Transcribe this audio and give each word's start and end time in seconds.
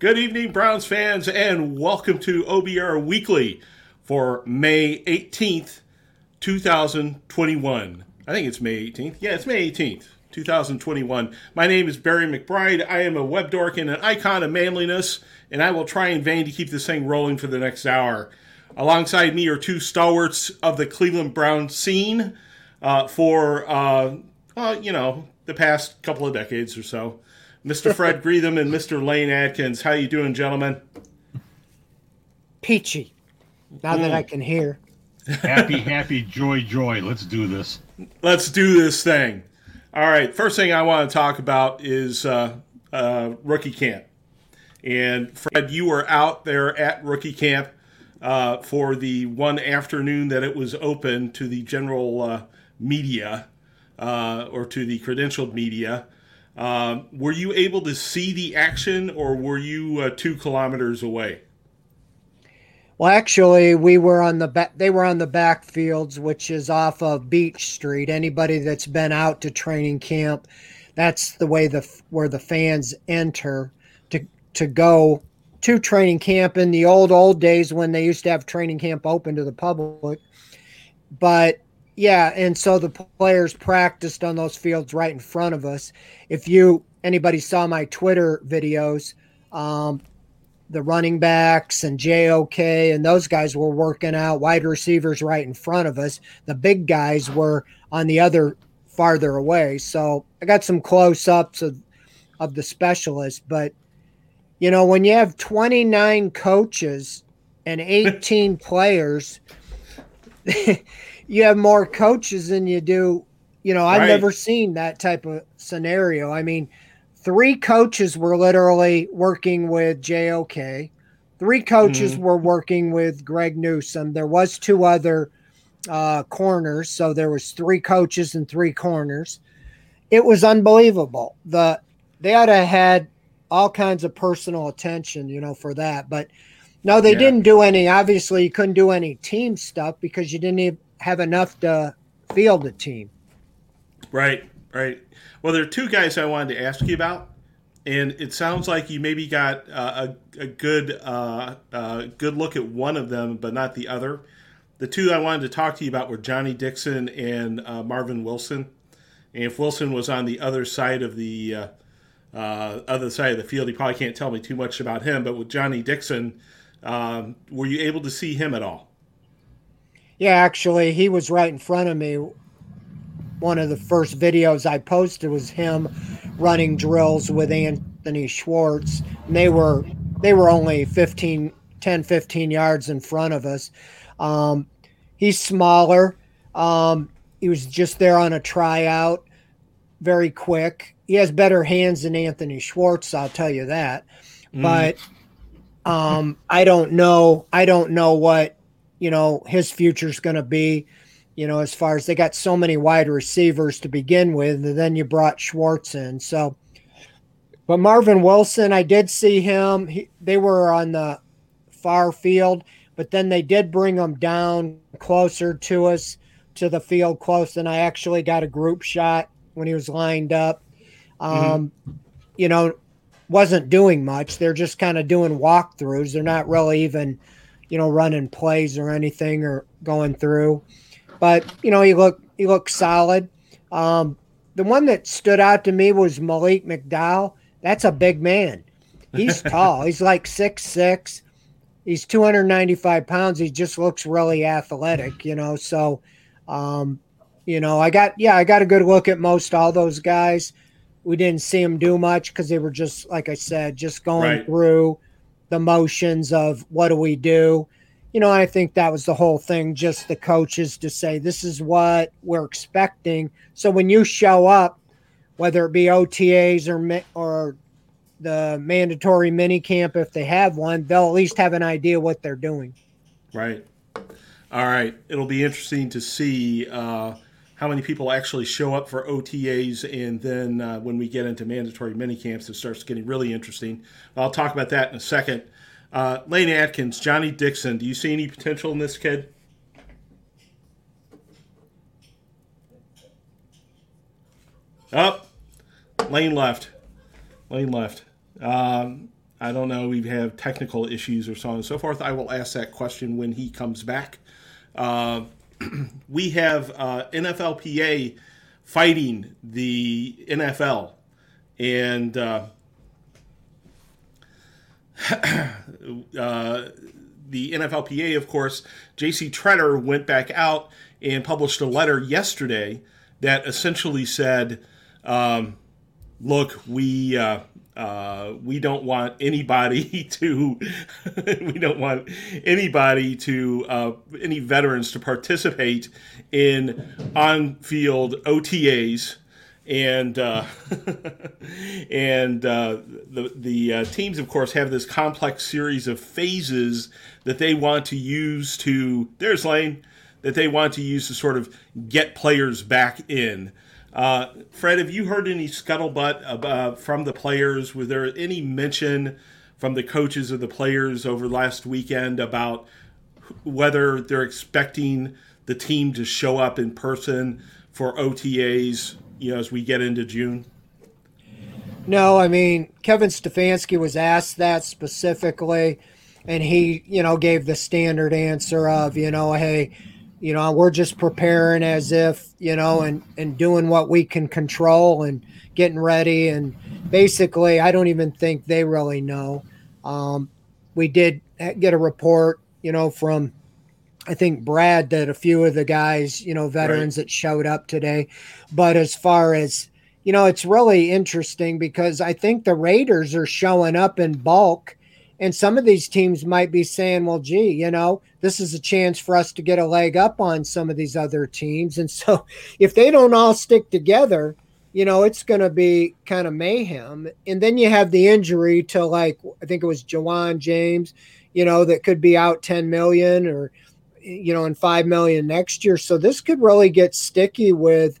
Good 0.00 0.16
evening, 0.16 0.50
Browns 0.50 0.86
fans, 0.86 1.28
and 1.28 1.78
welcome 1.78 2.18
to 2.20 2.42
OBR 2.44 3.04
Weekly 3.04 3.60
for 4.02 4.42
May 4.46 5.02
18th, 5.04 5.80
2021. 6.40 8.04
I 8.26 8.32
think 8.32 8.48
it's 8.48 8.62
May 8.62 8.90
18th. 8.90 9.16
Yeah, 9.20 9.34
it's 9.34 9.44
May 9.44 9.70
18th, 9.70 10.06
2021. 10.32 11.36
My 11.54 11.66
name 11.66 11.86
is 11.86 11.98
Barry 11.98 12.24
McBride. 12.24 12.88
I 12.88 13.02
am 13.02 13.14
a 13.14 13.22
web 13.22 13.50
dork 13.50 13.76
and 13.76 13.90
an 13.90 14.00
icon 14.00 14.42
of 14.42 14.50
manliness, 14.50 15.20
and 15.50 15.62
I 15.62 15.70
will 15.70 15.84
try 15.84 16.08
in 16.08 16.22
vain 16.22 16.46
to 16.46 16.50
keep 16.50 16.70
this 16.70 16.86
thing 16.86 17.06
rolling 17.06 17.36
for 17.36 17.48
the 17.48 17.58
next 17.58 17.84
hour. 17.84 18.30
Alongside 18.78 19.34
me 19.34 19.48
are 19.48 19.58
two 19.58 19.80
stalwarts 19.80 20.48
of 20.62 20.78
the 20.78 20.86
Cleveland 20.86 21.34
Brown 21.34 21.68
scene 21.68 22.38
uh, 22.80 23.06
for, 23.06 23.68
uh, 23.68 24.16
uh, 24.56 24.78
you 24.80 24.92
know, 24.92 25.28
the 25.44 25.52
past 25.52 26.00
couple 26.00 26.26
of 26.26 26.32
decades 26.32 26.78
or 26.78 26.82
so. 26.82 27.20
Mr. 27.64 27.94
Fred 27.94 28.22
Greetham 28.22 28.58
and 28.58 28.72
Mr. 28.72 29.04
Lane 29.04 29.28
Adkins. 29.28 29.82
How 29.82 29.92
you 29.92 30.08
doing, 30.08 30.32
gentlemen? 30.32 30.80
Peachy. 32.62 33.14
Now 33.82 33.96
that 33.96 34.12
I 34.12 34.22
can 34.22 34.40
hear. 34.40 34.78
happy, 35.26 35.78
happy, 35.78 36.22
joy, 36.22 36.62
joy. 36.62 37.02
Let's 37.02 37.24
do 37.24 37.46
this. 37.46 37.80
Let's 38.22 38.50
do 38.50 38.80
this 38.80 39.04
thing. 39.04 39.42
All 39.92 40.08
right. 40.08 40.34
First 40.34 40.56
thing 40.56 40.72
I 40.72 40.82
want 40.82 41.10
to 41.10 41.14
talk 41.14 41.38
about 41.38 41.84
is 41.84 42.24
uh, 42.24 42.56
uh, 42.92 43.34
rookie 43.44 43.72
camp. 43.72 44.04
And 44.82 45.36
Fred, 45.36 45.70
you 45.70 45.86
were 45.86 46.08
out 46.08 46.44
there 46.46 46.76
at 46.78 47.04
rookie 47.04 47.34
camp 47.34 47.68
uh, 48.22 48.58
for 48.58 48.96
the 48.96 49.26
one 49.26 49.58
afternoon 49.58 50.28
that 50.28 50.42
it 50.42 50.56
was 50.56 50.74
open 50.76 51.32
to 51.32 51.46
the 51.46 51.62
general 51.62 52.22
uh, 52.22 52.42
media 52.78 53.48
uh, 53.98 54.48
or 54.50 54.64
to 54.66 54.86
the 54.86 54.98
credentialed 55.00 55.52
media. 55.52 56.06
Um, 56.60 57.06
were 57.10 57.32
you 57.32 57.54
able 57.54 57.80
to 57.80 57.94
see 57.94 58.34
the 58.34 58.54
action, 58.54 59.08
or 59.08 59.34
were 59.34 59.56
you 59.56 60.00
uh, 60.00 60.10
two 60.10 60.36
kilometers 60.36 61.02
away? 61.02 61.40
Well, 62.98 63.10
actually, 63.10 63.74
we 63.74 63.96
were 63.96 64.20
on 64.20 64.40
the 64.40 64.46
back. 64.46 64.76
They 64.76 64.90
were 64.90 65.06
on 65.06 65.16
the 65.16 65.26
backfields, 65.26 66.18
which 66.18 66.50
is 66.50 66.68
off 66.68 67.02
of 67.02 67.30
Beach 67.30 67.72
Street. 67.72 68.10
Anybody 68.10 68.58
that's 68.58 68.86
been 68.86 69.10
out 69.10 69.40
to 69.40 69.50
training 69.50 70.00
camp, 70.00 70.46
that's 70.96 71.32
the 71.38 71.46
way 71.46 71.66
the 71.66 71.80
where 72.10 72.28
the 72.28 72.38
fans 72.38 72.94
enter 73.08 73.72
to 74.10 74.26
to 74.52 74.66
go 74.66 75.22
to 75.62 75.78
training 75.78 76.18
camp 76.18 76.58
in 76.58 76.72
the 76.72 76.84
old 76.84 77.10
old 77.10 77.40
days 77.40 77.72
when 77.72 77.92
they 77.92 78.04
used 78.04 78.22
to 78.24 78.30
have 78.30 78.44
training 78.44 78.78
camp 78.78 79.06
open 79.06 79.34
to 79.36 79.44
the 79.44 79.52
public. 79.52 80.18
But 81.18 81.60
yeah, 82.00 82.32
and 82.34 82.56
so 82.56 82.78
the 82.78 82.88
players 82.88 83.52
practiced 83.52 84.24
on 84.24 84.36
those 84.36 84.56
fields 84.56 84.94
right 84.94 85.12
in 85.12 85.18
front 85.18 85.54
of 85.54 85.66
us. 85.66 85.92
If 86.30 86.48
you 86.48 86.82
anybody 87.04 87.38
saw 87.38 87.66
my 87.66 87.84
Twitter 87.84 88.40
videos, 88.48 89.12
um, 89.52 90.00
the 90.70 90.80
running 90.80 91.18
backs 91.18 91.84
and 91.84 92.00
JOK 92.00 92.58
and 92.58 93.04
those 93.04 93.28
guys 93.28 93.54
were 93.54 93.68
working 93.68 94.14
out, 94.14 94.40
wide 94.40 94.64
receivers 94.64 95.20
right 95.20 95.46
in 95.46 95.52
front 95.52 95.88
of 95.88 95.98
us. 95.98 96.20
The 96.46 96.54
big 96.54 96.86
guys 96.86 97.30
were 97.30 97.66
on 97.92 98.06
the 98.06 98.18
other 98.18 98.56
farther 98.86 99.36
away. 99.36 99.76
So 99.76 100.24
I 100.40 100.46
got 100.46 100.64
some 100.64 100.80
close 100.80 101.28
ups 101.28 101.60
of 101.60 101.76
of 102.40 102.54
the 102.54 102.62
specialists, 102.62 103.42
but 103.46 103.74
you 104.58 104.70
know, 104.70 104.86
when 104.86 105.04
you 105.04 105.12
have 105.12 105.36
29 105.36 106.30
coaches 106.30 107.24
and 107.66 107.78
18 107.78 108.56
players 108.56 109.40
you 111.30 111.44
have 111.44 111.56
more 111.56 111.86
coaches 111.86 112.48
than 112.48 112.66
you 112.66 112.80
do. 112.80 113.24
You 113.62 113.72
know, 113.72 113.86
I've 113.86 114.00
right. 114.00 114.08
never 114.08 114.32
seen 114.32 114.74
that 114.74 114.98
type 114.98 115.24
of 115.26 115.44
scenario. 115.58 116.32
I 116.32 116.42
mean, 116.42 116.68
three 117.14 117.54
coaches 117.54 118.18
were 118.18 118.36
literally 118.36 119.08
working 119.12 119.68
with 119.68 120.02
JOK. 120.02 120.90
Three 121.38 121.62
coaches 121.62 122.14
mm-hmm. 122.14 122.22
were 122.22 122.36
working 122.36 122.90
with 122.90 123.24
Greg 123.24 123.56
Newsome. 123.56 124.12
There 124.12 124.26
was 124.26 124.58
two 124.58 124.84
other 124.84 125.30
uh, 125.88 126.24
corners, 126.24 126.90
so 126.90 127.14
there 127.14 127.30
was 127.30 127.52
three 127.52 127.80
coaches 127.80 128.34
and 128.34 128.48
three 128.48 128.72
corners. 128.72 129.38
It 130.10 130.24
was 130.24 130.42
unbelievable. 130.42 131.36
The 131.44 131.80
they 132.20 132.34
ought 132.34 132.46
to 132.46 132.56
have 132.56 132.66
had 132.66 133.08
all 133.52 133.70
kinds 133.70 134.02
of 134.02 134.16
personal 134.16 134.66
attention, 134.66 135.28
you 135.28 135.40
know, 135.40 135.54
for 135.54 135.74
that. 135.74 136.10
But 136.10 136.26
no, 136.82 137.00
they 137.00 137.12
yeah. 137.12 137.18
didn't 137.18 137.42
do 137.42 137.60
any. 137.60 137.86
Obviously, 137.86 138.42
you 138.42 138.50
couldn't 138.50 138.74
do 138.74 138.90
any 138.90 139.14
team 139.16 139.56
stuff 139.56 139.94
because 140.00 140.32
you 140.32 140.40
didn't 140.40 140.58
even 140.58 140.78
have 141.00 141.20
enough 141.20 141.58
to 141.60 141.94
field 142.34 142.66
a 142.66 142.72
team. 142.72 143.10
Right, 144.12 144.48
right. 144.72 145.00
Well, 145.42 145.52
there 145.52 145.62
are 145.62 145.66
two 145.66 145.88
guys 145.88 146.18
I 146.18 146.26
wanted 146.26 146.54
to 146.54 146.62
ask 146.62 146.82
you 146.82 146.94
about, 146.94 147.30
and 147.86 148.12
it 148.12 148.32
sounds 148.32 148.68
like 148.68 148.90
you 148.90 149.00
maybe 149.00 149.26
got 149.26 149.68
uh, 149.70 150.08
a, 150.38 150.40
a 150.40 150.46
good 150.46 151.00
uh, 151.02 151.56
uh, 151.72 152.06
good 152.18 152.36
look 152.36 152.56
at 152.56 152.66
one 152.66 152.96
of 152.96 153.08
them, 153.08 153.36
but 153.36 153.54
not 153.54 153.74
the 153.74 153.88
other. 153.88 154.20
The 154.78 154.86
two 154.86 155.12
I 155.12 155.18
wanted 155.18 155.42
to 155.42 155.48
talk 155.48 155.76
to 155.76 155.84
you 155.84 155.90
about 155.90 156.08
were 156.08 156.16
Johnny 156.16 156.54
Dixon 156.54 157.08
and 157.10 157.60
uh, 157.66 157.82
Marvin 157.82 158.24
Wilson. 158.24 158.70
And 159.34 159.44
if 159.44 159.58
Wilson 159.58 159.92
was 159.92 160.08
on 160.08 160.24
the 160.24 160.40
other 160.40 160.64
side 160.64 161.02
of 161.02 161.16
the 161.16 161.54
uh, 161.54 161.68
uh, 162.34 162.80
other 162.88 163.10
side 163.10 163.32
of 163.32 163.38
the 163.38 163.44
field, 163.44 163.68
he 163.68 163.74
probably 163.74 163.94
can't 163.94 164.16
tell 164.16 164.30
me 164.30 164.40
too 164.40 164.56
much 164.56 164.80
about 164.80 165.02
him. 165.02 165.24
But 165.24 165.36
with 165.36 165.48
Johnny 165.48 165.82
Dixon, 165.82 166.40
um, 166.82 167.36
were 167.50 167.66
you 167.66 167.80
able 167.80 168.00
to 168.00 168.10
see 168.10 168.34
him 168.34 168.54
at 168.54 168.62
all? 168.62 168.89
Yeah, 170.20 170.34
actually, 170.34 170.92
he 170.92 171.08
was 171.08 171.30
right 171.30 171.48
in 171.48 171.58
front 171.58 171.88
of 171.88 171.96
me. 171.96 172.16
One 173.38 173.58
of 173.58 173.70
the 173.70 173.76
first 173.78 174.18
videos 174.18 174.66
I 174.66 174.76
posted 174.76 175.30
was 175.30 175.48
him 175.48 175.88
running 176.36 176.76
drills 176.76 177.30
with 177.30 177.50
Anthony 177.50 178.26
Schwartz. 178.26 179.02
And 179.26 179.34
they 179.34 179.48
were 179.48 179.82
they 180.20 180.34
were 180.34 180.50
only 180.50 180.84
15, 180.84 181.50
10, 181.80 182.02
15 182.02 182.50
yards 182.50 182.90
in 182.90 183.00
front 183.00 183.32
of 183.32 183.46
us. 183.46 183.70
Um, 184.18 184.66
he's 185.16 185.40
smaller. 185.40 186.16
Um, 186.54 187.08
he 187.40 187.48
was 187.48 187.64
just 187.64 187.98
there 187.98 188.18
on 188.18 188.34
a 188.34 188.40
tryout, 188.40 189.24
very 190.02 190.28
quick. 190.28 190.94
He 191.06 191.14
has 191.14 191.32
better 191.32 191.64
hands 191.64 192.02
than 192.02 192.14
Anthony 192.14 192.60
Schwartz, 192.60 193.14
I'll 193.14 193.30
tell 193.30 193.48
you 193.48 193.64
that. 193.66 194.04
Mm. 194.54 194.60
But 194.60 195.90
um, 195.90 196.36
I 196.50 196.64
don't 196.64 196.92
know. 196.92 197.46
I 197.50 197.64
don't 197.64 197.92
know 197.92 198.12
what 198.12 198.59
you 199.00 199.10
know, 199.10 199.42
his 199.46 199.70
future's 199.70 200.20
going 200.20 200.36
to 200.36 200.42
be, 200.42 200.86
you 201.34 201.48
know, 201.48 201.58
as 201.58 201.74
far 201.74 201.96
as 201.96 202.06
they 202.06 202.14
got 202.14 202.34
so 202.34 202.56
many 202.56 202.76
wide 202.76 203.08
receivers 203.08 203.80
to 203.80 203.88
begin 203.88 204.34
with, 204.34 204.64
and 204.64 204.78
then 204.78 204.94
you 204.94 205.04
brought 205.04 205.40
Schwartz 205.40 205.96
in. 205.96 206.20
So, 206.20 206.54
but 207.66 207.78
Marvin 207.78 208.22
Wilson, 208.22 208.72
I 208.72 208.82
did 208.82 209.10
see 209.10 209.40
him. 209.40 209.88
He, 209.88 210.08
they 210.20 210.36
were 210.36 210.72
on 210.72 210.92
the 210.92 211.18
far 211.70 212.12
field, 212.12 212.62
but 212.94 213.10
then 213.10 213.28
they 213.28 213.42
did 213.42 213.72
bring 213.72 213.96
him 213.96 214.14
down 214.14 214.78
closer 214.98 215.54
to 215.54 215.86
us 215.86 216.18
to 216.56 216.68
the 216.68 216.80
field 216.80 217.20
close, 217.20 217.56
and 217.56 217.68
I 217.68 217.78
actually 217.78 218.22
got 218.22 218.42
a 218.42 218.48
group 218.48 218.82
shot 218.82 219.30
when 219.54 219.66
he 219.66 219.74
was 219.74 219.88
lined 219.88 220.32
up. 220.32 220.62
Um, 221.20 221.72
mm-hmm. 221.88 221.92
You 222.36 222.48
know, 222.48 222.74
wasn't 223.28 223.70
doing 223.70 224.04
much. 224.04 224.38
They're 224.38 224.52
just 224.52 224.78
kind 224.78 224.98
of 224.98 225.08
doing 225.08 225.38
walkthroughs. 225.38 226.12
They're 226.12 226.22
not 226.22 226.48
really 226.48 226.82
even 226.82 227.18
you 227.70 227.78
know, 227.78 227.88
running 227.88 228.28
plays 228.28 228.76
or 228.76 228.90
anything 228.90 229.44
or 229.44 229.64
going 229.82 230.14
through. 230.14 230.62
But 231.18 231.50
you 231.62 231.70
know, 231.70 231.80
he 231.80 231.94
looked 231.94 232.22
he 232.36 232.46
looked 232.46 232.70
solid. 232.70 233.28
Um, 233.72 234.18
the 234.56 234.64
one 234.64 234.84
that 234.86 235.06
stood 235.06 235.40
out 235.40 235.64
to 235.64 235.72
me 235.72 235.92
was 235.92 236.20
Malik 236.20 236.66
McDowell. 236.66 237.32
That's 237.62 237.84
a 237.84 237.92
big 237.92 238.20
man. 238.20 238.64
He's 239.14 239.40
tall. 239.50 239.82
He's 239.82 240.02
like 240.02 240.26
six 240.26 240.64
six. 240.64 241.22
He's 241.84 242.04
295 242.04 243.06
pounds. 243.06 243.38
He 243.38 243.50
just 243.50 243.78
looks 243.78 244.04
really 244.04 244.44
athletic, 244.44 245.24
you 245.24 245.34
know. 245.34 245.56
So, 245.56 246.02
um, 246.46 247.00
you 247.46 247.58
know, 247.58 247.80
I 247.80 247.90
got 247.90 248.12
yeah, 248.18 248.36
I 248.36 248.44
got 248.44 248.62
a 248.62 248.66
good 248.66 248.82
look 248.82 249.08
at 249.08 249.18
most 249.18 249.54
all 249.54 249.72
those 249.72 250.00
guys. 250.00 250.52
We 251.04 251.16
didn't 251.16 251.40
see 251.40 251.62
them 251.62 251.78
do 251.78 251.96
much 251.98 252.32
because 252.32 252.48
they 252.48 252.58
were 252.58 252.70
just 252.70 253.08
like 253.08 253.28
I 253.28 253.34
said, 253.34 253.76
just 253.76 254.04
going 254.04 254.38
right. 254.38 254.46
through 254.46 254.98
the 255.50 255.60
motions 255.60 256.32
of 256.32 256.64
what 256.70 256.88
do 256.88 256.96
we 256.96 257.16
do. 257.16 257.68
You 258.12 258.20
know, 258.20 258.30
I 258.30 258.46
think 258.46 258.74
that 258.74 258.90
was 258.90 259.04
the 259.04 259.14
whole 259.14 259.38
thing, 259.38 259.74
just 259.74 260.08
the 260.08 260.16
coaches 260.16 260.76
to 260.78 260.90
say, 260.90 261.18
this 261.18 261.44
is 261.44 261.62
what 261.62 262.12
we're 262.22 262.44
expecting. 262.44 263.30
So 263.54 263.70
when 263.70 263.88
you 263.88 264.02
show 264.04 264.46
up, 264.46 264.80
whether 265.36 265.66
it 265.66 265.72
be 265.72 265.84
OTAs 265.84 266.68
or, 266.68 267.04
or 267.14 267.56
the 268.20 268.58
mandatory 268.60 269.30
mini 269.30 269.60
camp, 269.60 269.96
if 269.96 270.12
they 270.12 270.24
have 270.24 270.56
one, 270.56 270.86
they'll 270.86 271.06
at 271.06 271.12
least 271.12 271.36
have 271.38 271.52
an 271.52 271.62
idea 271.62 272.00
what 272.00 272.20
they're 272.20 272.34
doing. 272.36 272.74
Right. 273.32 273.64
All 274.52 274.66
right. 274.66 274.96
It'll 275.08 275.26
be 275.26 275.44
interesting 275.44 275.88
to 275.90 276.00
see 276.00 276.68
uh, 276.68 277.14
how 277.60 277.68
many 277.68 277.82
people 277.82 278.10
actually 278.10 278.46
show 278.46 278.74
up 278.74 278.88
for 278.88 279.06
OTAs, 279.06 279.84
and 279.84 280.18
then 280.22 280.62
uh, 280.62 280.80
when 280.80 280.96
we 280.96 281.06
get 281.06 281.26
into 281.26 281.44
mandatory 281.44 281.92
mini 281.92 282.16
camps, 282.16 282.48
it 282.48 282.54
starts 282.54 282.82
getting 282.82 283.04
really 283.04 283.34
interesting. 283.34 283.84
I'll 284.16 284.30
talk 284.30 284.54
about 284.54 284.70
that 284.70 284.88
in 284.88 284.96
a 284.96 285.00
second. 285.00 285.42
Uh, 285.92 286.20
Lane 286.26 286.48
Adkins, 286.48 286.98
Johnny 286.98 287.30
Dixon, 287.30 287.76
do 287.76 287.84
you 287.84 287.92
see 287.92 288.14
any 288.14 288.28
potential 288.28 288.72
in 288.72 288.78
this 288.78 288.96
kid? 288.96 289.34
Up, 294.90 295.26
oh, 295.98 296.04
Lane 296.04 296.34
left. 296.34 296.70
Lane 297.50 297.70
left. 297.70 298.04
Um, 298.40 299.10
I 299.38 299.52
don't 299.52 299.68
know. 299.68 299.86
We 299.86 300.00
have 300.08 300.38
technical 300.38 300.90
issues 300.90 301.28
or 301.28 301.34
so 301.34 301.50
on 301.50 301.56
and 301.56 301.64
so 301.64 301.78
forth. 301.78 302.00
I 302.00 302.12
will 302.12 302.32
ask 302.32 302.54
that 302.54 302.72
question 302.72 303.18
when 303.18 303.32
he 303.32 303.50
comes 303.50 303.82
back. 303.82 304.18
Uh, 304.74 305.24
we 306.08 306.30
have 306.30 306.72
uh, 306.76 307.06
NFLPA 307.12 308.16
fighting 308.64 309.34
the 309.42 310.24
NFL, 310.28 310.92
and 311.58 312.16
uh, 312.16 312.46
uh, 315.10 316.68
the 317.28 317.52
NFLPA, 317.52 318.16
of 318.16 318.28
course, 318.28 318.62
J.C. 318.96 319.30
Tretter 319.30 319.80
went 319.82 320.06
back 320.06 320.30
out 320.32 320.70
and 321.02 321.24
published 321.24 321.60
a 321.60 321.66
letter 321.66 321.98
yesterday 321.98 322.82
that 323.20 323.46
essentially 323.46 324.04
said, 324.04 324.64
um, 325.04 325.56
"Look, 326.20 326.60
we." 326.66 327.16
Uh, 327.16 327.40
uh, 327.80 328.34
we 328.44 328.60
don't 328.60 328.84
want 328.84 329.14
anybody 329.20 330.04
to 330.10 330.60
we 331.40 331.52
don't 331.52 331.78
want 331.78 332.08
anybody 332.44 333.16
to 333.16 333.64
uh, 333.68 333.92
any 334.20 334.38
veterans 334.38 334.92
to 334.92 335.00
participate 335.00 335.88
in 336.30 336.86
on-field 337.16 338.16
OTAs 338.24 339.16
and 339.66 340.18
uh, 340.18 340.44
and 341.90 342.44
uh, 342.44 342.78
the 343.10 343.32
the 343.34 343.72
uh, 343.72 343.84
teams, 343.84 344.18
of 344.18 344.28
course, 344.28 344.52
have 344.52 344.70
this 344.70 344.84
complex 344.84 345.46
series 345.46 345.86
of 345.86 346.00
phases 346.00 346.90
that 347.24 347.38
they 347.38 347.54
want 347.54 347.86
to 347.86 347.96
use 347.96 348.56
to 348.58 349.08
there's 349.18 349.46
Lane 349.46 349.86
that 350.22 350.34
they 350.34 350.48
want 350.48 350.74
to 350.74 350.82
use 350.82 351.08
to 351.08 351.14
sort 351.14 351.38
of 351.38 351.56
get 351.88 352.14
players 352.14 352.62
back 352.62 353.00
in. 353.08 353.52
Uh, 353.92 354.26
Fred, 354.50 354.78
have 354.78 354.90
you 354.90 355.06
heard 355.06 355.26
any 355.26 355.48
scuttlebutt 355.48 356.22
about, 356.24 356.78
from 356.78 357.04
the 357.04 357.12
players? 357.12 357.74
Was 357.74 357.88
there 357.88 358.16
any 358.16 358.40
mention 358.40 359.18
from 359.56 359.74
the 359.74 359.82
coaches 359.82 360.30
or 360.30 360.36
the 360.36 360.48
players 360.48 361.04
over 361.04 361.28
last 361.28 361.66
weekend 361.66 362.20
about 362.20 362.66
whether 363.42 364.00
they're 364.00 364.22
expecting 364.22 365.16
the 365.46 365.54
team 365.54 365.92
to 365.92 366.04
show 366.04 366.38
up 366.38 366.58
in 366.58 366.70
person 366.70 367.42
for 367.72 367.94
OTAs? 367.96 368.96
You 369.18 369.34
know, 369.34 369.40
as 369.40 369.52
we 369.52 369.62
get 369.62 369.80
into 369.80 370.04
June. 370.04 370.46
No, 371.86 372.18
I 372.18 372.28
mean 372.28 372.72
Kevin 372.82 373.10
Stefanski 373.10 373.78
was 373.78 373.96
asked 373.96 374.36
that 374.36 374.64
specifically, 374.64 375.78
and 376.24 376.42
he, 376.42 376.84
you 376.86 377.02
know, 377.02 377.16
gave 377.16 377.46
the 377.46 377.56
standard 377.56 378.12
answer 378.12 378.68
of, 378.68 378.96
you 378.96 379.10
know, 379.10 379.32
hey, 379.32 379.72
you 380.20 380.34
know 380.34 380.52
we're 380.52 380.70
just 380.70 380.98
preparing 380.98 381.62
as 381.62 381.92
if 381.92 382.28
you 382.38 382.54
know 382.54 382.82
and 382.82 383.02
and 383.16 383.36
doing 383.36 383.68
what 383.68 383.88
we 383.88 384.04
can 384.04 384.28
control 384.28 385.02
and 385.02 385.24
getting 385.54 385.78
ready. 385.78 386.28
And 386.28 386.54
basically 386.90 387.60
i 387.60 387.72
don't 387.72 387.88
even 387.88 388.12
think 388.12 388.46
they 388.46 388.64
really 388.64 389.00
know. 389.00 389.42
Um, 389.84 390.30
we 390.74 390.88
did 390.88 391.20
get 391.58 391.74
a 391.74 391.78
report 391.78 392.38
you 392.62 392.70
know 392.70 392.90
from 392.90 393.32
i 394.06 394.14
think 394.14 394.44
brad 394.44 394.90
that 394.90 395.08
a 395.08 395.14
few 395.14 395.44
of 395.44 395.54
the 395.54 395.64
guys 395.64 396.20
you 396.20 396.34
know 396.34 396.48
veterans 396.48 396.98
right. 396.98 397.04
that 397.04 397.10
showed 397.10 397.46
up 397.46 397.66
today. 397.66 398.08
But 398.52 398.76
as 398.76 398.94
far 398.94 399.34
as 399.34 399.70
you 400.04 400.12
know 400.12 400.26
it's 400.26 400.44
really 400.44 400.90
interesting 400.90 401.58
because 401.58 402.00
i 402.00 402.12
think 402.12 402.44
the 402.44 402.54
raiders 402.54 403.14
are 403.14 403.26
showing 403.26 403.76
up 403.76 403.98
in 403.98 404.12
bulk 404.12 404.76
and 405.20 405.34
some 405.34 405.58
of 405.58 405.66
these 405.66 405.86
teams 405.86 406.24
might 406.24 406.50
be 406.50 406.64
saying, 406.64 407.04
well, 407.04 407.18
gee, 407.18 407.50
you 407.50 407.70
know, 407.70 408.00
this 408.22 408.40
is 408.40 408.54
a 408.54 408.58
chance 408.58 408.98
for 408.98 409.14
us 409.14 409.32
to 409.34 409.42
get 409.42 409.58
a 409.58 409.66
leg 409.66 409.94
up 409.96 410.18
on 410.18 410.44
some 410.44 410.70
of 410.70 410.78
these 410.78 410.96
other 410.96 411.26
teams. 411.26 411.76
And 411.76 411.90
so 411.90 412.24
if 412.58 412.74
they 412.74 412.90
don't 412.90 413.14
all 413.14 413.34
stick 413.34 413.70
together, 413.70 414.34
you 414.72 414.86
know, 414.86 415.02
it's 415.02 415.22
going 415.22 415.40
to 415.40 415.50
be 415.50 415.94
kind 416.06 416.26
of 416.26 416.32
mayhem. 416.32 417.08
And 417.26 417.40
then 417.40 417.58
you 417.58 417.68
have 417.68 417.90
the 417.90 418.08
injury 418.08 418.62
to 418.64 418.84
like, 418.86 419.20
I 419.42 419.46
think 419.46 419.62
it 419.62 419.66
was 419.66 419.84
Ja'Wuan 419.84 420.38
James, 420.38 420.94
you 421.34 421.44
know, 421.44 421.64
that 421.66 421.84
could 421.84 422.00
be 422.00 422.16
out 422.16 422.42
10 422.42 422.70
million 422.70 423.26
or, 423.26 423.52
you 424.00 424.32
know, 424.32 424.46
and 424.46 424.56
5 424.56 424.86
million 424.86 425.26
next 425.26 425.64
year. 425.66 425.76
So 425.76 425.98
this 425.98 426.22
could 426.22 426.40
really 426.40 426.70
get 426.70 426.94
sticky 426.94 427.52
with, 427.52 428.00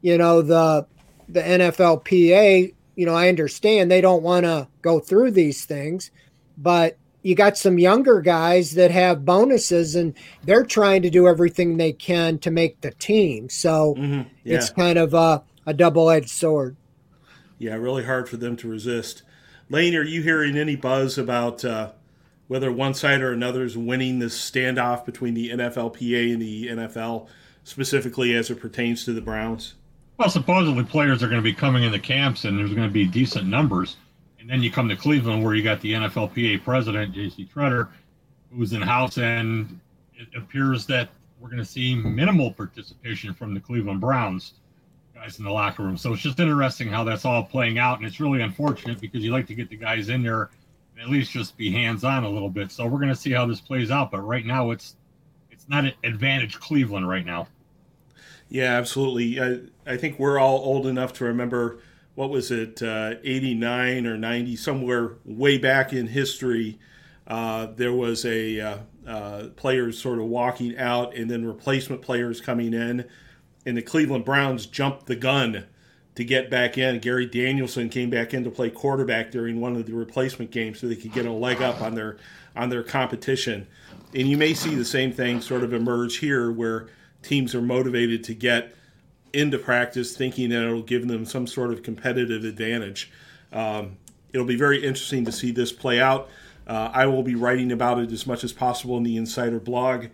you 0.00 0.16
know, 0.16 0.40
the, 0.40 0.86
the 1.28 1.42
NFLPA. 1.42 2.72
You 2.96 3.06
know, 3.06 3.14
I 3.14 3.28
understand 3.28 3.90
they 3.90 4.00
don't 4.00 4.22
want 4.22 4.44
to 4.44 4.68
go 4.80 5.00
through 5.00 5.32
these 5.32 5.66
things 5.66 6.10
but 6.56 6.96
you 7.22 7.34
got 7.34 7.56
some 7.56 7.78
younger 7.78 8.20
guys 8.20 8.72
that 8.72 8.90
have 8.90 9.24
bonuses 9.24 9.94
and 9.94 10.14
they're 10.44 10.64
trying 10.64 11.02
to 11.02 11.10
do 11.10 11.26
everything 11.26 11.76
they 11.76 11.92
can 11.92 12.38
to 12.38 12.50
make 12.50 12.80
the 12.82 12.90
team. 12.92 13.48
So 13.48 13.94
mm-hmm. 13.94 14.28
yeah. 14.44 14.56
it's 14.56 14.70
kind 14.70 14.98
of 14.98 15.14
a, 15.14 15.42
a 15.66 15.72
double 15.72 16.10
edged 16.10 16.28
sword. 16.28 16.76
Yeah, 17.58 17.76
really 17.76 18.04
hard 18.04 18.28
for 18.28 18.36
them 18.36 18.56
to 18.58 18.68
resist. 18.68 19.22
Lane, 19.70 19.94
are 19.94 20.02
you 20.02 20.20
hearing 20.20 20.58
any 20.58 20.76
buzz 20.76 21.16
about 21.16 21.64
uh, 21.64 21.92
whether 22.48 22.70
one 22.70 22.92
side 22.92 23.22
or 23.22 23.32
another 23.32 23.64
is 23.64 23.76
winning 23.76 24.18
this 24.18 24.38
standoff 24.38 25.06
between 25.06 25.32
the 25.32 25.48
NFLPA 25.50 26.34
and 26.34 26.42
the 26.42 26.66
NFL, 26.68 27.28
specifically 27.62 28.34
as 28.34 28.50
it 28.50 28.60
pertains 28.60 29.06
to 29.06 29.14
the 29.14 29.22
Browns? 29.22 29.74
Well, 30.18 30.28
supposedly 30.28 30.84
players 30.84 31.22
are 31.22 31.28
going 31.28 31.40
to 31.40 31.42
be 31.42 31.54
coming 31.54 31.84
in 31.84 31.92
the 31.92 31.98
camps 31.98 32.44
and 32.44 32.58
there's 32.58 32.74
going 32.74 32.86
to 32.86 32.92
be 32.92 33.06
decent 33.06 33.46
numbers. 33.46 33.96
And 34.44 34.50
then 34.50 34.62
you 34.62 34.70
come 34.70 34.90
to 34.90 34.96
Cleveland, 34.96 35.42
where 35.42 35.54
you 35.54 35.62
got 35.62 35.80
the 35.80 35.94
NFLPA 35.94 36.64
president, 36.64 37.14
J.C. 37.14 37.46
Tretter, 37.46 37.88
who's 38.54 38.74
in 38.74 38.82
house, 38.82 39.16
and 39.16 39.80
it 40.12 40.28
appears 40.36 40.84
that 40.84 41.08
we're 41.40 41.48
going 41.48 41.62
to 41.62 41.64
see 41.64 41.94
minimal 41.94 42.52
participation 42.52 43.32
from 43.32 43.54
the 43.54 43.60
Cleveland 43.60 44.02
Browns 44.02 44.52
guys 45.14 45.38
in 45.38 45.46
the 45.46 45.50
locker 45.50 45.82
room. 45.82 45.96
So 45.96 46.12
it's 46.12 46.20
just 46.20 46.40
interesting 46.40 46.88
how 46.88 47.04
that's 47.04 47.24
all 47.24 47.42
playing 47.42 47.78
out, 47.78 47.96
and 47.96 48.06
it's 48.06 48.20
really 48.20 48.42
unfortunate 48.42 49.00
because 49.00 49.24
you 49.24 49.32
like 49.32 49.46
to 49.46 49.54
get 49.54 49.70
the 49.70 49.76
guys 49.76 50.10
in 50.10 50.22
there 50.22 50.50
and 50.92 51.00
at 51.00 51.08
least 51.08 51.30
just 51.30 51.56
be 51.56 51.70
hands 51.70 52.04
on 52.04 52.24
a 52.24 52.28
little 52.28 52.50
bit. 52.50 52.70
So 52.70 52.84
we're 52.84 52.98
going 52.98 53.08
to 53.08 53.16
see 53.16 53.32
how 53.32 53.46
this 53.46 53.62
plays 53.62 53.90
out, 53.90 54.10
but 54.10 54.20
right 54.20 54.44
now 54.44 54.72
it's 54.72 54.96
it's 55.50 55.66
not 55.70 55.86
an 55.86 55.94
advantage 56.04 56.60
Cleveland 56.60 57.08
right 57.08 57.24
now. 57.24 57.48
Yeah, 58.50 58.76
absolutely. 58.76 59.40
I, 59.40 59.60
I 59.90 59.96
think 59.96 60.18
we're 60.18 60.38
all 60.38 60.58
old 60.58 60.86
enough 60.86 61.14
to 61.14 61.24
remember 61.24 61.78
what 62.14 62.30
was 62.30 62.50
it, 62.50 62.82
uh, 62.82 63.14
89 63.22 64.06
or 64.06 64.16
90, 64.16 64.56
somewhere 64.56 65.16
way 65.24 65.58
back 65.58 65.92
in 65.92 66.06
history, 66.06 66.78
uh, 67.26 67.66
there 67.74 67.92
was 67.92 68.24
a 68.24 68.60
uh, 68.60 68.78
uh, 69.06 69.48
players 69.56 69.98
sort 69.98 70.18
of 70.18 70.26
walking 70.26 70.78
out 70.78 71.14
and 71.16 71.30
then 71.30 71.44
replacement 71.44 72.02
players 72.02 72.40
coming 72.40 72.72
in, 72.72 73.04
and 73.66 73.76
the 73.76 73.82
Cleveland 73.82 74.24
Browns 74.24 74.66
jumped 74.66 75.06
the 75.06 75.16
gun 75.16 75.66
to 76.14 76.24
get 76.24 76.50
back 76.50 76.78
in. 76.78 77.00
Gary 77.00 77.26
Danielson 77.26 77.88
came 77.88 78.10
back 78.10 78.34
in 78.34 78.44
to 78.44 78.50
play 78.50 78.70
quarterback 78.70 79.30
during 79.30 79.60
one 79.60 79.74
of 79.74 79.86
the 79.86 79.92
replacement 79.92 80.50
games 80.50 80.80
so 80.80 80.86
they 80.86 80.96
could 80.96 81.12
get 81.12 81.26
a 81.26 81.32
leg 81.32 81.60
up 81.60 81.80
on 81.80 81.94
their 81.94 82.18
on 82.54 82.68
their 82.68 82.84
competition. 82.84 83.66
And 84.14 84.28
you 84.28 84.36
may 84.36 84.54
see 84.54 84.76
the 84.76 84.84
same 84.84 85.12
thing 85.12 85.40
sort 85.40 85.64
of 85.64 85.72
emerge 85.72 86.18
here 86.18 86.52
where 86.52 86.86
teams 87.22 87.54
are 87.54 87.62
motivated 87.62 88.22
to 88.24 88.34
get 88.34 88.76
into 89.34 89.58
practice 89.58 90.16
thinking 90.16 90.50
that 90.50 90.62
it'll 90.62 90.82
give 90.82 91.08
them 91.08 91.24
some 91.24 91.46
sort 91.46 91.72
of 91.72 91.82
competitive 91.82 92.44
advantage. 92.44 93.10
Um, 93.52 93.98
it'll 94.32 94.46
be 94.46 94.56
very 94.56 94.84
interesting 94.84 95.24
to 95.24 95.32
see 95.32 95.50
this 95.50 95.72
play 95.72 96.00
out. 96.00 96.28
Uh, 96.66 96.90
I 96.92 97.06
will 97.06 97.22
be 97.22 97.34
writing 97.34 97.72
about 97.72 97.98
it 97.98 98.10
as 98.12 98.26
much 98.26 98.42
as 98.42 98.52
possible 98.52 98.96
in 98.96 99.02
the 99.02 99.16
Insider 99.16 99.60
blog, 99.60 100.06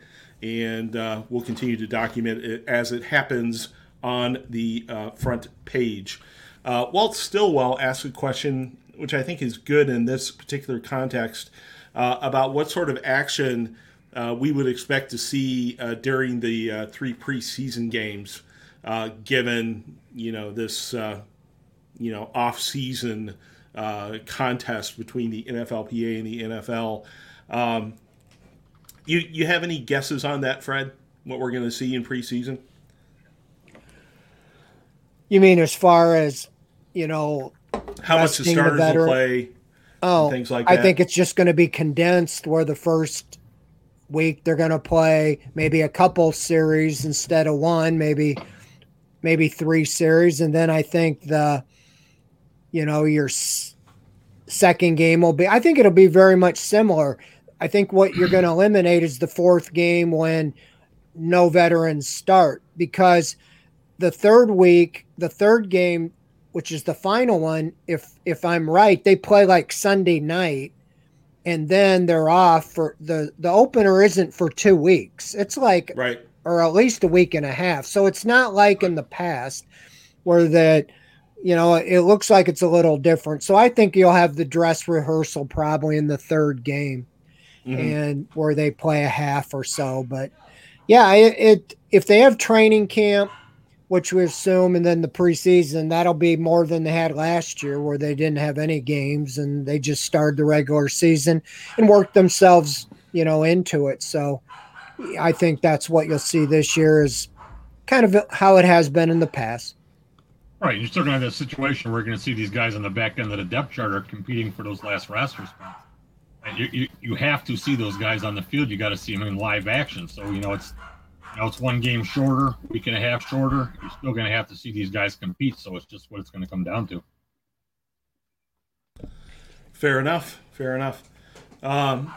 and 0.42 0.96
uh, 0.96 1.22
we'll 1.30 1.42
continue 1.42 1.76
to 1.76 1.86
document 1.86 2.44
it 2.44 2.64
as 2.66 2.92
it 2.92 3.04
happens 3.04 3.68
on 4.02 4.44
the 4.48 4.84
uh, 4.88 5.10
front 5.10 5.48
page. 5.64 6.20
Uh, 6.64 6.86
Walt 6.92 7.14
Stillwell 7.14 7.78
asked 7.78 8.04
a 8.04 8.10
question, 8.10 8.76
which 8.96 9.14
I 9.14 9.22
think 9.22 9.40
is 9.40 9.58
good 9.58 9.88
in 9.88 10.06
this 10.06 10.30
particular 10.30 10.80
context, 10.80 11.50
uh, 11.94 12.18
about 12.20 12.52
what 12.52 12.70
sort 12.70 12.90
of 12.90 12.98
action 13.04 13.76
uh, 14.14 14.34
we 14.36 14.50
would 14.50 14.66
expect 14.66 15.10
to 15.12 15.18
see 15.18 15.74
during 16.02 16.40
the 16.40 16.86
three 16.90 17.14
preseason 17.14 17.90
games 17.90 18.42
uh, 18.84 19.10
given 19.24 19.98
you 20.14 20.32
know 20.32 20.52
this 20.52 20.94
uh, 20.94 21.20
you 21.98 22.12
know 22.12 22.30
off 22.34 22.60
season 22.60 23.34
uh, 23.74 24.18
contest 24.26 24.98
between 24.98 25.30
the 25.30 25.44
NFLPA 25.44 26.18
and 26.18 26.26
the 26.26 26.42
NFL. 26.42 27.04
Um, 27.48 27.94
you 29.06 29.18
you 29.18 29.46
have 29.46 29.62
any 29.62 29.78
guesses 29.78 30.24
on 30.24 30.40
that, 30.42 30.62
Fred? 30.62 30.92
What 31.24 31.38
we're 31.38 31.50
going 31.50 31.64
to 31.64 31.70
see 31.70 31.94
in 31.94 32.04
preseason? 32.04 32.58
You 35.28 35.40
mean 35.40 35.58
as 35.58 35.74
far 35.74 36.16
as 36.16 36.48
you 36.92 37.06
know 37.06 37.52
how 38.02 38.18
much 38.18 38.38
the 38.38 38.44
starters 38.44 38.78
the 38.78 38.98
will 38.98 39.06
play? 39.06 39.48
Oh, 40.02 40.30
things 40.30 40.50
like 40.50 40.66
that. 40.66 40.78
I 40.78 40.82
think 40.82 40.98
it's 40.98 41.14
just 41.14 41.36
going 41.36 41.46
to 41.46 41.54
be 41.54 41.68
condensed 41.68 42.46
where 42.46 42.64
the 42.64 42.74
first 42.74 43.38
week 44.08 44.42
they're 44.44 44.56
going 44.56 44.70
to 44.70 44.78
play 44.78 45.38
maybe 45.54 45.82
a 45.82 45.88
couple 45.88 46.32
series 46.32 47.04
instead 47.04 47.46
of 47.46 47.56
one, 47.56 47.98
maybe 47.98 48.36
maybe 49.22 49.48
three 49.48 49.84
series, 49.84 50.40
and 50.40 50.54
then 50.54 50.70
I 50.70 50.82
think 50.82 51.22
the, 51.22 51.64
you 52.70 52.84
know, 52.86 53.04
your 53.04 53.26
s- 53.26 53.74
second 54.46 54.96
game 54.96 55.20
will 55.20 55.32
be. 55.32 55.46
I 55.46 55.60
think 55.60 55.78
it'll 55.78 55.92
be 55.92 56.06
very 56.06 56.36
much 56.36 56.56
similar. 56.56 57.18
I 57.60 57.68
think 57.68 57.92
what 57.92 58.14
you're 58.14 58.28
going 58.28 58.44
to 58.44 58.50
eliminate 58.50 59.02
is 59.02 59.18
the 59.18 59.26
fourth 59.26 59.72
game 59.72 60.10
when 60.10 60.54
no 61.14 61.48
veterans 61.48 62.08
start 62.08 62.62
because 62.76 63.36
the 63.98 64.10
third 64.10 64.50
week, 64.50 65.06
the 65.18 65.28
third 65.28 65.68
game, 65.68 66.12
which 66.52 66.72
is 66.72 66.84
the 66.84 66.94
final 66.94 67.38
one, 67.38 67.72
if 67.86 68.12
if 68.24 68.44
I'm 68.44 68.68
right, 68.68 69.02
they 69.04 69.16
play 69.16 69.44
like 69.44 69.72
Sunday 69.72 70.20
night 70.20 70.72
and 71.44 71.68
then 71.68 72.06
they're 72.06 72.28
off 72.30 72.72
for 72.72 72.96
the 73.00 73.30
the 73.38 73.50
opener 73.50 74.02
isn't 74.02 74.32
for 74.32 74.48
2 74.50 74.74
weeks. 74.76 75.34
It's 75.34 75.56
like 75.56 75.92
right 75.94 76.20
or 76.44 76.62
at 76.62 76.72
least 76.72 77.04
a 77.04 77.08
week 77.08 77.34
and 77.34 77.46
a 77.46 77.52
half. 77.52 77.86
So 77.86 78.06
it's 78.06 78.24
not 78.24 78.54
like 78.54 78.82
in 78.82 78.94
the 78.94 79.02
past 79.02 79.66
where 80.24 80.48
that 80.48 80.86
you 81.42 81.54
know 81.54 81.74
it 81.74 82.00
looks 82.00 82.30
like 82.30 82.48
it's 82.48 82.62
a 82.62 82.68
little 82.68 82.98
different. 82.98 83.42
So 83.42 83.56
I 83.56 83.68
think 83.68 83.96
you'll 83.96 84.12
have 84.12 84.36
the 84.36 84.44
dress 84.44 84.88
rehearsal 84.88 85.46
probably 85.46 85.96
in 85.96 86.06
the 86.06 86.18
third 86.18 86.62
game 86.64 87.06
mm-hmm. 87.66 87.78
and 87.78 88.28
where 88.34 88.54
they 88.54 88.70
play 88.70 89.04
a 89.04 89.08
half 89.08 89.54
or 89.54 89.64
so, 89.64 90.04
but 90.08 90.30
yeah, 90.86 91.12
it, 91.12 91.34
it 91.38 91.78
if 91.90 92.06
they 92.06 92.18
have 92.18 92.38
training 92.38 92.88
camp 92.88 93.30
which 93.90 94.12
we 94.12 94.22
assume, 94.22 94.76
and 94.76 94.86
then 94.86 95.00
the 95.00 95.08
preseason, 95.08 95.90
that'll 95.90 96.14
be 96.14 96.36
more 96.36 96.64
than 96.64 96.84
they 96.84 96.92
had 96.92 97.12
last 97.12 97.60
year, 97.60 97.80
where 97.80 97.98
they 97.98 98.14
didn't 98.14 98.38
have 98.38 98.56
any 98.56 98.78
games 98.80 99.36
and 99.36 99.66
they 99.66 99.80
just 99.80 100.04
started 100.04 100.36
the 100.36 100.44
regular 100.44 100.88
season 100.88 101.42
and 101.76 101.88
worked 101.88 102.14
themselves, 102.14 102.86
you 103.10 103.24
know, 103.24 103.42
into 103.42 103.88
it. 103.88 104.00
So 104.00 104.42
I 105.18 105.32
think 105.32 105.60
that's 105.60 105.88
what 105.88 106.06
you'll 106.06 106.18
see 106.18 106.46
this 106.46 106.76
year 106.76 107.02
is 107.02 107.28
kind 107.86 108.04
of 108.04 108.24
how 108.30 108.56
it 108.56 108.64
has 108.64 108.88
been 108.88 109.10
in 109.10 109.20
the 109.20 109.26
past. 109.26 109.76
Right, 110.60 110.78
you're 110.78 110.88
still 110.88 111.04
going 111.04 111.18
to 111.18 111.24
have 111.24 111.32
that 111.32 111.36
situation 111.36 111.90
where 111.90 112.00
you're 112.00 112.06
going 112.06 112.18
to 112.18 112.22
see 112.22 112.34
these 112.34 112.50
guys 112.50 112.74
on 112.74 112.82
the 112.82 112.90
back 112.90 113.18
end 113.18 113.32
of 113.32 113.38
the 113.38 113.44
depth 113.44 113.72
chart 113.72 113.94
are 113.94 114.02
competing 114.02 114.52
for 114.52 114.62
those 114.62 114.84
last 114.84 115.08
roster 115.08 115.46
spots. 115.46 115.84
And 116.44 116.58
you, 116.58 116.68
you, 116.72 116.88
you 117.00 117.14
have 117.14 117.44
to 117.44 117.56
see 117.56 117.76
those 117.76 117.96
guys 117.96 118.24
on 118.24 118.34
the 118.34 118.42
field. 118.42 118.68
You 118.70 118.76
got 118.76 118.90
to 118.90 118.96
see 118.96 119.16
them 119.16 119.26
in 119.26 119.36
live 119.36 119.68
action. 119.68 120.08
So 120.08 120.30
you 120.30 120.40
know 120.40 120.52
it's 120.52 120.74
you 121.34 121.40
know, 121.40 121.46
it's 121.46 121.60
one 121.60 121.80
game 121.80 122.02
shorter, 122.02 122.54
week 122.68 122.86
and 122.86 122.96
a 122.96 123.00
half 123.00 123.26
shorter. 123.26 123.72
You're 123.80 123.90
still 123.90 124.12
going 124.12 124.26
to 124.26 124.32
have 124.32 124.48
to 124.48 124.56
see 124.56 124.72
these 124.72 124.90
guys 124.90 125.14
compete. 125.14 125.58
So 125.58 125.76
it's 125.76 125.86
just 125.86 126.10
what 126.10 126.20
it's 126.20 126.30
going 126.30 126.42
to 126.42 126.48
come 126.48 126.64
down 126.64 126.88
to. 126.88 127.02
Fair 129.72 130.00
enough. 130.00 130.40
Fair 130.52 130.74
enough. 130.74 131.08
Um, 131.62 132.12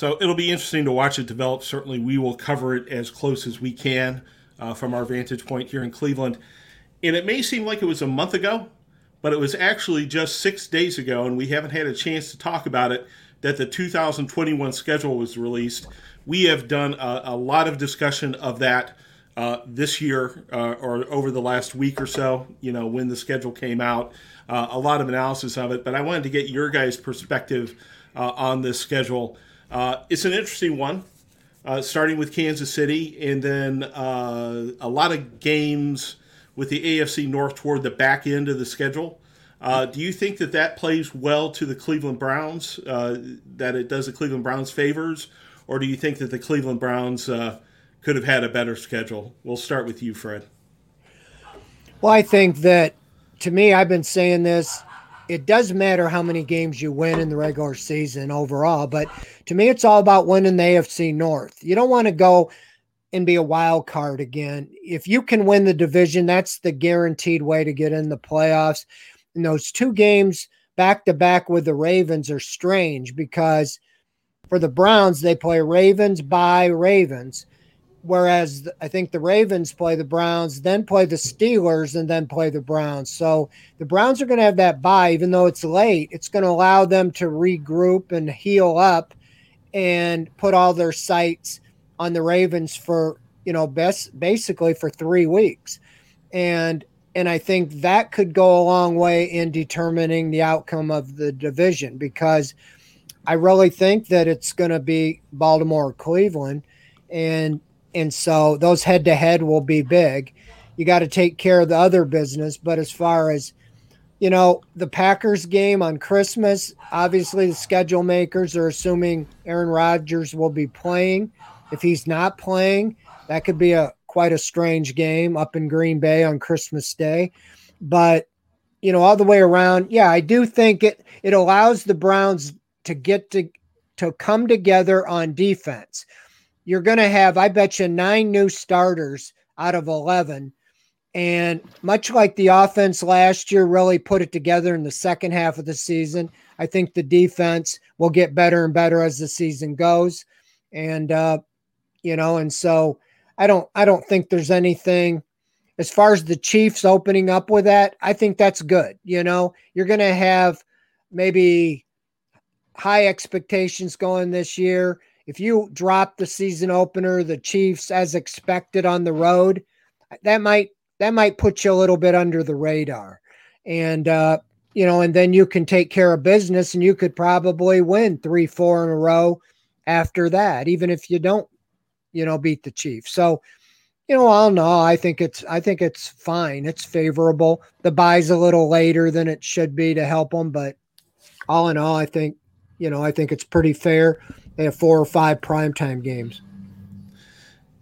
so 0.00 0.16
it'll 0.20 0.34
be 0.34 0.50
interesting 0.50 0.84
to 0.86 0.92
watch 0.92 1.18
it 1.18 1.26
develop. 1.26 1.62
Certainly, 1.62 1.98
we 2.00 2.18
will 2.18 2.34
cover 2.34 2.74
it 2.74 2.88
as 2.88 3.10
close 3.10 3.46
as 3.46 3.60
we 3.60 3.72
can 3.72 4.22
uh, 4.58 4.74
from 4.74 4.94
our 4.94 5.04
vantage 5.04 5.44
point 5.46 5.70
here 5.70 5.82
in 5.82 5.90
Cleveland. 5.90 6.38
And 7.02 7.14
it 7.14 7.26
may 7.26 7.42
seem 7.42 7.64
like 7.64 7.82
it 7.82 7.86
was 7.86 8.02
a 8.02 8.06
month 8.06 8.34
ago, 8.34 8.68
but 9.22 9.32
it 9.32 9.38
was 9.38 9.54
actually 9.54 10.06
just 10.06 10.40
six 10.40 10.66
days 10.66 10.98
ago, 10.98 11.24
and 11.24 11.36
we 11.36 11.48
haven't 11.48 11.70
had 11.70 11.86
a 11.86 11.94
chance 11.94 12.30
to 12.30 12.38
talk 12.38 12.66
about 12.66 12.92
it. 12.92 13.06
That 13.42 13.56
the 13.56 13.64
2021 13.64 14.72
schedule 14.72 15.16
was 15.16 15.38
released 15.38 15.86
we 16.26 16.44
have 16.44 16.68
done 16.68 16.94
a, 16.94 17.22
a 17.24 17.36
lot 17.36 17.68
of 17.68 17.78
discussion 17.78 18.34
of 18.36 18.58
that 18.58 18.96
uh, 19.36 19.58
this 19.66 20.00
year 20.00 20.44
uh, 20.52 20.74
or 20.80 21.10
over 21.12 21.30
the 21.30 21.40
last 21.40 21.74
week 21.74 22.00
or 22.00 22.06
so, 22.06 22.46
you 22.60 22.72
know, 22.72 22.86
when 22.86 23.08
the 23.08 23.16
schedule 23.16 23.52
came 23.52 23.80
out, 23.80 24.12
uh, 24.48 24.66
a 24.70 24.78
lot 24.78 25.00
of 25.00 25.08
analysis 25.08 25.56
of 25.56 25.72
it. 25.72 25.84
But 25.84 25.94
I 25.94 26.00
wanted 26.02 26.24
to 26.24 26.30
get 26.30 26.50
your 26.50 26.68
guys' 26.68 26.96
perspective 26.96 27.74
uh, 28.14 28.30
on 28.30 28.62
this 28.62 28.78
schedule. 28.78 29.36
Uh, 29.70 30.02
it's 30.10 30.24
an 30.24 30.32
interesting 30.32 30.76
one, 30.76 31.04
uh, 31.64 31.80
starting 31.80 32.16
with 32.16 32.32
Kansas 32.32 32.72
City, 32.72 33.16
and 33.20 33.42
then 33.42 33.84
a 33.84 34.88
lot 34.88 35.12
of 35.12 35.40
games 35.40 36.16
with 36.56 36.68
the 36.68 36.98
AFC 36.98 37.28
North 37.28 37.54
toward 37.54 37.82
the 37.82 37.90
back 37.90 38.26
end 38.26 38.48
of 38.48 38.58
the 38.58 38.66
schedule. 38.66 39.20
do 39.62 40.00
you 40.00 40.12
think 40.12 40.38
that 40.38 40.52
that 40.52 40.76
plays 40.76 41.14
well 41.14 41.50
to 41.52 41.64
the 41.64 41.74
Cleveland 41.74 42.18
Browns? 42.18 42.80
that 42.84 43.74
it 43.74 43.88
does 43.88 44.06
the 44.06 44.12
Cleveland 44.12 44.42
Browns 44.42 44.70
favors, 44.70 45.28
or 45.66 45.78
do 45.78 45.86
you 45.86 45.96
think 45.96 46.18
that 46.18 46.32
the 46.32 46.38
Cleveland 46.38 46.80
Browns 46.80 47.28
uh, 47.28 47.60
could 48.02 48.16
have 48.16 48.24
had 48.24 48.42
a 48.42 48.48
better 48.48 48.74
schedule? 48.74 49.34
We'll 49.44 49.56
start 49.56 49.86
with 49.86 50.02
you, 50.02 50.14
Fred. 50.14 50.46
Well, 52.00 52.12
I 52.12 52.22
think 52.22 52.56
that 52.58 52.94
to 53.40 53.50
me, 53.50 53.72
I've 53.72 53.88
been 53.88 54.02
saying 54.02 54.42
this. 54.42 54.82
It 55.30 55.46
does 55.46 55.72
matter 55.72 56.08
how 56.08 56.24
many 56.24 56.42
games 56.42 56.82
you 56.82 56.90
win 56.90 57.20
in 57.20 57.28
the 57.28 57.36
regular 57.36 57.76
season 57.76 58.32
overall, 58.32 58.88
but 58.88 59.06
to 59.46 59.54
me, 59.54 59.68
it's 59.68 59.84
all 59.84 60.00
about 60.00 60.26
winning 60.26 60.56
the 60.56 60.64
AFC 60.64 61.14
North. 61.14 61.62
You 61.62 61.76
don't 61.76 61.88
want 61.88 62.08
to 62.08 62.12
go 62.12 62.50
and 63.12 63.24
be 63.24 63.36
a 63.36 63.42
wild 63.42 63.86
card 63.86 64.20
again. 64.20 64.68
If 64.82 65.06
you 65.06 65.22
can 65.22 65.46
win 65.46 65.64
the 65.64 65.72
division, 65.72 66.26
that's 66.26 66.58
the 66.58 66.72
guaranteed 66.72 67.42
way 67.42 67.62
to 67.62 67.72
get 67.72 67.92
in 67.92 68.08
the 68.08 68.18
playoffs. 68.18 68.86
And 69.36 69.44
those 69.44 69.70
two 69.70 69.92
games 69.92 70.48
back 70.76 71.04
to 71.04 71.14
back 71.14 71.48
with 71.48 71.64
the 71.64 71.76
Ravens 71.76 72.28
are 72.28 72.40
strange 72.40 73.14
because 73.14 73.78
for 74.48 74.58
the 74.58 74.68
Browns, 74.68 75.20
they 75.20 75.36
play 75.36 75.60
Ravens 75.60 76.22
bye 76.22 76.66
Ravens. 76.66 77.46
Whereas 78.02 78.68
I 78.80 78.88
think 78.88 79.10
the 79.10 79.20
Ravens 79.20 79.72
play 79.72 79.94
the 79.94 80.04
Browns, 80.04 80.62
then 80.62 80.84
play 80.84 81.04
the 81.04 81.16
Steelers, 81.16 81.98
and 81.98 82.08
then 82.08 82.26
play 82.26 82.50
the 82.50 82.60
Browns. 82.60 83.10
So 83.10 83.50
the 83.78 83.84
Browns 83.84 84.22
are 84.22 84.26
going 84.26 84.38
to 84.38 84.44
have 84.44 84.56
that 84.56 84.80
bye, 84.80 85.12
even 85.12 85.30
though 85.30 85.46
it's 85.46 85.64
late. 85.64 86.08
It's 86.10 86.28
going 86.28 86.42
to 86.42 86.48
allow 86.48 86.84
them 86.84 87.10
to 87.12 87.26
regroup 87.26 88.12
and 88.12 88.30
heal 88.30 88.78
up 88.78 89.14
and 89.74 90.34
put 90.36 90.54
all 90.54 90.72
their 90.72 90.92
sights 90.92 91.60
on 91.98 92.12
the 92.12 92.22
Ravens 92.22 92.74
for, 92.74 93.20
you 93.44 93.52
know, 93.52 93.66
best 93.66 94.18
basically 94.18 94.74
for 94.74 94.90
three 94.90 95.26
weeks. 95.26 95.80
And 96.32 96.84
and 97.14 97.28
I 97.28 97.38
think 97.38 97.72
that 97.80 98.12
could 98.12 98.32
go 98.32 98.60
a 98.60 98.62
long 98.62 98.94
way 98.94 99.24
in 99.24 99.50
determining 99.50 100.30
the 100.30 100.42
outcome 100.42 100.90
of 100.90 101.16
the 101.16 101.32
division 101.32 101.98
because– 101.98 102.54
I 103.26 103.34
really 103.34 103.70
think 103.70 104.08
that 104.08 104.28
it's 104.28 104.52
going 104.52 104.70
to 104.70 104.80
be 104.80 105.20
Baltimore 105.32 105.88
or 105.88 105.92
Cleveland 105.92 106.62
and 107.10 107.60
and 107.94 108.12
so 108.12 108.56
those 108.56 108.82
head 108.82 109.04
to 109.06 109.14
head 109.14 109.42
will 109.42 109.60
be 109.60 109.82
big. 109.82 110.34
You 110.76 110.84
got 110.84 111.00
to 111.00 111.08
take 111.08 111.38
care 111.38 111.60
of 111.60 111.68
the 111.68 111.76
other 111.76 112.04
business, 112.04 112.56
but 112.56 112.78
as 112.78 112.90
far 112.90 113.30
as 113.30 113.52
you 114.20 114.28
know, 114.28 114.60
the 114.76 114.86
Packers 114.86 115.46
game 115.46 115.82
on 115.82 115.96
Christmas, 115.96 116.74
obviously 116.92 117.46
the 117.46 117.54
schedule 117.54 118.02
makers 118.02 118.54
are 118.54 118.68
assuming 118.68 119.26
Aaron 119.46 119.70
Rodgers 119.70 120.34
will 120.34 120.50
be 120.50 120.66
playing. 120.66 121.32
If 121.72 121.80
he's 121.80 122.06
not 122.06 122.36
playing, 122.36 122.96
that 123.28 123.44
could 123.44 123.56
be 123.56 123.72
a 123.72 123.94
quite 124.06 124.32
a 124.32 124.38
strange 124.38 124.94
game 124.94 125.36
up 125.36 125.56
in 125.56 125.68
Green 125.68 126.00
Bay 126.00 126.22
on 126.24 126.38
Christmas 126.38 126.92
Day. 126.94 127.32
But 127.80 128.28
you 128.82 128.92
know, 128.92 129.02
all 129.02 129.16
the 129.16 129.24
way 129.24 129.38
around, 129.38 129.90
yeah, 129.90 130.10
I 130.10 130.20
do 130.20 130.44
think 130.46 130.82
it 130.82 131.04
it 131.22 131.32
allows 131.32 131.84
the 131.84 131.94
Browns 131.94 132.52
to 132.84 132.94
get 132.94 133.30
to 133.30 133.48
to 133.96 134.12
come 134.12 134.46
together 134.46 135.06
on 135.06 135.34
defense. 135.34 136.04
You're 136.70 136.80
going 136.80 136.98
to 136.98 137.08
have, 137.08 137.36
I 137.36 137.48
bet 137.48 137.80
you, 137.80 137.88
nine 137.88 138.30
new 138.30 138.48
starters 138.48 139.32
out 139.58 139.74
of 139.74 139.88
11. 139.88 140.52
And 141.16 141.60
much 141.82 142.12
like 142.12 142.36
the 142.36 142.46
offense 142.46 143.02
last 143.02 143.50
year 143.50 143.66
really 143.66 143.98
put 143.98 144.22
it 144.22 144.30
together 144.30 144.72
in 144.76 144.84
the 144.84 144.92
second 144.92 145.32
half 145.32 145.58
of 145.58 145.64
the 145.64 145.74
season, 145.74 146.30
I 146.60 146.66
think 146.66 146.94
the 146.94 147.02
defense 147.02 147.80
will 147.98 148.08
get 148.08 148.36
better 148.36 148.64
and 148.64 148.72
better 148.72 149.02
as 149.02 149.18
the 149.18 149.26
season 149.26 149.74
goes. 149.74 150.24
And, 150.70 151.10
uh, 151.10 151.38
you 152.04 152.14
know, 152.14 152.36
and 152.36 152.52
so 152.52 153.00
I 153.36 153.48
don't, 153.48 153.68
I 153.74 153.84
don't 153.84 154.04
think 154.04 154.28
there's 154.28 154.52
anything 154.52 155.24
as 155.76 155.90
far 155.90 156.12
as 156.12 156.22
the 156.22 156.36
Chiefs 156.36 156.84
opening 156.84 157.30
up 157.30 157.50
with 157.50 157.64
that. 157.64 157.96
I 158.00 158.12
think 158.12 158.38
that's 158.38 158.62
good. 158.62 158.96
You 159.02 159.24
know, 159.24 159.54
you're 159.74 159.86
going 159.86 159.98
to 159.98 160.14
have 160.14 160.62
maybe 161.10 161.84
high 162.76 163.08
expectations 163.08 163.96
going 163.96 164.30
this 164.30 164.56
year. 164.56 165.00
If 165.30 165.38
you 165.38 165.70
drop 165.72 166.16
the 166.16 166.26
season 166.26 166.72
opener, 166.72 167.22
the 167.22 167.38
Chiefs 167.38 167.92
as 167.92 168.16
expected 168.16 168.84
on 168.84 169.04
the 169.04 169.12
road, 169.12 169.62
that 170.24 170.40
might 170.40 170.70
that 170.98 171.14
might 171.14 171.38
put 171.38 171.62
you 171.62 171.72
a 171.72 171.74
little 171.74 171.96
bit 171.96 172.16
under 172.16 172.42
the 172.42 172.56
radar. 172.56 173.20
And 173.64 174.08
uh, 174.08 174.38
you 174.74 174.84
know, 174.84 175.02
and 175.02 175.14
then 175.14 175.32
you 175.32 175.46
can 175.46 175.64
take 175.64 175.88
care 175.88 176.12
of 176.12 176.24
business 176.24 176.74
and 176.74 176.82
you 176.82 176.96
could 176.96 177.14
probably 177.14 177.80
win 177.80 178.18
three, 178.18 178.48
four 178.48 178.82
in 178.82 178.90
a 178.90 178.96
row 178.96 179.40
after 179.86 180.28
that, 180.30 180.66
even 180.66 180.90
if 180.90 181.08
you 181.08 181.20
don't, 181.20 181.48
you 182.10 182.24
know, 182.24 182.36
beat 182.36 182.64
the 182.64 182.72
Chiefs. 182.72 183.12
So, 183.12 183.40
you 184.08 184.16
know, 184.16 184.26
all 184.26 184.48
in 184.48 184.58
all, 184.58 184.82
I 184.82 184.96
think 184.96 185.20
it's 185.20 185.44
I 185.44 185.60
think 185.60 185.80
it's 185.80 186.08
fine. 186.08 186.66
It's 186.66 186.84
favorable. 186.84 187.62
The 187.82 187.92
bye's 187.92 188.30
a 188.30 188.36
little 188.36 188.68
later 188.68 189.12
than 189.12 189.28
it 189.28 189.44
should 189.44 189.76
be 189.76 189.94
to 189.94 190.04
help 190.04 190.32
them, 190.32 190.50
but 190.50 190.74
all 191.48 191.68
in 191.68 191.76
all, 191.76 191.94
I 191.94 192.06
think 192.06 192.34
you 192.78 192.90
know, 192.90 193.04
I 193.04 193.12
think 193.12 193.30
it's 193.30 193.44
pretty 193.44 193.74
fair. 193.74 194.20
They 194.56 194.64
have 194.64 194.76
four 194.76 194.98
or 194.98 195.04
five 195.04 195.40
primetime 195.40 196.02
games. 196.02 196.42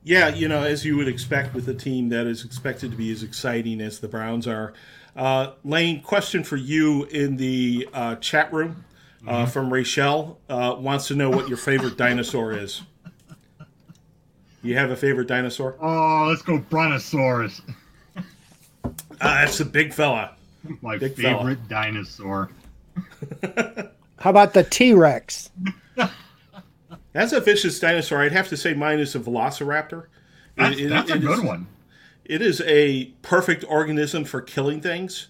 Yeah, 0.05 0.29
you 0.29 0.49
know, 0.49 0.63
as 0.63 0.85
you 0.85 0.97
would 0.97 1.09
expect 1.09 1.55
with 1.55 1.69
a 1.69 1.75
team 1.75 2.09
that 2.09 2.27
is 2.27 2.45
expected 2.45 2.93
to 2.93 2.97
be 2.97 3.13
as 3.13 3.23
exciting 3.23 3.81
as 3.81 3.99
the 3.99 4.09
Browns 4.09 4.47
are. 4.47 4.73
Uh, 5.15 5.53
Lane, 5.65 6.01
question 6.01 6.45
for 6.45 6.57
you 6.57 7.05
in 7.05 7.37
the 7.37 7.89
uh, 7.93 8.15
chat 8.17 8.53
room 8.53 8.85
uh, 9.27 9.43
mm-hmm. 9.43 9.51
from 9.51 9.73
Rachel 9.73 10.41
uh, 10.49 10.77
wants 10.79 11.09
to 11.09 11.15
know 11.15 11.29
what 11.29 11.49
your 11.49 11.59
favorite 11.59 11.97
dinosaur 11.99 12.53
is. 12.53 12.83
You 14.63 14.77
have 14.77 14.91
a 14.91 14.97
favorite 14.97 15.29
dinosaur? 15.29 15.77
Oh, 15.81 16.27
let's 16.29 16.43
go 16.43 16.59
Brontosaurus. 16.59 17.61
Uh, 19.21 19.45
that's 19.45 19.59
a 19.59 19.65
big 19.65 19.93
fella. 19.93 20.37
My 20.81 20.97
big 20.97 21.17
favorite 21.17 21.57
fella. 21.57 21.69
dinosaur. 21.69 22.51
How 24.21 24.31
about 24.31 24.55
the 24.55 24.63
T 24.63 24.95
Rex? 24.95 25.51
That's 27.13 27.33
a 27.33 27.41
vicious 27.41 27.79
dinosaur. 27.81 28.21
I'd 28.21 28.33
have 28.33 28.49
to 28.49 28.57
say 28.57 28.75
mine 28.75 28.99
is 28.99 29.15
a 29.15 29.21
velociraptor. 29.21 30.07
That's, 30.57 30.79
it, 30.79 30.89
that's 30.89 31.11
it, 31.11 31.17
a 31.17 31.19
good 31.19 31.39
is, 31.39 31.45
one. 31.45 31.67
It 32.25 32.43
is 32.43 32.61
a 32.63 33.07
perfect 33.23 33.65
organism 33.69 34.25
for 34.25 34.41
killing 34.41 34.81
things. 34.81 35.29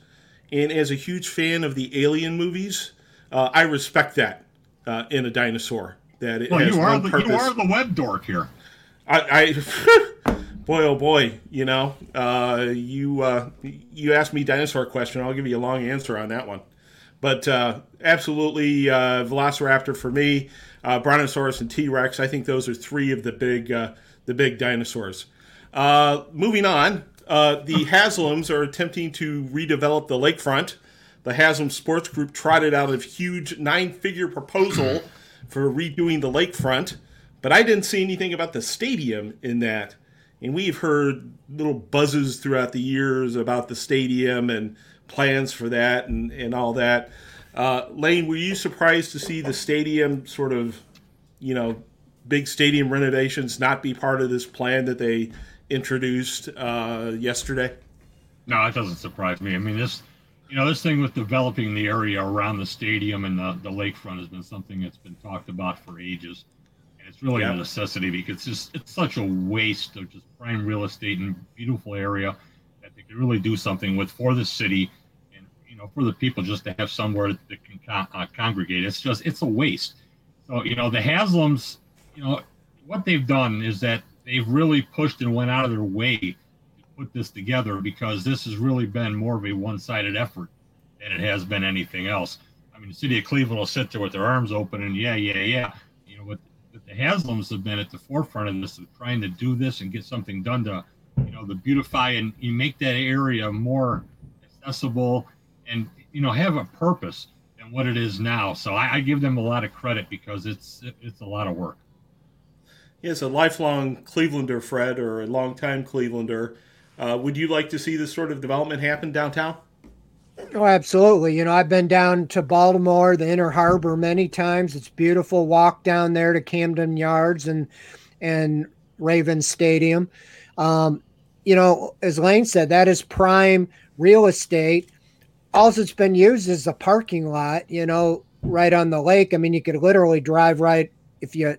And 0.51 0.73
as 0.73 0.91
a 0.91 0.95
huge 0.95 1.29
fan 1.29 1.63
of 1.63 1.75
the 1.75 2.03
Alien 2.03 2.37
movies, 2.37 2.93
uh, 3.31 3.51
I 3.53 3.63
respect 3.63 4.17
that 4.17 4.45
uh, 4.87 5.05
in 5.11 5.27
a 5.27 5.31
dinosaur. 5.31 5.97
That 6.21 6.43
it 6.43 6.51
well, 6.51 6.61
has 6.61 6.75
you 6.75 6.81
are 6.81 6.91
one 6.91 7.03
the, 7.03 7.11
purpose. 7.11 7.29
you 7.29 7.35
are 7.35 7.55
the 7.55 7.67
web 7.71 7.95
dork 7.95 8.25
here. 8.25 8.49
I, 9.07 9.55
I 10.27 10.35
boy, 10.65 10.83
oh 10.83 10.97
boy, 10.97 11.39
you 11.51 11.65
know, 11.65 11.95
uh, 12.15 12.67
you 12.73 13.23
uh, 13.23 13.51
you 13.63 14.15
asked 14.15 14.33
me 14.33 14.43
dinosaur 14.43 14.87
question. 14.87 15.23
I'll 15.23 15.35
give 15.35 15.47
you 15.47 15.57
a 15.57 15.61
long 15.61 15.89
answer 15.89 16.19
on 16.19 16.31
that 16.31 16.49
one. 16.49 16.61
But 17.21 17.47
uh, 17.47 17.81
absolutely, 18.03 18.91
uh, 18.91 19.25
Velociraptor 19.25 19.97
for 19.97 20.11
me, 20.11 20.51
uh, 20.85 20.99
Brontosaurus 20.99 21.61
and 21.61 21.71
T 21.71 21.89
Rex. 21.89 22.21
I 22.21 22.27
think 22.27 22.47
those 22.47 22.69
are 22.69 22.75
three 22.75 23.11
of 23.13 23.23
the 23.23 23.33
big 23.33 23.71
uh, 23.71 23.95
the 24.27 24.35
big 24.35 24.59
dinosaurs. 24.59 25.27
Uh, 25.73 26.25
moving 26.33 26.65
on, 26.65 27.05
uh, 27.27 27.57
the 27.57 27.85
Haslams 27.87 28.51
are 28.51 28.63
attempting 28.63 29.13
to 29.13 29.45
redevelop 29.45 30.09
the 30.09 30.17
lakefront. 30.17 30.77
The 31.25 31.35
Haslam 31.35 31.71
Sports 31.71 32.09
Group 32.09 32.33
trotted 32.33 32.73
out 32.73 32.91
a 32.91 32.97
huge 32.97 33.59
nine-figure 33.59 34.29
proposal 34.29 35.03
for 35.49 35.71
redoing 35.71 36.21
the 36.21 36.31
lakefront, 36.31 36.97
but 37.43 37.53
I 37.53 37.63
didn't 37.63 37.85
see 37.85 38.03
anything 38.03 38.33
about 38.33 38.53
the 38.53 38.63
stadium 38.63 39.35
in 39.43 39.59
that. 39.59 39.97
And 40.41 40.55
we've 40.55 40.79
heard 40.79 41.33
little 41.51 41.75
buzzes 41.75 42.39
throughout 42.39 42.73
the 42.73 42.81
years 42.81 43.37
about 43.37 43.69
the 43.69 43.75
stadium 43.75 44.49
and 44.49 44.77
plans 45.09 45.53
for 45.53 45.69
that 45.69 46.09
and, 46.09 46.31
and 46.31 46.55
all 46.55 46.75
that. 46.75 47.11
Uh, 47.59 47.87
Lane, 47.91 48.29
were 48.29 48.37
you 48.37 48.55
surprised 48.55 49.11
to 49.11 49.19
see 49.19 49.41
the 49.41 49.53
stadium 49.53 50.25
sort 50.29 50.53
of, 50.53 50.81
you 51.41 51.55
know, 51.55 51.83
big 52.29 52.47
stadium 52.47 52.89
renovations 52.89 53.59
not 53.59 53.83
be 53.83 53.93
part 53.93 54.21
of 54.21 54.31
this 54.31 54.47
plan 54.47 54.85
that 54.85 54.99
they 54.99 55.33
introduced 55.69 56.49
uh, 56.57 57.11
yesterday? 57.19 57.75
No, 58.47 58.65
it 58.67 58.75
doesn't 58.75 58.97
surprise 58.97 59.41
me. 59.41 59.57
I 59.57 59.59
mean, 59.59 59.77
this, 59.77 60.05
you 60.49 60.55
know, 60.55 60.69
this 60.69 60.83
thing 60.83 61.03
with 61.03 61.15
developing 61.15 61.75
the 61.75 61.89
area 61.89 62.23
around 62.23 62.59
the 62.59 62.67
stadium 62.67 63.25
and 63.25 63.37
the, 63.37 63.59
the 63.65 63.71
lakefront 63.71 64.19
has 64.21 64.29
been 64.29 64.45
something 64.45 64.81
that's 64.81 64.97
been 64.97 65.17
talked 65.17 65.49
about 65.49 65.81
for 65.81 65.99
ages. 65.99 66.45
And 67.01 67.09
it's 67.09 67.25
really 67.25 67.43
Yeah. 67.43 67.55
a 67.55 67.57
necessity 67.57 68.09
because 68.09 68.37
it's 68.37 68.45
just, 68.45 68.77
it's 68.77 68.93
such 68.93 69.17
a 69.17 69.25
waste 69.25 69.97
of 69.97 70.09
just 70.11 70.25
prime 70.39 70.65
real 70.65 70.85
estate 70.85 71.19
and 71.19 71.35
beautiful 71.57 71.97
area 71.97 72.37
that 72.83 72.95
they 72.95 73.03
could 73.03 73.17
really 73.17 73.41
do 73.41 73.57
something 73.57 73.97
with 73.97 74.13
for 74.13 74.37
the 74.37 74.45
city 74.45 74.93
know, 75.79 75.91
for 75.95 76.05
the 76.05 76.13
people 76.13 76.43
just 76.43 76.65
to 76.65 76.75
have 76.79 76.91
somewhere 76.91 77.33
that 77.33 77.65
can 77.65 77.81
con- 77.87 78.09
uh, 78.13 78.27
congregate. 78.37 78.85
It's 78.85 79.01
just, 79.01 79.25
it's 79.25 79.43
a 79.43 79.47
waste. 79.47 79.95
So, 80.47 80.65
you 80.65 80.77
know, 80.77 80.91
the 80.91 80.99
Haslams, 80.99 81.79
you 82.15 82.25
know, 82.25 82.41
what 82.87 83.05
they've 83.05 83.27
done 83.27 83.63
is 83.63 83.81
that 83.81 84.03
they've 84.25 84.47
really 84.49 84.83
pushed 84.83 85.21
and 85.21 85.35
went 85.35 85.51
out 85.51 85.65
of 85.65 85.71
their 85.71 85.83
way 85.83 86.17
to 86.17 86.35
put 86.97 87.13
this 87.13 87.31
together 87.31 87.77
because 87.77 88.25
this 88.25 88.45
has 88.45 88.57
really 88.57 88.87
been 88.87 89.15
more 89.15 89.37
of 89.37 89.47
a 89.47 89.53
one-sided 89.53 90.17
effort 90.17 90.49
than 91.01 91.13
it 91.13 91.21
has 91.21 91.45
been 91.45 91.65
anything 91.65 92.09
else. 92.09 92.39
I 92.75 92.79
mean, 92.79 92.89
the 92.89 92.95
city 92.95 93.19
of 93.19 93.25
Cleveland 93.25 93.59
will 93.59 93.67
sit 93.67 93.91
there 93.91 94.01
with 94.01 94.13
their 94.13 94.27
arms 94.27 94.53
open 94.53 94.83
and 94.83 94.97
yeah, 94.97 95.15
yeah, 95.17 95.39
yeah. 95.39 95.73
You 96.07 96.19
know, 96.19 96.25
but, 96.25 96.39
but 96.73 96.87
the 96.87 96.93
Haslams 96.93 97.51
have 97.51 97.63
been 97.63 97.79
at 97.79 97.91
the 97.91 97.99
forefront 97.99 98.49
of 98.49 98.61
this, 98.61 98.79
of 98.79 98.87
trying 98.97 99.21
to 99.21 99.29
do 99.29 99.55
this 99.55 99.81
and 99.81 99.93
get 99.93 100.05
something 100.05 100.43
done 100.43 100.65
to, 100.65 100.85
you 101.25 101.33
know, 101.33 101.45
to 101.45 101.55
beautify 101.55 102.11
and 102.11 102.33
you 102.39 102.53
make 102.53 102.79
that 102.79 102.95
area 102.95 103.51
more 103.53 104.05
accessible 104.43 105.27
and 105.69 105.89
you 106.13 106.21
know 106.21 106.31
have 106.31 106.57
a 106.57 106.65
purpose 106.65 107.29
than 107.59 107.71
what 107.73 107.87
it 107.87 107.97
is 107.97 108.21
now. 108.21 108.53
So 108.53 108.75
I, 108.75 108.95
I 108.95 109.01
give 109.01 109.21
them 109.21 109.37
a 109.37 109.43
lot 109.43 109.65
of 109.65 109.73
credit 109.73 110.09
because 110.09 110.47
it's 110.47 110.83
it's 111.01 111.21
a 111.21 111.27
lot 111.27 111.47
of 111.47 111.57
work. 111.57 111.79
He 113.03 113.09
is 113.09 113.23
a 113.23 113.29
lifelong 113.29 113.97
Clevelander, 114.05 114.63
Fred, 114.63 114.99
or 114.99 115.23
a 115.23 115.27
longtime 115.27 115.85
Clevelander. 115.85 116.57
Uh, 116.99 117.17
would 117.21 117.37
you 117.37 117.47
like 117.47 117.69
to 117.71 117.79
see 117.79 117.97
this 117.97 118.13
sort 118.13 118.33
of 118.33 118.41
development 118.41 118.83
happen 118.83 119.13
downtown? 119.13 119.57
Oh, 120.55 120.65
absolutely. 120.65 121.37
You 121.37 121.45
know, 121.45 121.53
I've 121.53 121.69
been 121.69 121.89
down 121.89 122.27
to 122.29 122.43
Baltimore, 122.43 123.17
the 123.17 123.29
Inner 123.29 123.51
Harbor, 123.51 123.97
many 123.97 124.29
times. 124.29 124.75
It's 124.75 124.89
beautiful. 124.89 125.47
Walk 125.47 125.83
down 125.83 126.13
there 126.13 126.33
to 126.33 126.41
Camden 126.41 126.97
Yards 126.97 127.47
and 127.47 127.69
and 128.21 128.67
Raven 128.99 129.43
Stadium. 129.43 130.09
Um, 130.57 131.03
you 131.45 131.55
know, 131.55 131.95
as 132.03 132.19
Lane 132.19 132.45
said, 132.45 132.69
that 132.69 132.89
is 132.89 133.03
prime 133.03 133.69
real 133.97 134.27
estate. 134.27 134.91
All 135.59 135.71
it's 135.71 135.93
been 135.93 136.15
used 136.15 136.49
is 136.49 136.69
a 136.69 136.73
parking 136.73 137.29
lot. 137.33 137.69
You 137.69 137.85
know, 137.85 138.25
right 138.43 138.73
on 138.73 138.91
the 138.91 139.03
lake. 139.03 139.35
I 139.35 139.39
mean, 139.39 139.53
you 139.53 139.61
could 139.61 139.75
literally 139.75 140.21
drive 140.21 140.61
right 140.61 140.93
if 141.21 141.35
you 141.35 141.57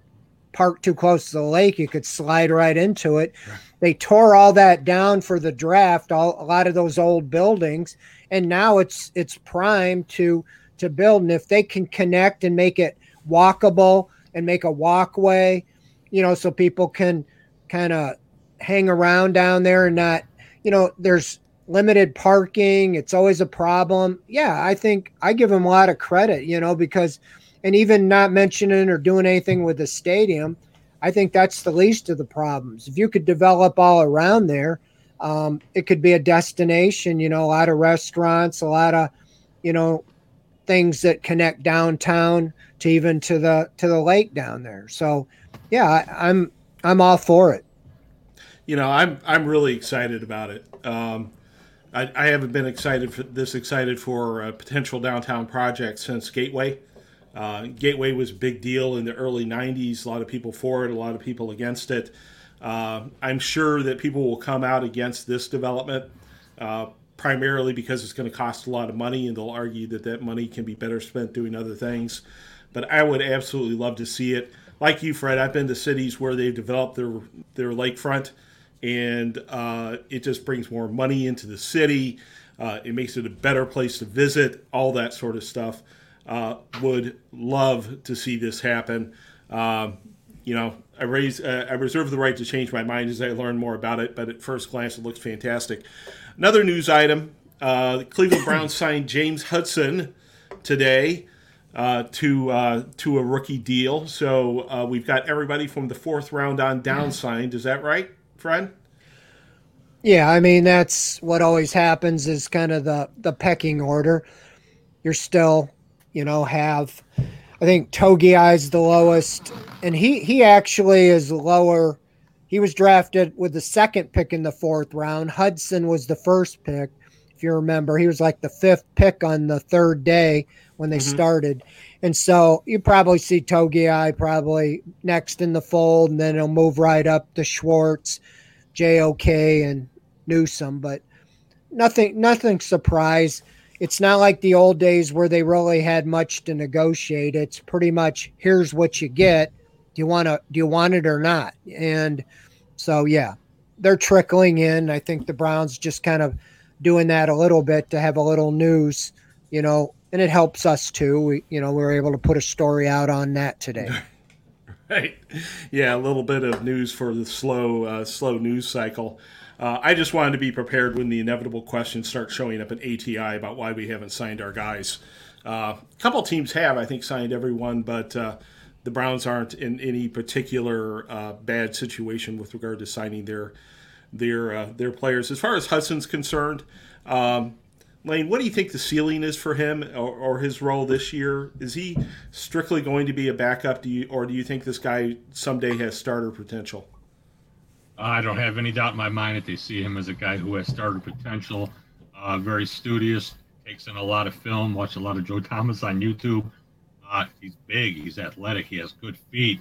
park 0.53 0.81
too 0.81 0.93
close 0.95 1.31
to 1.31 1.38
the 1.39 1.43
lake, 1.43 1.77
you 1.77 1.89
could 1.89 2.05
slide 2.05 2.49
right 2.49 2.77
into 2.77 3.17
it. 3.17 3.33
They 3.81 3.93
tore 3.93 4.35
all 4.35 4.53
that 4.53 4.85
down 4.85 5.19
for 5.19 5.38
the 5.38 5.51
draft, 5.51 6.13
all 6.13 6.41
a 6.41 6.45
lot 6.45 6.65
of 6.65 6.75
those 6.75 6.97
old 6.97 7.29
buildings, 7.29 7.97
and 8.31 8.47
now 8.47 8.77
it's 8.77 9.12
it's 9.15 9.38
prime 9.38 10.05
to 10.05 10.45
to 10.77 10.89
build. 10.89 11.23
And 11.23 11.31
if 11.33 11.49
they 11.49 11.62
can 11.62 11.85
connect 11.85 12.45
and 12.45 12.55
make 12.55 12.79
it 12.79 12.97
walkable 13.29 14.07
and 14.33 14.45
make 14.45 14.63
a 14.63 14.71
walkway, 14.71 15.65
you 16.09 16.21
know, 16.21 16.35
so 16.35 16.51
people 16.51 16.88
can 16.88 17.25
kind 17.67 17.91
of 17.91 18.15
hang 18.62 18.88
around 18.88 19.33
down 19.33 19.63
there 19.63 19.88
and 19.88 19.95
not, 19.97 20.23
you 20.63 20.71
know, 20.71 20.89
there's 20.97 21.41
limited 21.69 22.15
parking. 22.15 22.95
It's 22.95 23.13
always 23.13 23.39
a 23.39 23.45
problem. 23.45 24.19
Yeah, 24.27 24.65
I 24.65 24.73
think 24.73 25.13
I 25.21 25.34
give 25.34 25.49
them 25.49 25.65
a 25.65 25.69
lot 25.69 25.88
of 25.88 25.99
credit, 25.99 26.43
you 26.43 26.60
know, 26.60 26.75
because 26.75 27.19
and 27.63 27.75
even 27.75 28.08
not 28.08 28.32
mentioning 28.32 28.89
or 28.89 28.97
doing 28.97 29.25
anything 29.25 29.63
with 29.63 29.77
the 29.77 29.88
stadium, 29.88 30.58
I 31.01 31.12
think 31.12 31.32
that's 31.32 31.63
the 31.63 31.71
least 31.71 32.10
of 32.10 32.17
the 32.17 32.25
problems. 32.25 32.88
If 32.88 32.97
you 32.97 33.08
could 33.08 33.25
develop 33.25 33.77
all 33.77 34.01
around 34.01 34.47
there, 34.47 34.79
um, 35.19 35.62
it 35.75 35.86
could 35.86 36.01
be 36.01 36.13
a 36.13 36.19
destination. 36.19 37.19
You 37.19 37.29
know, 37.29 37.45
a 37.45 37.47
lot 37.47 37.69
of 37.69 37.77
restaurants, 37.77 38.62
a 38.62 38.67
lot 38.67 38.93
of, 38.93 39.10
you 39.62 39.71
know, 39.71 40.03
things 40.65 41.01
that 41.03 41.23
connect 41.23 41.63
downtown 41.63 42.53
to 42.79 42.89
even 42.89 43.19
to 43.21 43.39
the 43.39 43.69
to 43.77 43.88
the 43.88 44.01
lake 44.01 44.34
down 44.34 44.63
there. 44.63 44.88
So, 44.88 45.27
yeah, 45.69 45.86
I, 45.88 46.29
I'm 46.29 46.51
I'm 46.84 47.01
all 47.01 47.17
for 47.17 47.53
it. 47.53 47.63
You 48.65 48.75
know, 48.75 48.89
I'm 48.89 49.19
I'm 49.25 49.45
really 49.45 49.75
excited 49.75 50.23
about 50.23 50.49
it. 50.49 50.65
Um, 50.84 51.32
I, 51.93 52.12
I 52.15 52.28
haven't 52.28 52.52
been 52.52 52.65
excited 52.65 53.13
for 53.13 53.23
this 53.23 53.56
excited 53.56 53.99
for 53.99 54.41
a 54.41 54.54
potential 54.54 54.99
downtown 54.99 55.45
project 55.45 55.99
since 55.99 56.30
Gateway. 56.30 56.80
Uh, 57.36 57.67
Gateway 57.67 58.12
was 58.12 58.32
a 58.32 58.36
big 58.36 58.62
deal 58.62 58.97
in 58.97 59.06
the 59.06 59.13
early 59.15 59.45
90s. 59.45 60.06
A 60.06 60.10
lot 60.10 60.21
of 60.21 60.28
people 60.28 60.52
for 60.52 60.86
it, 60.86 60.91
a 60.91 60.95
lot 60.95 61.15
of 61.15 61.21
people 61.21 61.52
against 61.52 61.91
it. 61.91 62.12
Uh, 62.62 63.06
I'm 63.21 63.39
sure 63.39 63.82
that 63.84 63.97
people 63.97 64.23
will 64.23 64.38
come 64.38 64.63
out 64.63 64.84
against 64.84 65.28
this 65.28 65.47
development 65.47 66.12
uh, 66.58 66.88
primarily 67.17 67.73
because 67.73 68.04
it's 68.04 68.13
going 68.13 68.30
to 68.30 68.36
cost 68.36 68.67
a 68.67 68.69
lot 68.69 68.89
of 68.89 68.95
money, 68.95 69.28
and 69.28 69.38
they'll 69.38 69.49
argue 69.49 69.88
that 69.88 70.04
that 70.04 70.21
money 70.21 70.47
can 70.47 70.65
be 70.65 70.75
better 70.75 70.99
spent 70.99 71.34
doing 71.34 71.56
other 71.56 71.75
things. 71.75 72.21
But 72.73 72.91
I 72.91 73.04
would 73.04 73.21
absolutely 73.21 73.75
love 73.75 73.95
to 73.97 74.06
see 74.06 74.34
it. 74.34 74.52
Like 74.80 75.04
you, 75.04 75.13
Fred, 75.13 75.38
I've 75.38 75.54
been 75.54 75.67
to 75.67 75.75
cities 75.75 76.19
where 76.19 76.36
they've 76.36 76.54
developed 76.54 76.95
their 76.95 77.21
their 77.56 77.71
lakefront, 77.71 78.32
and 78.81 79.43
uh, 79.49 79.97
it 80.09 80.23
just 80.23 80.45
brings 80.45 80.71
more 80.71 80.87
money 80.87 81.27
into 81.27 81.47
the 81.47 81.57
city. 81.57 82.19
Uh, 82.57 82.79
it 82.83 82.93
makes 82.93 83.17
it 83.17 83.25
a 83.25 83.29
better 83.29 83.65
place 83.65 83.99
to 83.99 84.05
visit, 84.05 84.65
all 84.73 84.91
that 84.93 85.13
sort 85.13 85.35
of 85.35 85.43
stuff. 85.43 85.81
Uh, 86.25 86.57
would 86.81 87.19
love 87.31 88.03
to 88.03 88.15
see 88.15 88.35
this 88.35 88.61
happen. 88.61 89.13
Um, 89.49 89.97
you 90.43 90.53
know, 90.53 90.75
I 90.99 91.05
raise, 91.05 91.39
uh, 91.39 91.65
I 91.69 91.73
reserve 91.73 92.11
the 92.11 92.17
right 92.17 92.35
to 92.35 92.45
change 92.45 92.71
my 92.71 92.83
mind 92.83 93.09
as 93.09 93.21
I 93.21 93.29
learn 93.29 93.57
more 93.57 93.75
about 93.75 93.99
it. 93.99 94.15
But 94.15 94.29
at 94.29 94.41
first 94.41 94.71
glance, 94.71 94.97
it 94.97 95.03
looks 95.03 95.19
fantastic. 95.19 95.83
Another 96.37 96.63
news 96.63 96.89
item: 96.89 97.35
uh, 97.61 97.97
the 97.97 98.05
Cleveland 98.05 98.45
Browns 98.45 98.73
signed 98.75 99.07
James 99.07 99.43
Hudson 99.43 100.13
today 100.63 101.27
uh, 101.73 102.03
to 102.11 102.51
uh, 102.51 102.83
to 102.97 103.17
a 103.19 103.23
rookie 103.23 103.57
deal. 103.57 104.07
So 104.07 104.69
uh, 104.69 104.85
we've 104.85 105.05
got 105.05 105.29
everybody 105.29 105.67
from 105.67 105.87
the 105.87 105.95
fourth 105.95 106.31
round 106.31 106.59
on 106.59 106.81
down 106.81 107.11
signed. 107.11 107.53
Is 107.53 107.63
that 107.63 107.83
right, 107.83 108.11
Fred? 108.39 108.71
Yeah, 110.02 110.30
I 110.30 110.39
mean 110.39 110.63
that's 110.63 111.21
what 111.21 111.41
always 111.41 111.73
happens 111.73 112.28
is 112.28 112.47
kind 112.47 112.71
of 112.71 112.86
the 112.86 113.10
the 113.17 113.34
pecking 113.34 113.82
order. 113.82 114.25
You're 115.04 115.13
still, 115.13 115.69
you 116.13 116.23
know, 116.23 116.45
have 116.45 117.04
I 117.62 117.65
think 117.65 117.91
Togi 117.91 118.34
is 118.34 118.69
the 118.69 118.80
lowest, 118.80 119.52
and 119.84 119.95
he 119.95 120.19
he 120.21 120.43
actually 120.43 121.08
is 121.08 121.32
lower. 121.32 121.99
He 122.47 122.60
was 122.60 122.73
drafted 122.73 123.34
with 123.36 123.54
the 123.54 123.62
second 123.62 124.13
pick 124.13 124.32
in 124.32 124.43
the 124.43 124.52
fourth 124.52 124.93
round. 124.93 125.30
Hudson 125.30 125.88
was 125.88 126.08
the 126.08 126.15
first 126.15 126.63
pick, 126.63 126.89
if 127.36 127.43
you 127.43 127.54
remember. 127.54 127.97
He 127.97 128.08
was 128.08 128.21
like 128.21 128.39
the 128.39 128.49
fifth 128.49 128.86
pick 128.95 129.23
on 129.23 129.47
the 129.47 129.60
third 129.60 130.04
day 130.04 130.47
when 130.79 130.89
they 130.89 130.97
Mhm. 130.97 131.01
started, 131.01 131.61
and 132.01 132.15
so 132.15 132.63
you 132.65 132.79
probably 132.79 133.17
see 133.17 133.41
Togi 133.41 133.87
probably 134.17 134.81
next 135.03 135.41
in 135.41 135.51
the 135.51 135.61
fold, 135.61 136.09
and 136.09 136.19
then 136.19 136.35
he'll 136.35 136.47
move 136.47 136.79
right 136.79 137.05
up 137.05 137.33
to 137.33 137.43
Schwartz. 137.43 138.21
JOK 138.73 139.27
and 139.63 139.89
Newsome, 140.25 140.79
but 140.79 141.01
nothing 141.69 142.19
nothing 142.19 142.61
surprise. 142.61 143.41
It's 143.81 143.99
not 143.99 144.19
like 144.19 144.39
the 144.39 144.53
old 144.53 144.79
days 144.79 145.11
where 145.11 145.27
they 145.27 145.43
really 145.43 145.81
had 145.81 146.05
much 146.07 146.45
to 146.45 146.53
negotiate. 146.53 147.35
It's 147.35 147.59
pretty 147.59 147.91
much 147.91 148.31
here's 148.37 148.73
what 148.73 149.01
you 149.01 149.09
get. 149.09 149.51
Do 149.93 150.01
you 150.01 150.07
want 150.07 150.27
to 150.27 150.39
do 150.51 150.59
you 150.59 150.67
want 150.67 150.93
it 150.93 151.05
or 151.05 151.19
not? 151.19 151.55
And 151.77 152.23
so 152.77 153.03
yeah, 153.03 153.33
they're 153.79 153.97
trickling 153.97 154.59
in. 154.59 154.89
I 154.89 154.99
think 154.99 155.27
the 155.27 155.33
Browns 155.33 155.77
just 155.77 156.01
kind 156.03 156.21
of 156.21 156.35
doing 156.81 157.07
that 157.07 157.27
a 157.27 157.35
little 157.35 157.63
bit 157.63 157.89
to 157.89 157.99
have 157.99 158.15
a 158.15 158.21
little 158.21 158.51
news, 158.53 159.11
you 159.51 159.61
know, 159.61 159.93
and 160.11 160.21
it 160.21 160.29
helps 160.29 160.65
us 160.65 160.91
too. 160.91 161.19
We, 161.19 161.43
you 161.49 161.61
know, 161.61 161.71
we 161.71 161.83
are 161.83 161.91
able 161.91 162.11
to 162.11 162.17
put 162.17 162.37
a 162.37 162.41
story 162.41 162.87
out 162.87 163.09
on 163.09 163.33
that 163.33 163.59
today. 163.59 163.89
right. 164.89 165.17
Yeah, 165.71 165.95
a 165.95 165.97
little 165.97 166.23
bit 166.23 166.43
of 166.43 166.63
news 166.63 166.91
for 166.91 167.13
the 167.13 167.25
slow, 167.25 167.83
uh, 167.83 168.05
slow 168.05 168.37
news 168.37 168.67
cycle. 168.67 169.19
Uh, 169.59 169.79
I 169.83 169.93
just 169.93 170.13
wanted 170.13 170.31
to 170.31 170.37
be 170.37 170.51
prepared 170.51 170.97
when 170.97 171.09
the 171.09 171.19
inevitable 171.19 171.61
questions 171.61 172.07
start 172.07 172.31
showing 172.31 172.61
up 172.61 172.71
at 172.71 172.79
ATI 172.79 173.35
about 173.35 173.57
why 173.57 173.73
we 173.73 173.89
haven't 173.89 174.11
signed 174.11 174.41
our 174.41 174.53
guys. 174.53 174.99
Uh, 175.45 175.75
a 175.79 176.01
couple 176.01 176.21
teams 176.23 176.53
have, 176.53 176.77
I 176.77 176.85
think, 176.85 177.03
signed 177.03 177.33
everyone, 177.33 177.81
but 177.83 178.15
uh, 178.15 178.37
the 178.83 178.91
Browns 178.91 179.27
aren't 179.27 179.53
in 179.53 179.79
any 179.79 180.07
particular 180.07 181.09
uh, 181.11 181.33
bad 181.33 181.75
situation 181.75 182.37
with 182.37 182.53
regard 182.53 182.79
to 182.79 182.85
signing 182.85 183.25
their 183.25 183.53
their 184.11 184.55
uh, 184.55 184.69
their 184.75 184.91
players. 184.91 185.29
As 185.29 185.39
far 185.39 185.55
as 185.55 185.67
Hudson's 185.67 186.05
concerned, 186.05 186.63
um, 187.05 187.55
Lane, 188.05 188.29
what 188.29 188.39
do 188.39 188.45
you 188.45 188.51
think 188.51 188.71
the 188.71 188.79
ceiling 188.79 189.23
is 189.23 189.35
for 189.35 189.55
him 189.55 189.83
or, 189.93 190.15
or, 190.15 190.39
his 190.39 190.62
role 190.62 190.85
this 190.85 191.12
year? 191.12 191.51
Is 191.59 191.73
he 191.73 191.97
strictly 192.31 192.81
going 192.81 193.05
to 193.07 193.13
be 193.13 193.27
a 193.27 193.33
backup? 193.33 193.81
Do 193.81 193.89
you, 193.89 194.07
or 194.09 194.25
do 194.25 194.33
you 194.33 194.43
think 194.43 194.63
this 194.63 194.77
guy 194.77 195.17
someday 195.33 195.75
has 195.77 195.97
starter 195.97 196.31
potential? 196.31 196.88
I 197.97 198.21
don't 198.21 198.38
have 198.38 198.57
any 198.57 198.71
doubt 198.71 198.91
in 198.91 198.97
my 198.97 199.09
mind 199.09 199.35
that 199.35 199.45
they 199.45 199.57
see 199.57 199.83
him 199.83 199.97
as 199.97 200.07
a 200.07 200.13
guy 200.13 200.38
who 200.38 200.55
has 200.55 200.67
starter 200.67 200.99
potential. 200.99 201.69
Uh, 202.15 202.38
very 202.38 202.65
studious, 202.65 203.35
takes 203.65 203.88
in 203.88 203.97
a 203.97 204.03
lot 204.03 204.27
of 204.27 204.33
film, 204.33 204.73
watch 204.73 204.95
a 204.95 204.99
lot 204.99 205.17
of 205.17 205.25
Joe 205.25 205.41
Thomas 205.41 205.83
on 205.83 205.99
YouTube. 205.99 206.49
Uh, 207.09 207.25
he's 207.41 207.55
big, 207.67 207.95
he's 207.95 208.17
athletic, 208.17 208.67
he 208.67 208.77
has 208.77 208.93
good 208.93 209.17
feet, 209.31 209.59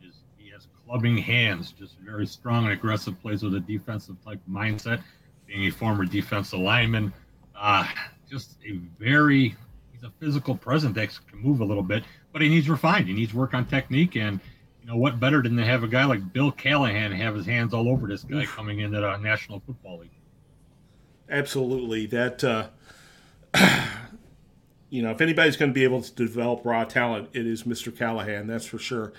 he's, 0.00 0.14
he 0.36 0.50
has 0.50 0.68
clubbing 0.86 1.16
hands, 1.16 1.72
just 1.72 1.96
very 1.98 2.26
strong 2.26 2.64
and 2.64 2.72
aggressive, 2.72 3.20
plays 3.22 3.42
with 3.42 3.54
a 3.54 3.60
defensive 3.60 4.16
type 4.24 4.40
mindset, 4.48 5.02
being 5.46 5.66
a 5.66 5.70
former 5.70 6.04
defensive 6.04 6.60
lineman. 6.60 7.12
Uh, 7.60 7.86
just 8.28 8.56
a 8.66 8.78
very, 8.98 9.54
he's 9.92 10.02
a 10.02 10.10
physical 10.18 10.56
presence 10.56 10.94
that 10.94 11.10
can 11.28 11.38
move 11.38 11.60
a 11.60 11.64
little 11.64 11.82
bit, 11.82 12.04
but 12.32 12.40
he 12.40 12.48
needs 12.48 12.70
refined. 12.70 13.06
He 13.06 13.12
needs 13.12 13.34
work 13.34 13.52
on 13.52 13.66
technique 13.66 14.16
and 14.16 14.40
you 14.80 14.88
know 14.88 14.96
what 14.96 15.20
better 15.20 15.42
than 15.42 15.56
to 15.56 15.64
have 15.64 15.84
a 15.84 15.88
guy 15.88 16.06
like 16.06 16.32
Bill 16.32 16.50
Callahan 16.50 17.12
have 17.12 17.34
his 17.34 17.44
hands 17.44 17.74
all 17.74 17.88
over 17.88 18.06
this 18.06 18.24
guy 18.24 18.46
coming 18.46 18.80
into 18.80 18.98
the 18.98 19.16
National 19.18 19.60
Football 19.60 19.98
League. 19.98 20.10
Absolutely, 21.28 22.06
that 22.06 22.42
uh, 22.42 22.68
you 24.90 25.02
know, 25.02 25.10
if 25.10 25.20
anybody's 25.20 25.56
going 25.56 25.70
to 25.70 25.74
be 25.74 25.84
able 25.84 26.00
to 26.00 26.12
develop 26.14 26.64
raw 26.64 26.84
talent, 26.84 27.28
it 27.34 27.46
is 27.46 27.64
Mr. 27.64 27.96
Callahan. 27.96 28.46
That's 28.46 28.64
for 28.64 28.78
sure. 28.78 29.12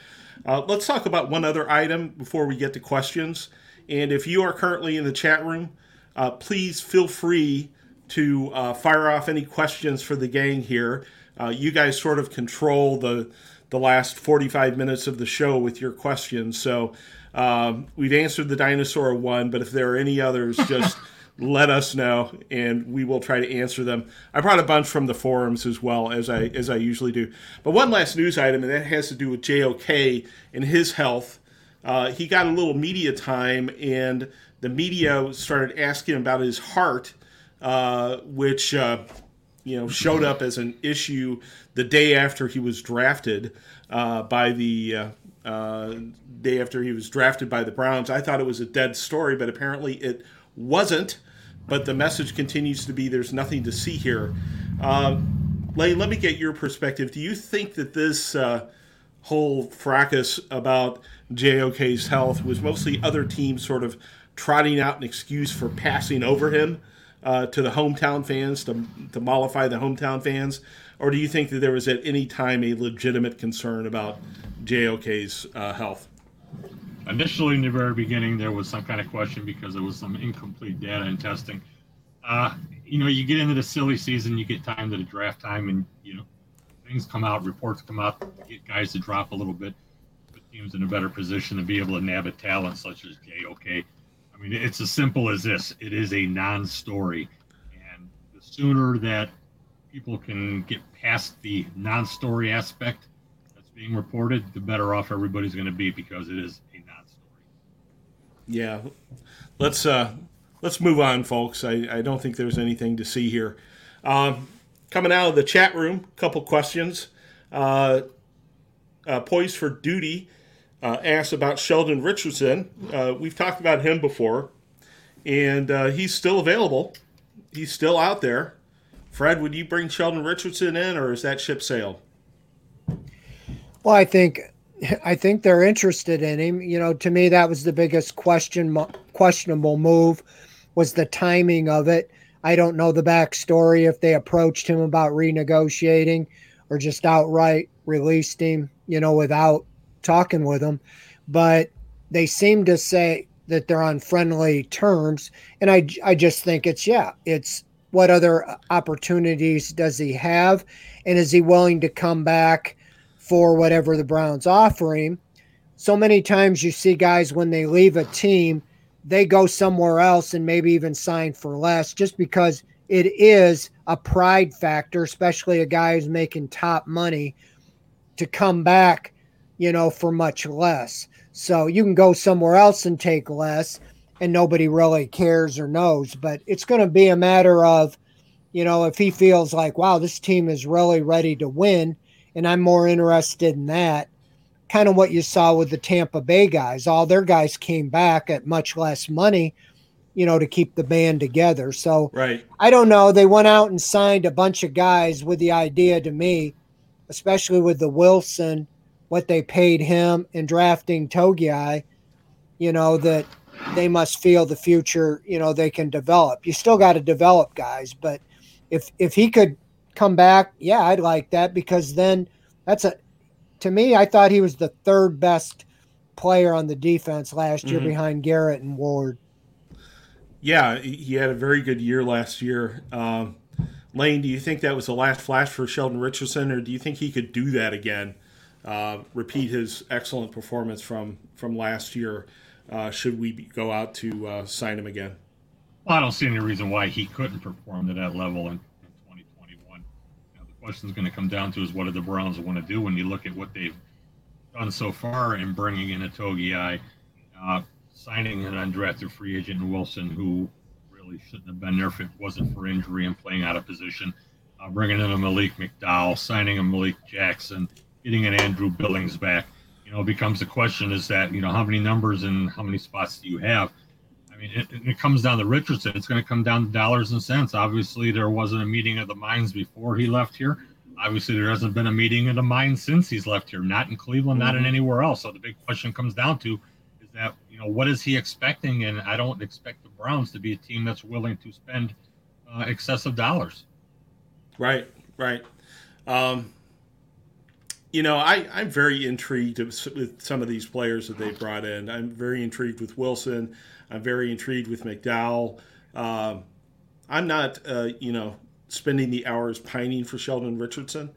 Uh, 0.45 0.62
let's 0.62 0.88
talk 0.88 1.06
about 1.06 1.30
one 1.30 1.45
other 1.45 1.69
item 1.69 2.10
before 2.10 2.47
we 2.47 2.58
get 2.58 2.73
to 2.73 2.80
questions. 2.80 3.49
And 3.88 4.12
if 4.12 4.25
you 4.25 4.41
are 4.41 4.54
currently 4.54 4.97
in 4.97 5.04
the 5.04 5.12
chat 5.12 5.45
room, 5.45 5.69
uh, 6.15 6.32
please 6.32 6.82
feel 6.82 7.08
free 7.08 7.69
to 8.12 8.52
uh, 8.54 8.74
fire 8.74 9.10
off 9.10 9.30
any 9.30 9.43
questions 9.43 10.02
for 10.02 10.15
the 10.15 10.28
gang 10.28 10.62
here. 10.62 11.06
Uh, 11.39 11.50
you 11.50 11.71
guys 11.71 12.00
sort 12.00 12.19
of 12.19 12.30
control 12.30 12.97
the 12.97 13.32
the 13.69 13.80
last 13.80 14.17
45 14.19 14.78
minutes 14.78 15.08
of 15.08 15.17
the 15.17 15.26
show 15.26 15.58
with 15.58 15.80
your 15.80 15.93
questions. 15.93 16.62
So 16.62 16.91
um, 17.34 17.88
we've 17.95 18.12
answered 18.12 18.50
the 18.50 18.58
dinosaur 18.58 19.15
one, 19.15 19.50
but 19.50 19.62
if 19.62 19.71
there 19.71 19.93
are 19.93 19.95
any 19.95 20.19
others, 20.19 20.58
just 20.67 20.97
let 21.39 21.69
us 21.69 21.95
know 21.95 22.38
and 22.52 22.91
we 22.91 23.06
will 23.06 23.21
try 23.21 23.39
to 23.39 23.52
answer 23.52 23.86
them. 23.86 24.10
I 24.34 24.41
brought 24.41 24.60
a 24.60 24.63
bunch 24.63 24.88
from 24.88 25.06
the 25.06 25.13
forums 25.13 25.65
as 25.65 25.82
well 25.82 26.12
as 26.12 26.30
I 26.30 26.47
as 26.47 26.69
I 26.69 26.76
usually 26.76 27.13
do. 27.13 27.32
But 27.63 27.71
one 27.71 27.89
last 27.89 28.17
news 28.17 28.38
item, 28.38 28.63
and 28.63 28.71
that 28.71 28.88
has 28.88 29.08
to 29.08 29.15
do 29.15 29.30
with 29.30 29.41
JOK 29.41 30.28
and 30.54 30.65
his 30.65 30.93
health. 30.93 31.39
Uh, 31.84 32.12
he 32.12 32.28
got 32.28 32.45
a 32.45 32.52
little 32.52 32.76
media 32.76 33.12
time, 33.12 33.71
and 33.80 34.32
the 34.60 34.69
media 34.69 35.34
started 35.34 35.80
asking 35.80 36.15
about 36.15 36.41
his 36.41 36.60
heart, 36.60 37.13
uh, 37.62 38.17
which 38.26 38.74
uh, 38.74 39.04
you 39.63 39.80
know 39.80 39.88
showed 39.88 40.24
up 40.24 40.41
as 40.41 40.58
an 40.58 40.78
issue 40.82 41.39
the 41.76 41.84
day 41.84 42.15
after 42.15 42.47
he 42.47 42.60
was 42.60 42.82
drafted 42.82 43.54
uh, 43.89 44.24
by 44.24 44.52
the 44.52 44.95
uh, 44.95 45.10
uh, 45.47 45.95
day 46.41 46.60
after 46.60 46.84
he 46.84 46.91
was 46.91 47.10
drafted 47.10 47.50
by 47.50 47.63
the 47.63 47.71
Browns. 47.71 48.10
I 48.10 48.21
thought 48.21 48.39
it 48.39 48.45
was 48.45 48.60
a 48.60 48.65
dead 48.65 48.95
story, 48.95 49.36
but 49.36 49.50
apparently 49.50 49.95
it 49.95 50.24
wasn't. 50.56 51.19
But 51.67 51.86
the 51.86 51.93
message 51.93 52.36
continues 52.36 52.86
to 52.86 52.93
be 52.93 53.08
there's 53.08 53.32
nothing 53.32 53.63
to 53.63 53.71
see 53.71 53.95
here. 53.95 54.34
Uh, 54.82 55.19
Lane, 55.76 56.00
let 56.00 56.10
me 56.10 56.17
get 56.17 56.38
your 56.38 56.54
perspective. 56.54 57.12
Do 57.12 57.19
you 57.19 57.36
think 57.36 57.76
that 57.76 57.93
this 57.93 58.36
whole 59.21 59.63
fracas 59.67 60.39
about 60.50 61.00
JOK's 61.34 62.08
health 62.08 62.43
was 62.43 62.60
mostly 62.62 63.00
other 63.04 63.24
teams 63.24 63.65
sort 63.65 63.84
of 63.84 63.95
trotting 64.36 64.80
out 64.80 64.97
an 64.97 65.04
excuse 65.04 65.52
for 65.52 65.69
passing 65.69 66.24
over 66.24 66.50
him 66.50 66.82
uh, 67.23 67.45
to 67.47 67.62
the 67.62 67.71
hometown 67.71 68.25
fans 68.25 68.63
to, 68.65 68.86
to 69.12 69.19
mollify 69.19 69.67
the 69.67 69.77
hometown 69.77 70.23
fans? 70.23 70.62
or 71.01 71.10
do 71.10 71.17
you 71.17 71.27
think 71.27 71.49
that 71.49 71.60
there 71.60 71.71
was 71.71 71.88
at 71.88 71.99
any 72.05 72.27
time 72.27 72.63
a 72.63 72.75
legitimate 72.75 73.39
concern 73.39 73.88
about 73.88 74.19
JOK's 74.63 75.47
uh, 75.55 75.73
health? 75.73 76.07
Initially, 77.07 77.55
in 77.55 77.62
the 77.62 77.71
very 77.71 77.95
beginning, 77.95 78.38
there 78.38 78.51
was 78.51 78.69
some 78.69 78.86
kind 78.86 79.01
of 79.01 79.10
question 79.10 79.43
because 79.43 79.73
there 79.73 79.81
was 79.81 79.95
some 79.95 80.15
incomplete 80.15 80.79
data 80.79 81.01
and 81.01 81.19
testing. 81.19 81.60
Uh, 82.23 82.53
you 82.86 82.99
know, 82.99 83.07
you 83.07 83.25
get 83.25 83.39
into 83.39 83.55
the 83.55 83.63
silly 83.63 83.97
season, 83.97 84.38
you 84.38 84.45
get 84.45 84.63
time 84.63 84.91
to 84.91 84.97
the 84.97 85.03
draft 85.03 85.41
time, 85.41 85.69
and 85.69 85.86
you 86.03 86.13
know, 86.13 86.23
things 86.88 87.07
come 87.07 87.23
out, 87.23 87.43
reports 87.45 87.81
come 87.81 87.99
out, 87.99 88.23
get 88.47 88.63
guys 88.67 88.91
to 88.91 88.99
drop 88.99 89.31
a 89.31 89.36
little 89.36 89.53
bit, 89.53 89.73
put 90.31 90.43
teams 90.51 90.75
in 90.75 90.84
a 90.84 90.88
better 90.88 91.10
position 91.10 91.57
to 91.57 91.63
be 91.63 91.79
able 91.79 91.99
to 91.99 92.05
nab 92.05 92.27
a 92.27 92.31
talent 92.31 92.77
such 92.77 93.05
as 93.05 93.17
JOK. 93.25 93.84
I 94.41 94.43
mean, 94.43 94.54
it's 94.54 94.82
as 94.82 94.89
simple 94.89 95.30
as 95.30 95.43
this: 95.43 95.75
it 95.80 95.93
is 95.93 96.13
a 96.13 96.25
non-story, 96.25 97.30
and 97.73 98.10
the 98.34 98.41
sooner 98.41 98.97
that 98.97 99.30
people 99.91 100.17
can 100.17 100.63
get 100.63 100.80
past 100.99 101.39
the 101.43 101.67
non-story 101.75 102.51
aspect 102.51 103.08
that's 103.54 103.69
being 103.69 103.95
reported, 103.95 104.51
the 104.54 104.60
better 104.60 104.95
off 104.95 105.12
everybody's 105.12 105.54
going 105.54 105.67
to 105.67 105.71
be 105.71 105.91
because 105.91 106.30
it 106.30 106.39
is 106.39 106.62
a 106.73 106.77
non-story. 106.77 107.21
Yeah, 108.47 108.82
let's 109.60 109.86
uh, 109.86 110.15
let's 110.63 110.82
move 110.82 110.99
on, 110.99 111.23
folks. 111.23 111.63
I, 111.63 111.88
I 111.91 112.01
don't 112.01 112.19
think 112.19 112.36
there's 112.36 112.58
anything 112.58 112.97
to 112.97 113.06
see 113.06 113.30
here. 113.30 113.58
Um, 114.04 114.47
coming 114.89 115.12
out 115.12 115.30
of 115.30 115.36
the 115.36 115.43
chat 115.43 115.75
room, 115.75 116.08
a 116.17 116.19
couple 116.19 116.41
questions. 116.41 117.10
Uh, 117.51 118.01
uh, 119.06 119.19
Poised 119.19 119.58
for 119.58 119.69
Duty 119.69 120.30
uh, 120.81 120.97
asked 121.03 121.33
about 121.33 121.59
Sheldon 121.59 122.01
Richardson. 122.01 122.69
Uh, 122.93 123.13
we've 123.17 123.35
talked 123.35 123.59
about 123.59 123.81
him 123.81 123.99
before, 123.99 124.49
and 125.25 125.69
uh, 125.69 125.87
he's 125.87 126.13
still 126.13 126.39
available. 126.39 126.93
He's 127.53 127.71
still 127.71 127.97
out 127.97 128.21
there. 128.21 128.55
Fred, 129.11 129.41
would 129.41 129.53
you 129.53 129.65
bring 129.65 129.89
Sheldon 129.89 130.23
Richardson 130.23 130.75
in, 130.75 130.97
or 130.97 131.11
is 131.11 131.21
that 131.21 131.41
ship 131.41 131.61
sailed? 131.61 131.99
Well, 133.83 133.95
I 133.95 134.05
think 134.05 134.39
I 135.03 135.15
think 135.15 135.43
they're 135.43 135.63
interested 135.63 136.21
in 136.21 136.39
him. 136.39 136.61
You 136.61 136.79
know, 136.79 136.93
to 136.93 137.11
me, 137.11 137.29
that 137.29 137.49
was 137.49 137.63
the 137.63 137.73
biggest 137.73 138.15
question 138.15 138.75
questionable 139.13 139.77
move 139.77 140.23
was 140.75 140.93
the 140.93 141.05
timing 141.05 141.69
of 141.69 141.87
it. 141.87 142.09
I 142.43 142.55
don't 142.55 142.75
know 142.75 142.91
the 142.91 143.03
backstory 143.03 143.87
if 143.87 143.99
they 143.99 144.15
approached 144.15 144.67
him 144.67 144.79
about 144.79 145.11
renegotiating 145.11 146.25
or 146.69 146.77
just 146.77 147.05
outright 147.05 147.69
released 147.85 148.39
him, 148.39 148.69
you 148.87 148.99
know, 148.99 149.13
without 149.13 149.65
talking 150.01 150.43
with 150.43 150.61
them, 150.61 150.79
But 151.27 151.69
they 152.09 152.25
seem 152.25 152.65
to 152.65 152.77
say 152.77 153.27
that 153.47 153.67
they're 153.67 153.81
on 153.81 153.99
friendly 153.99 154.63
terms, 154.63 155.31
and 155.59 155.69
I 155.69 155.87
I 156.03 156.15
just 156.15 156.43
think 156.43 156.67
it's 156.67 156.85
yeah, 156.87 157.11
it's 157.25 157.63
what 157.91 158.09
other 158.09 158.45
opportunities 158.69 159.71
does 159.71 159.97
he 159.97 160.13
have? 160.13 160.65
And 161.05 161.17
is 161.17 161.31
he 161.31 161.41
willing 161.41 161.81
to 161.81 161.89
come 161.89 162.23
back 162.23 162.77
for 163.17 163.55
whatever 163.55 163.95
the 163.95 164.03
Browns 164.03 164.47
offer 164.47 164.95
him? 164.95 165.19
So 165.75 165.97
many 165.97 166.21
times 166.21 166.63
you 166.63 166.71
see 166.71 166.95
guys 166.95 167.33
when 167.33 167.49
they 167.49 167.65
leave 167.65 167.97
a 167.97 168.05
team, 168.05 168.61
they 169.03 169.25
go 169.25 169.45
somewhere 169.45 169.99
else 169.99 170.33
and 170.33 170.45
maybe 170.45 170.71
even 170.71 170.93
sign 170.95 171.33
for 171.33 171.57
less 171.57 171.93
just 171.93 172.17
because 172.17 172.63
it 172.87 173.07
is 173.07 173.69
a 173.87 173.97
pride 173.97 174.53
factor, 174.53 175.03
especially 175.03 175.61
a 175.61 175.65
guy 175.65 175.95
who's 175.95 176.07
making 176.07 176.49
top 176.49 176.87
money 176.87 177.35
to 178.17 178.25
come 178.25 178.63
back, 178.63 179.13
you 179.62 179.71
know, 179.71 179.91
for 179.91 180.12
much 180.12 180.47
less. 180.47 181.08
So 181.34 181.67
you 181.67 181.84
can 181.84 181.93
go 181.93 182.13
somewhere 182.13 182.56
else 182.56 182.88
and 182.88 183.00
take 183.00 183.30
less 183.30 183.80
and 184.19 184.34
nobody 184.34 184.67
really 184.67 185.06
cares 185.06 185.60
or 185.60 185.67
knows. 185.67 186.15
But 186.15 186.41
it's 186.47 186.65
going 186.65 186.82
to 186.82 186.88
be 186.88 187.10
a 187.10 187.15
matter 187.15 187.63
of, 187.63 187.95
you 188.54 188.63
know, 188.63 188.86
if 188.86 188.97
he 188.97 189.12
feels 189.12 189.54
like, 189.54 189.78
wow, 189.78 190.00
this 190.00 190.17
team 190.17 190.50
is 190.50 190.65
really 190.65 191.04
ready 191.04 191.36
to 191.36 191.47
win, 191.47 191.95
and 192.34 192.47
I'm 192.47 192.60
more 192.60 192.88
interested 192.88 193.54
in 193.54 193.67
that. 193.67 194.10
Kind 194.67 194.89
of 194.89 194.95
what 194.95 195.12
you 195.12 195.21
saw 195.21 195.54
with 195.54 195.69
the 195.69 195.78
Tampa 195.78 196.21
Bay 196.21 196.47
guys. 196.47 196.88
All 196.88 197.06
their 197.06 197.21
guys 197.21 197.56
came 197.56 197.88
back 197.88 198.32
at 198.32 198.47
much 198.47 198.76
less 198.76 199.10
money, 199.10 199.54
you 200.15 200.26
know, 200.26 200.39
to 200.39 200.47
keep 200.47 200.74
the 200.74 200.84
band 200.84 201.19
together. 201.19 201.71
So 201.71 202.10
right. 202.13 202.43
I 202.60 202.71
don't 202.71 202.89
know. 202.89 203.12
They 203.12 203.28
went 203.28 203.47
out 203.47 203.69
and 203.69 203.80
signed 203.80 204.26
a 204.26 204.32
bunch 204.32 204.63
of 204.63 204.74
guys 204.74 205.24
with 205.24 205.38
the 205.38 205.52
idea 205.52 206.02
to 206.02 206.10
me, 206.10 206.56
especially 207.10 207.62
with 207.62 207.78
the 207.78 207.89
Wilson, 207.89 208.65
what 209.12 209.28
they 209.28 209.41
paid 209.41 209.82
him 209.82 210.26
in 210.32 210.45
drafting 210.45 211.06
Togiai, 211.06 211.84
you 212.60 212.71
know, 212.71 212.95
that 212.95 213.26
they 213.76 213.89
must 213.89 214.21
feel 214.21 214.45
the 214.45 214.56
future, 214.56 215.21
you 215.26 215.38
know, 215.38 215.52
they 215.52 215.69
can 215.69 215.89
develop. 215.89 216.47
You 216.47 216.54
still 216.54 216.78
got 216.78 216.93
to 216.93 217.02
develop 217.02 217.54
guys, 217.54 217.93
but 217.93 218.21
if 218.69 218.89
if 219.00 219.13
he 219.13 219.30
could 219.30 219.58
come 219.95 220.15
back, 220.15 220.54
yeah, 220.60 220.80
I'd 220.80 221.02
like 221.02 221.30
that 221.32 221.54
because 221.54 221.93
then 221.93 222.26
that's 222.63 222.86
a 222.86 222.93
to 223.60 223.69
me, 223.69 223.97
I 223.97 224.06
thought 224.06 224.32
he 224.32 224.39
was 224.39 224.56
the 224.56 224.69
third 224.86 225.19
best 225.19 225.65
player 226.15 226.54
on 226.54 226.67
the 226.67 226.76
defense 226.76 227.34
last 227.34 227.65
year 227.65 227.80
mm-hmm. 227.80 227.89
behind 227.89 228.24
Garrett 228.24 228.62
and 228.62 228.78
Ward. 228.78 229.17
Yeah, 230.39 230.80
he 230.80 231.15
had 231.15 231.32
a 231.32 231.36
very 231.36 231.62
good 231.62 231.82
year 231.82 232.02
last 232.02 232.41
year. 232.41 232.82
Um, 232.93 233.36
Lane, 233.93 234.21
do 234.21 234.30
you 234.30 234.39
think 234.39 234.62
that 234.62 234.74
was 234.74 234.86
the 234.86 234.95
last 234.95 235.19
flash 235.19 235.50
for 235.50 235.67
Sheldon 235.67 236.00
Richardson, 236.00 236.50
or 236.50 236.62
do 236.62 236.71
you 236.71 236.80
think 236.80 237.00
he 237.00 237.12
could 237.12 237.34
do 237.34 237.52
that 237.52 237.74
again? 237.74 238.15
Uh, 238.63 239.00
repeat 239.13 239.50
his 239.50 239.84
excellent 239.89 240.32
performance 240.32 240.82
from 240.82 241.17
from 241.36 241.58
last 241.58 241.95
year. 241.95 242.28
Uh, 242.69 242.91
should 242.91 243.19
we 243.19 243.32
go 243.32 243.71
out 243.71 243.93
to 243.95 244.28
uh, 244.28 244.45
sign 244.45 244.78
him 244.78 244.88
again? 244.88 245.15
Well, 245.86 245.97
I 245.97 246.00
don't 246.00 246.12
see 246.12 246.28
any 246.28 246.39
reason 246.39 246.69
why 246.69 246.88
he 246.88 247.08
couldn't 247.08 247.39
perform 247.39 247.88
to 247.88 247.93
that 247.95 248.15
level 248.15 248.47
in, 248.47 248.54
in 248.54 248.60
2021. 249.10 249.84
the 250.38 250.54
question 250.63 250.89
is 250.89 250.95
going 250.95 251.06
to 251.06 251.12
come 251.12 251.28
down 251.28 251.52
to 251.54 251.63
is 251.63 251.74
what 251.74 251.86
do 251.86 251.91
the 251.91 252.02
Browns 252.02 252.39
want 252.39 252.58
to 252.58 252.62
do 252.62 252.80
when 252.80 252.95
you 252.95 253.10
look 253.10 253.26
at 253.26 253.36
what 253.36 253.52
they've 253.54 253.76
done 254.54 254.69
so 254.69 254.91
far 254.91 255.36
in 255.36 255.54
bringing 255.54 255.89
in 255.89 256.04
a 256.04 256.10
Togiai, 256.10 256.80
uh, 257.41 257.62
signing 257.93 258.45
an 258.45 258.54
undrafted 258.54 259.12
free 259.12 259.38
agent 259.38 259.67
Wilson, 259.67 260.10
who 260.10 260.47
really 260.91 261.19
shouldn't 261.26 261.47
have 261.47 261.60
been 261.60 261.78
there 261.78 261.88
if 261.88 262.00
it 262.00 262.10
wasn't 262.19 262.54
for 262.54 262.67
injury 262.67 263.08
and 263.08 263.17
playing 263.17 263.43
out 263.43 263.56
of 263.56 263.65
position. 263.65 264.13
Uh, 264.62 264.69
bringing 264.69 265.00
in 265.00 265.12
a 265.12 265.17
Malik 265.17 265.54
McDowell, 265.56 266.15
signing 266.15 266.60
a 266.60 266.63
Malik 266.63 266.95
Jackson, 267.08 267.67
getting 268.03 268.25
an 268.25 268.33
Andrew 268.35 268.69
Billings 268.69 269.17
back. 269.17 269.45
You 269.85 269.91
know, 269.91 270.03
becomes 270.03 270.39
the 270.39 270.45
question 270.45 270.91
is 270.91 271.07
that, 271.09 271.33
you 271.33 271.41
know, 271.41 271.51
how 271.51 271.63
many 271.63 271.79
numbers 271.79 272.23
and 272.23 272.49
how 272.49 272.63
many 272.63 272.77
spots 272.77 273.17
do 273.19 273.27
you 273.27 273.37
have? 273.39 273.71
I 274.33 274.37
mean, 274.37 274.51
it, 274.55 274.67
it 274.71 274.97
comes 274.97 275.21
down 275.21 275.37
to 275.39 275.45
Richardson. 275.45 275.91
It's 275.95 276.07
going 276.07 276.21
to 276.21 276.27
come 276.27 276.43
down 276.43 276.67
to 276.67 276.71
dollars 276.71 277.11
and 277.11 277.21
cents. 277.21 277.53
Obviously, 277.53 278.11
there 278.11 278.29
wasn't 278.29 278.63
a 278.63 278.65
meeting 278.65 278.99
of 278.99 279.07
the 279.07 279.15
minds 279.15 279.51
before 279.51 279.95
he 279.97 280.07
left 280.07 280.35
here. 280.35 280.65
Obviously, 280.99 281.35
there 281.35 281.49
hasn't 281.49 281.73
been 281.73 281.87
a 281.87 281.91
meeting 281.91 282.29
of 282.29 282.35
the 282.35 282.43
minds 282.43 282.81
since 282.81 283.09
he's 283.09 283.27
left 283.27 283.49
here, 283.49 283.59
not 283.59 283.89
in 283.89 283.97
Cleveland, 283.97 284.39
not 284.39 284.55
in 284.55 284.61
mm-hmm. 284.61 284.67
anywhere 284.67 285.01
else. 285.01 285.21
So 285.21 285.31
the 285.31 285.39
big 285.39 285.55
question 285.65 285.91
comes 285.91 286.13
down 286.13 286.39
to 286.39 286.59
is 287.01 287.09
that, 287.13 287.33
you 287.49 287.59
know, 287.59 287.67
what 287.67 287.87
is 287.87 288.01
he 288.01 288.15
expecting? 288.15 288.85
And 288.85 289.01
I 289.01 289.17
don't 289.17 289.41
expect 289.41 289.83
the 289.83 289.89
Browns 289.89 290.31
to 290.31 290.39
be 290.39 290.53
a 290.53 290.57
team 290.57 290.85
that's 290.85 291.03
willing 291.03 291.37
to 291.37 291.51
spend 291.51 291.93
uh, 292.51 292.65
excessive 292.67 293.15
dollars. 293.15 293.65
Right, 294.57 294.87
right. 295.17 295.43
Um, 296.07 296.53
you 297.91 298.04
know, 298.04 298.17
I, 298.17 298.47
I'm 298.54 298.69
very 298.69 299.06
intrigued 299.06 299.60
with 299.60 300.21
some 300.21 300.41
of 300.41 300.47
these 300.47 300.65
players 300.65 301.08
that 301.10 301.17
they 301.17 301.32
brought 301.32 301.65
in. 301.65 301.89
I'm 301.89 302.10
very 302.10 302.43
intrigued 302.43 302.80
with 302.80 302.97
Wilson. 302.97 303.56
I'm 303.89 304.01
very 304.01 304.32
intrigued 304.32 304.69
with 304.69 304.86
McDowell. 304.86 305.60
Um, 305.93 306.43
I'm 307.10 307.27
not, 307.27 307.60
uh, 307.67 307.89
you 307.99 308.13
know, 308.13 308.38
spending 308.69 309.10
the 309.10 309.27
hours 309.27 309.60
pining 309.60 310.06
for 310.06 310.17
Sheldon 310.17 310.58
Richardson. 310.58 311.12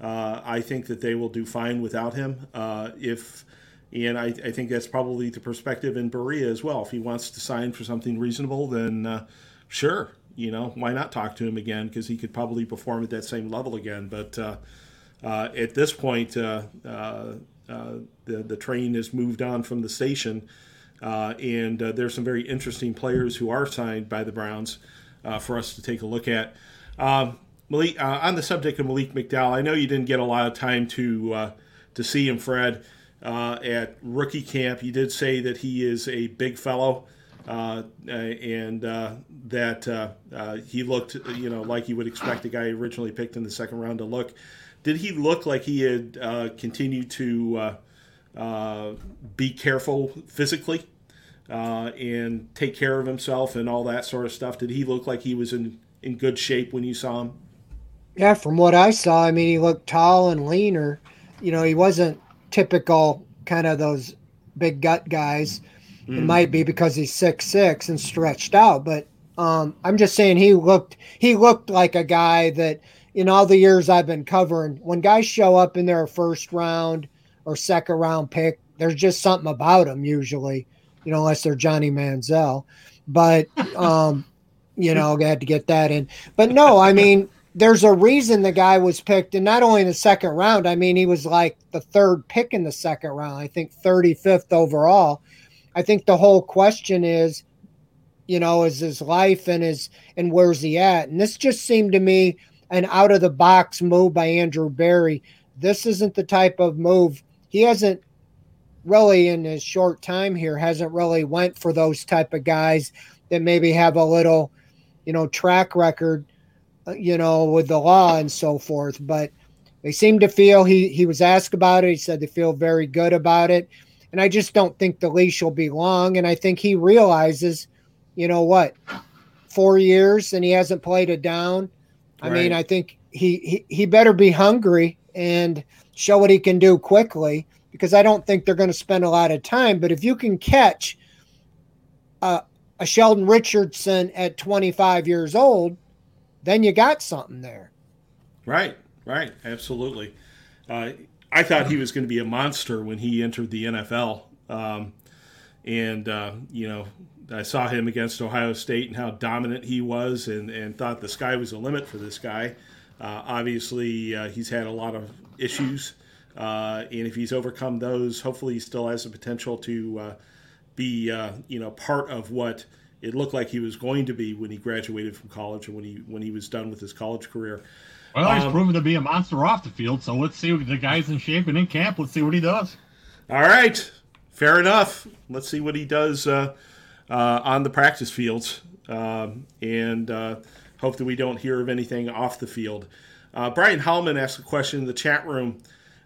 Uh, 0.00 0.42
I 0.44 0.60
think 0.60 0.86
that 0.86 1.00
they 1.00 1.14
will 1.14 1.30
do 1.30 1.46
fine 1.46 1.80
without 1.80 2.14
him. 2.14 2.46
Uh, 2.52 2.90
if 3.00 3.44
and 3.90 4.18
I, 4.18 4.26
I, 4.26 4.52
think 4.52 4.68
that's 4.68 4.86
probably 4.86 5.30
the 5.30 5.40
perspective 5.40 5.96
in 5.96 6.10
Berea 6.10 6.46
as 6.46 6.62
well. 6.62 6.82
If 6.82 6.90
he 6.90 6.98
wants 6.98 7.30
to 7.30 7.40
sign 7.40 7.72
for 7.72 7.84
something 7.84 8.18
reasonable, 8.18 8.68
then 8.68 9.06
uh, 9.06 9.26
sure, 9.66 10.12
you 10.36 10.50
know, 10.50 10.72
why 10.74 10.92
not 10.92 11.10
talk 11.10 11.36
to 11.36 11.48
him 11.48 11.56
again? 11.56 11.88
Because 11.88 12.06
he 12.06 12.18
could 12.18 12.34
probably 12.34 12.66
perform 12.66 13.02
at 13.02 13.10
that 13.10 13.24
same 13.24 13.48
level 13.48 13.76
again. 13.76 14.08
But 14.08 14.38
uh, 15.22 15.26
uh, 15.26 15.48
at 15.56 15.74
this 15.74 15.92
point, 15.92 16.36
uh, 16.36 16.62
uh, 16.84 17.34
uh, 17.68 17.92
the 18.24 18.42
the 18.42 18.56
train 18.56 18.94
has 18.94 19.12
moved 19.12 19.42
on 19.42 19.62
from 19.62 19.82
the 19.82 19.88
station, 19.88 20.48
and 21.00 21.78
there's 21.78 22.14
some 22.14 22.24
very 22.24 22.42
interesting 22.42 22.94
players 22.94 23.36
who 23.36 23.50
are 23.50 23.66
signed 23.66 24.08
by 24.08 24.24
the 24.24 24.32
Browns 24.32 24.78
for 25.40 25.58
us 25.58 25.74
to 25.74 25.82
take 25.82 26.02
a 26.02 26.06
look 26.06 26.28
at. 26.28 26.54
Um, 26.98 27.38
Malik, 27.68 28.02
on 28.02 28.34
the 28.34 28.42
subject 28.42 28.78
of 28.78 28.86
Malik 28.86 29.12
McDowell, 29.12 29.52
I 29.52 29.60
know 29.60 29.74
you 29.74 29.86
didn't 29.86 30.06
get 30.06 30.20
a 30.20 30.24
lot 30.24 30.46
of 30.46 30.54
time 30.54 30.86
to 30.88 31.52
to 31.94 32.04
see 32.04 32.28
him, 32.28 32.38
Fred. 32.38 32.84
at 33.22 33.96
rookie 34.02 34.42
camp, 34.42 34.82
you 34.82 34.92
did 34.92 35.12
say 35.12 35.40
that 35.40 35.58
he 35.58 35.84
is 35.84 36.08
a 36.08 36.28
big 36.28 36.58
fellow. 36.58 37.04
Uh, 37.46 37.82
and 38.06 38.84
uh, 38.84 39.14
that 39.46 39.88
uh, 39.88 40.56
he 40.66 40.82
looked, 40.82 41.14
you 41.14 41.48
know, 41.48 41.62
like 41.62 41.88
you 41.88 41.96
would 41.96 42.06
expect 42.06 42.44
a 42.44 42.48
guy 42.50 42.68
originally 42.68 43.10
picked 43.10 43.38
in 43.38 43.42
the 43.42 43.50
second 43.50 43.78
round 43.78 44.00
to 44.00 44.04
look 44.04 44.34
did 44.82 44.96
he 44.96 45.12
look 45.12 45.46
like 45.46 45.62
he 45.62 45.82
had 45.82 46.18
uh, 46.20 46.48
continued 46.56 47.10
to 47.10 47.56
uh, 47.56 47.76
uh, 48.36 48.92
be 49.36 49.50
careful 49.50 50.12
physically 50.28 50.86
uh, 51.50 51.90
and 51.98 52.54
take 52.54 52.74
care 52.76 53.00
of 53.00 53.06
himself 53.06 53.56
and 53.56 53.68
all 53.68 53.84
that 53.84 54.04
sort 54.04 54.24
of 54.24 54.32
stuff? 54.32 54.58
Did 54.58 54.70
he 54.70 54.84
look 54.84 55.06
like 55.06 55.22
he 55.22 55.34
was 55.34 55.52
in, 55.52 55.78
in 56.02 56.16
good 56.16 56.38
shape 56.38 56.72
when 56.72 56.84
you 56.84 56.94
saw 56.94 57.22
him? 57.22 57.32
Yeah, 58.16 58.34
from 58.34 58.56
what 58.56 58.74
I 58.74 58.90
saw, 58.90 59.24
I 59.24 59.30
mean, 59.30 59.48
he 59.48 59.58
looked 59.58 59.86
tall 59.86 60.30
and 60.30 60.46
leaner. 60.46 61.00
You 61.40 61.52
know, 61.52 61.62
he 61.62 61.74
wasn't 61.74 62.20
typical 62.50 63.24
kind 63.46 63.66
of 63.66 63.78
those 63.78 64.14
big 64.56 64.80
gut 64.80 65.08
guys. 65.08 65.60
Mm. 66.08 66.18
It 66.18 66.22
might 66.22 66.50
be 66.50 66.62
because 66.62 66.96
he's 66.96 67.14
six 67.14 67.44
six 67.44 67.88
and 67.88 68.00
stretched 68.00 68.54
out, 68.54 68.84
but 68.84 69.06
um, 69.36 69.76
I'm 69.84 69.96
just 69.96 70.16
saying 70.16 70.36
he 70.36 70.54
looked 70.54 70.96
he 71.20 71.36
looked 71.36 71.70
like 71.70 71.94
a 71.94 72.04
guy 72.04 72.50
that– 72.50 72.80
in 73.18 73.28
all 73.28 73.44
the 73.44 73.56
years 73.56 73.88
I've 73.88 74.06
been 74.06 74.24
covering, 74.24 74.76
when 74.76 75.00
guys 75.00 75.26
show 75.26 75.56
up 75.56 75.76
in 75.76 75.86
their 75.86 76.06
first 76.06 76.52
round 76.52 77.08
or 77.44 77.56
second 77.56 77.96
round 77.96 78.30
pick, 78.30 78.60
there's 78.78 78.94
just 78.94 79.20
something 79.20 79.50
about 79.50 79.88
them 79.88 80.04
usually, 80.04 80.68
you 81.04 81.10
know, 81.10 81.18
unless 81.18 81.42
they're 81.42 81.56
Johnny 81.56 81.90
Manziel. 81.90 82.62
But, 83.08 83.48
um, 83.76 84.24
you 84.76 84.94
know, 84.94 85.18
I 85.20 85.24
had 85.24 85.40
to 85.40 85.46
get 85.46 85.66
that 85.66 85.90
in. 85.90 86.06
But 86.36 86.52
no, 86.52 86.78
I 86.78 86.92
mean, 86.92 87.28
there's 87.56 87.82
a 87.82 87.92
reason 87.92 88.42
the 88.42 88.52
guy 88.52 88.78
was 88.78 89.00
picked, 89.00 89.34
and 89.34 89.44
not 89.44 89.64
only 89.64 89.80
in 89.80 89.88
the 89.88 89.94
second 89.94 90.30
round. 90.30 90.68
I 90.68 90.76
mean, 90.76 90.94
he 90.94 91.06
was 91.06 91.26
like 91.26 91.58
the 91.72 91.80
third 91.80 92.28
pick 92.28 92.54
in 92.54 92.62
the 92.62 92.70
second 92.70 93.10
round. 93.10 93.34
I 93.34 93.48
think 93.48 93.72
35th 93.84 94.52
overall. 94.52 95.22
I 95.74 95.82
think 95.82 96.06
the 96.06 96.16
whole 96.16 96.40
question 96.40 97.02
is, 97.02 97.42
you 98.28 98.38
know, 98.38 98.62
is 98.62 98.78
his 98.78 99.02
life 99.02 99.48
and 99.48 99.64
his 99.64 99.90
and 100.16 100.30
where's 100.30 100.60
he 100.60 100.78
at? 100.78 101.08
And 101.08 101.20
this 101.20 101.36
just 101.36 101.66
seemed 101.66 101.90
to 101.92 102.00
me 102.00 102.36
an 102.70 102.86
out 102.90 103.12
of 103.12 103.20
the 103.20 103.30
box 103.30 103.80
move 103.82 104.14
by 104.14 104.26
Andrew 104.26 104.68
Berry. 104.68 105.22
This 105.56 105.86
isn't 105.86 106.14
the 106.14 106.24
type 106.24 106.60
of 106.60 106.78
move 106.78 107.22
he 107.48 107.62
hasn't 107.62 108.02
really 108.84 109.28
in 109.28 109.44
his 109.44 109.62
short 109.62 110.00
time 110.02 110.34
here 110.34 110.56
hasn't 110.56 110.92
really 110.92 111.24
went 111.24 111.58
for 111.58 111.72
those 111.72 112.04
type 112.04 112.32
of 112.32 112.44
guys 112.44 112.92
that 113.30 113.42
maybe 113.42 113.72
have 113.72 113.96
a 113.96 114.04
little, 114.04 114.50
you 115.04 115.12
know, 115.12 115.26
track 115.26 115.74
record, 115.74 116.24
uh, 116.86 116.92
you 116.92 117.18
know, 117.18 117.44
with 117.44 117.68
the 117.68 117.78
law 117.78 118.16
and 118.16 118.30
so 118.30 118.58
forth. 118.58 118.98
But 119.00 119.30
they 119.82 119.92
seem 119.92 120.18
to 120.20 120.28
feel 120.28 120.64
he 120.64 120.88
he 120.88 121.06
was 121.06 121.20
asked 121.20 121.54
about 121.54 121.84
it. 121.84 121.90
He 121.90 121.96
said 121.96 122.20
they 122.20 122.26
feel 122.26 122.52
very 122.52 122.86
good 122.86 123.12
about 123.12 123.50
it. 123.50 123.68
And 124.12 124.20
I 124.20 124.28
just 124.28 124.54
don't 124.54 124.78
think 124.78 125.00
the 125.00 125.10
leash 125.10 125.42
will 125.42 125.50
be 125.50 125.68
long. 125.68 126.16
And 126.16 126.26
I 126.26 126.34
think 126.34 126.58
he 126.58 126.74
realizes, 126.74 127.68
you 128.14 128.26
know 128.26 128.42
what, 128.42 128.74
four 129.48 129.76
years 129.78 130.32
and 130.32 130.44
he 130.44 130.50
hasn't 130.50 130.82
played 130.82 131.10
it 131.10 131.20
down. 131.20 131.70
I 132.20 132.28
right. 132.28 132.42
mean, 132.42 132.52
I 132.52 132.62
think 132.62 132.98
he, 133.10 133.36
he 133.38 133.64
he 133.68 133.86
better 133.86 134.12
be 134.12 134.30
hungry 134.30 134.98
and 135.14 135.62
show 135.94 136.18
what 136.18 136.30
he 136.30 136.38
can 136.38 136.58
do 136.58 136.78
quickly 136.78 137.46
because 137.72 137.94
I 137.94 138.02
don't 138.02 138.26
think 138.26 138.44
they're 138.44 138.54
going 138.54 138.70
to 138.70 138.74
spend 138.74 139.04
a 139.04 139.10
lot 139.10 139.30
of 139.30 139.42
time. 139.42 139.78
But 139.78 139.92
if 139.92 140.02
you 140.02 140.16
can 140.16 140.38
catch 140.38 140.98
a, 142.22 142.42
a 142.80 142.86
Sheldon 142.86 143.26
Richardson 143.26 144.10
at 144.12 144.36
25 144.36 145.06
years 145.06 145.34
old, 145.34 145.76
then 146.42 146.62
you 146.62 146.72
got 146.72 147.02
something 147.02 147.40
there. 147.40 147.70
Right, 148.46 148.76
right, 149.04 149.32
absolutely. 149.44 150.14
Uh, 150.68 150.92
I 151.30 151.42
thought 151.42 151.66
he 151.66 151.76
was 151.76 151.92
going 151.92 152.04
to 152.04 152.08
be 152.08 152.18
a 152.18 152.24
monster 152.24 152.82
when 152.82 152.98
he 152.98 153.22
entered 153.22 153.50
the 153.50 153.64
NFL, 153.64 154.22
um, 154.48 154.92
and 155.64 156.08
uh, 156.08 156.32
you 156.50 156.68
know 156.68 156.86
I 157.30 157.42
saw 157.42 157.68
him 157.68 157.88
against 157.88 158.22
Ohio 158.22 158.52
State 158.54 158.88
and 158.88 158.96
how 158.96 159.10
dominant 159.10 159.64
he 159.64 159.80
was, 159.80 160.28
and, 160.28 160.48
and 160.48 160.76
thought 160.76 161.00
the 161.00 161.08
sky 161.08 161.36
was 161.36 161.50
the 161.50 161.58
limit 161.58 161.86
for 161.86 161.98
this 161.98 162.18
guy. 162.18 162.54
Uh, 163.00 163.22
obviously, 163.26 164.14
uh, 164.16 164.28
he's 164.28 164.48
had 164.48 164.66
a 164.66 164.70
lot 164.70 164.94
of 164.94 165.10
issues, 165.36 165.94
uh, 166.36 166.84
and 166.90 167.06
if 167.06 167.14
he's 167.14 167.32
overcome 167.32 167.78
those, 167.78 168.20
hopefully, 168.20 168.54
he 168.54 168.60
still 168.60 168.88
has 168.88 169.04
the 169.04 169.10
potential 169.10 169.58
to 169.58 169.98
uh, 169.98 170.14
be, 170.74 171.10
uh, 171.10 171.32
you 171.48 171.58
know, 171.58 171.70
part 171.72 172.10
of 172.10 172.30
what 172.30 172.64
it 173.02 173.14
looked 173.14 173.34
like 173.34 173.50
he 173.50 173.60
was 173.60 173.76
going 173.76 174.06
to 174.06 174.14
be 174.14 174.32
when 174.34 174.50
he 174.50 174.56
graduated 174.56 175.16
from 175.16 175.28
college 175.28 175.68
and 175.68 175.76
when 175.76 175.84
he 175.84 176.02
when 176.06 176.22
he 176.22 176.30
was 176.30 176.48
done 176.48 176.70
with 176.70 176.80
his 176.80 176.92
college 176.92 177.30
career. 177.30 177.62
Well, 178.14 178.34
he's 178.34 178.44
um, 178.44 178.52
proven 178.52 178.74
to 178.74 178.80
be 178.80 178.94
a 178.94 179.00
monster 179.00 179.44
off 179.44 179.62
the 179.62 179.70
field, 179.70 180.02
so 180.02 180.14
let's 180.14 180.36
see 180.36 180.52
what 180.52 180.66
the 180.66 180.78
guy's 180.78 181.10
in 181.10 181.18
shape 181.18 181.46
and 181.46 181.58
in 181.58 181.66
camp. 181.66 181.98
Let's 181.98 182.12
see 182.12 182.22
what 182.22 182.32
he 182.32 182.40
does. 182.40 182.76
All 183.28 183.40
right, 183.42 183.90
fair 184.30 184.58
enough. 184.58 185.06
Let's 185.28 185.48
see 185.48 185.60
what 185.60 185.76
he 185.76 185.84
does 185.84 186.26
uh, 187.10 187.40
on 187.44 187.62
the 187.62 187.70
practice 187.70 188.10
fields, 188.10 188.60
um, 188.88 189.46
and 189.62 190.10
uh, 190.10 190.36
hope 190.78 190.96
that 190.96 191.04
we 191.04 191.16
don't 191.16 191.38
hear 191.38 191.60
of 191.60 191.68
anything 191.68 192.08
off 192.08 192.38
the 192.38 192.46
field. 192.46 192.86
Uh, 193.34 193.50
Brian 193.50 193.78
Hallman 193.78 194.16
asked 194.16 194.38
a 194.38 194.42
question 194.42 194.80
in 194.80 194.86
the 194.86 194.92
chat 194.92 195.26
room. 195.26 195.58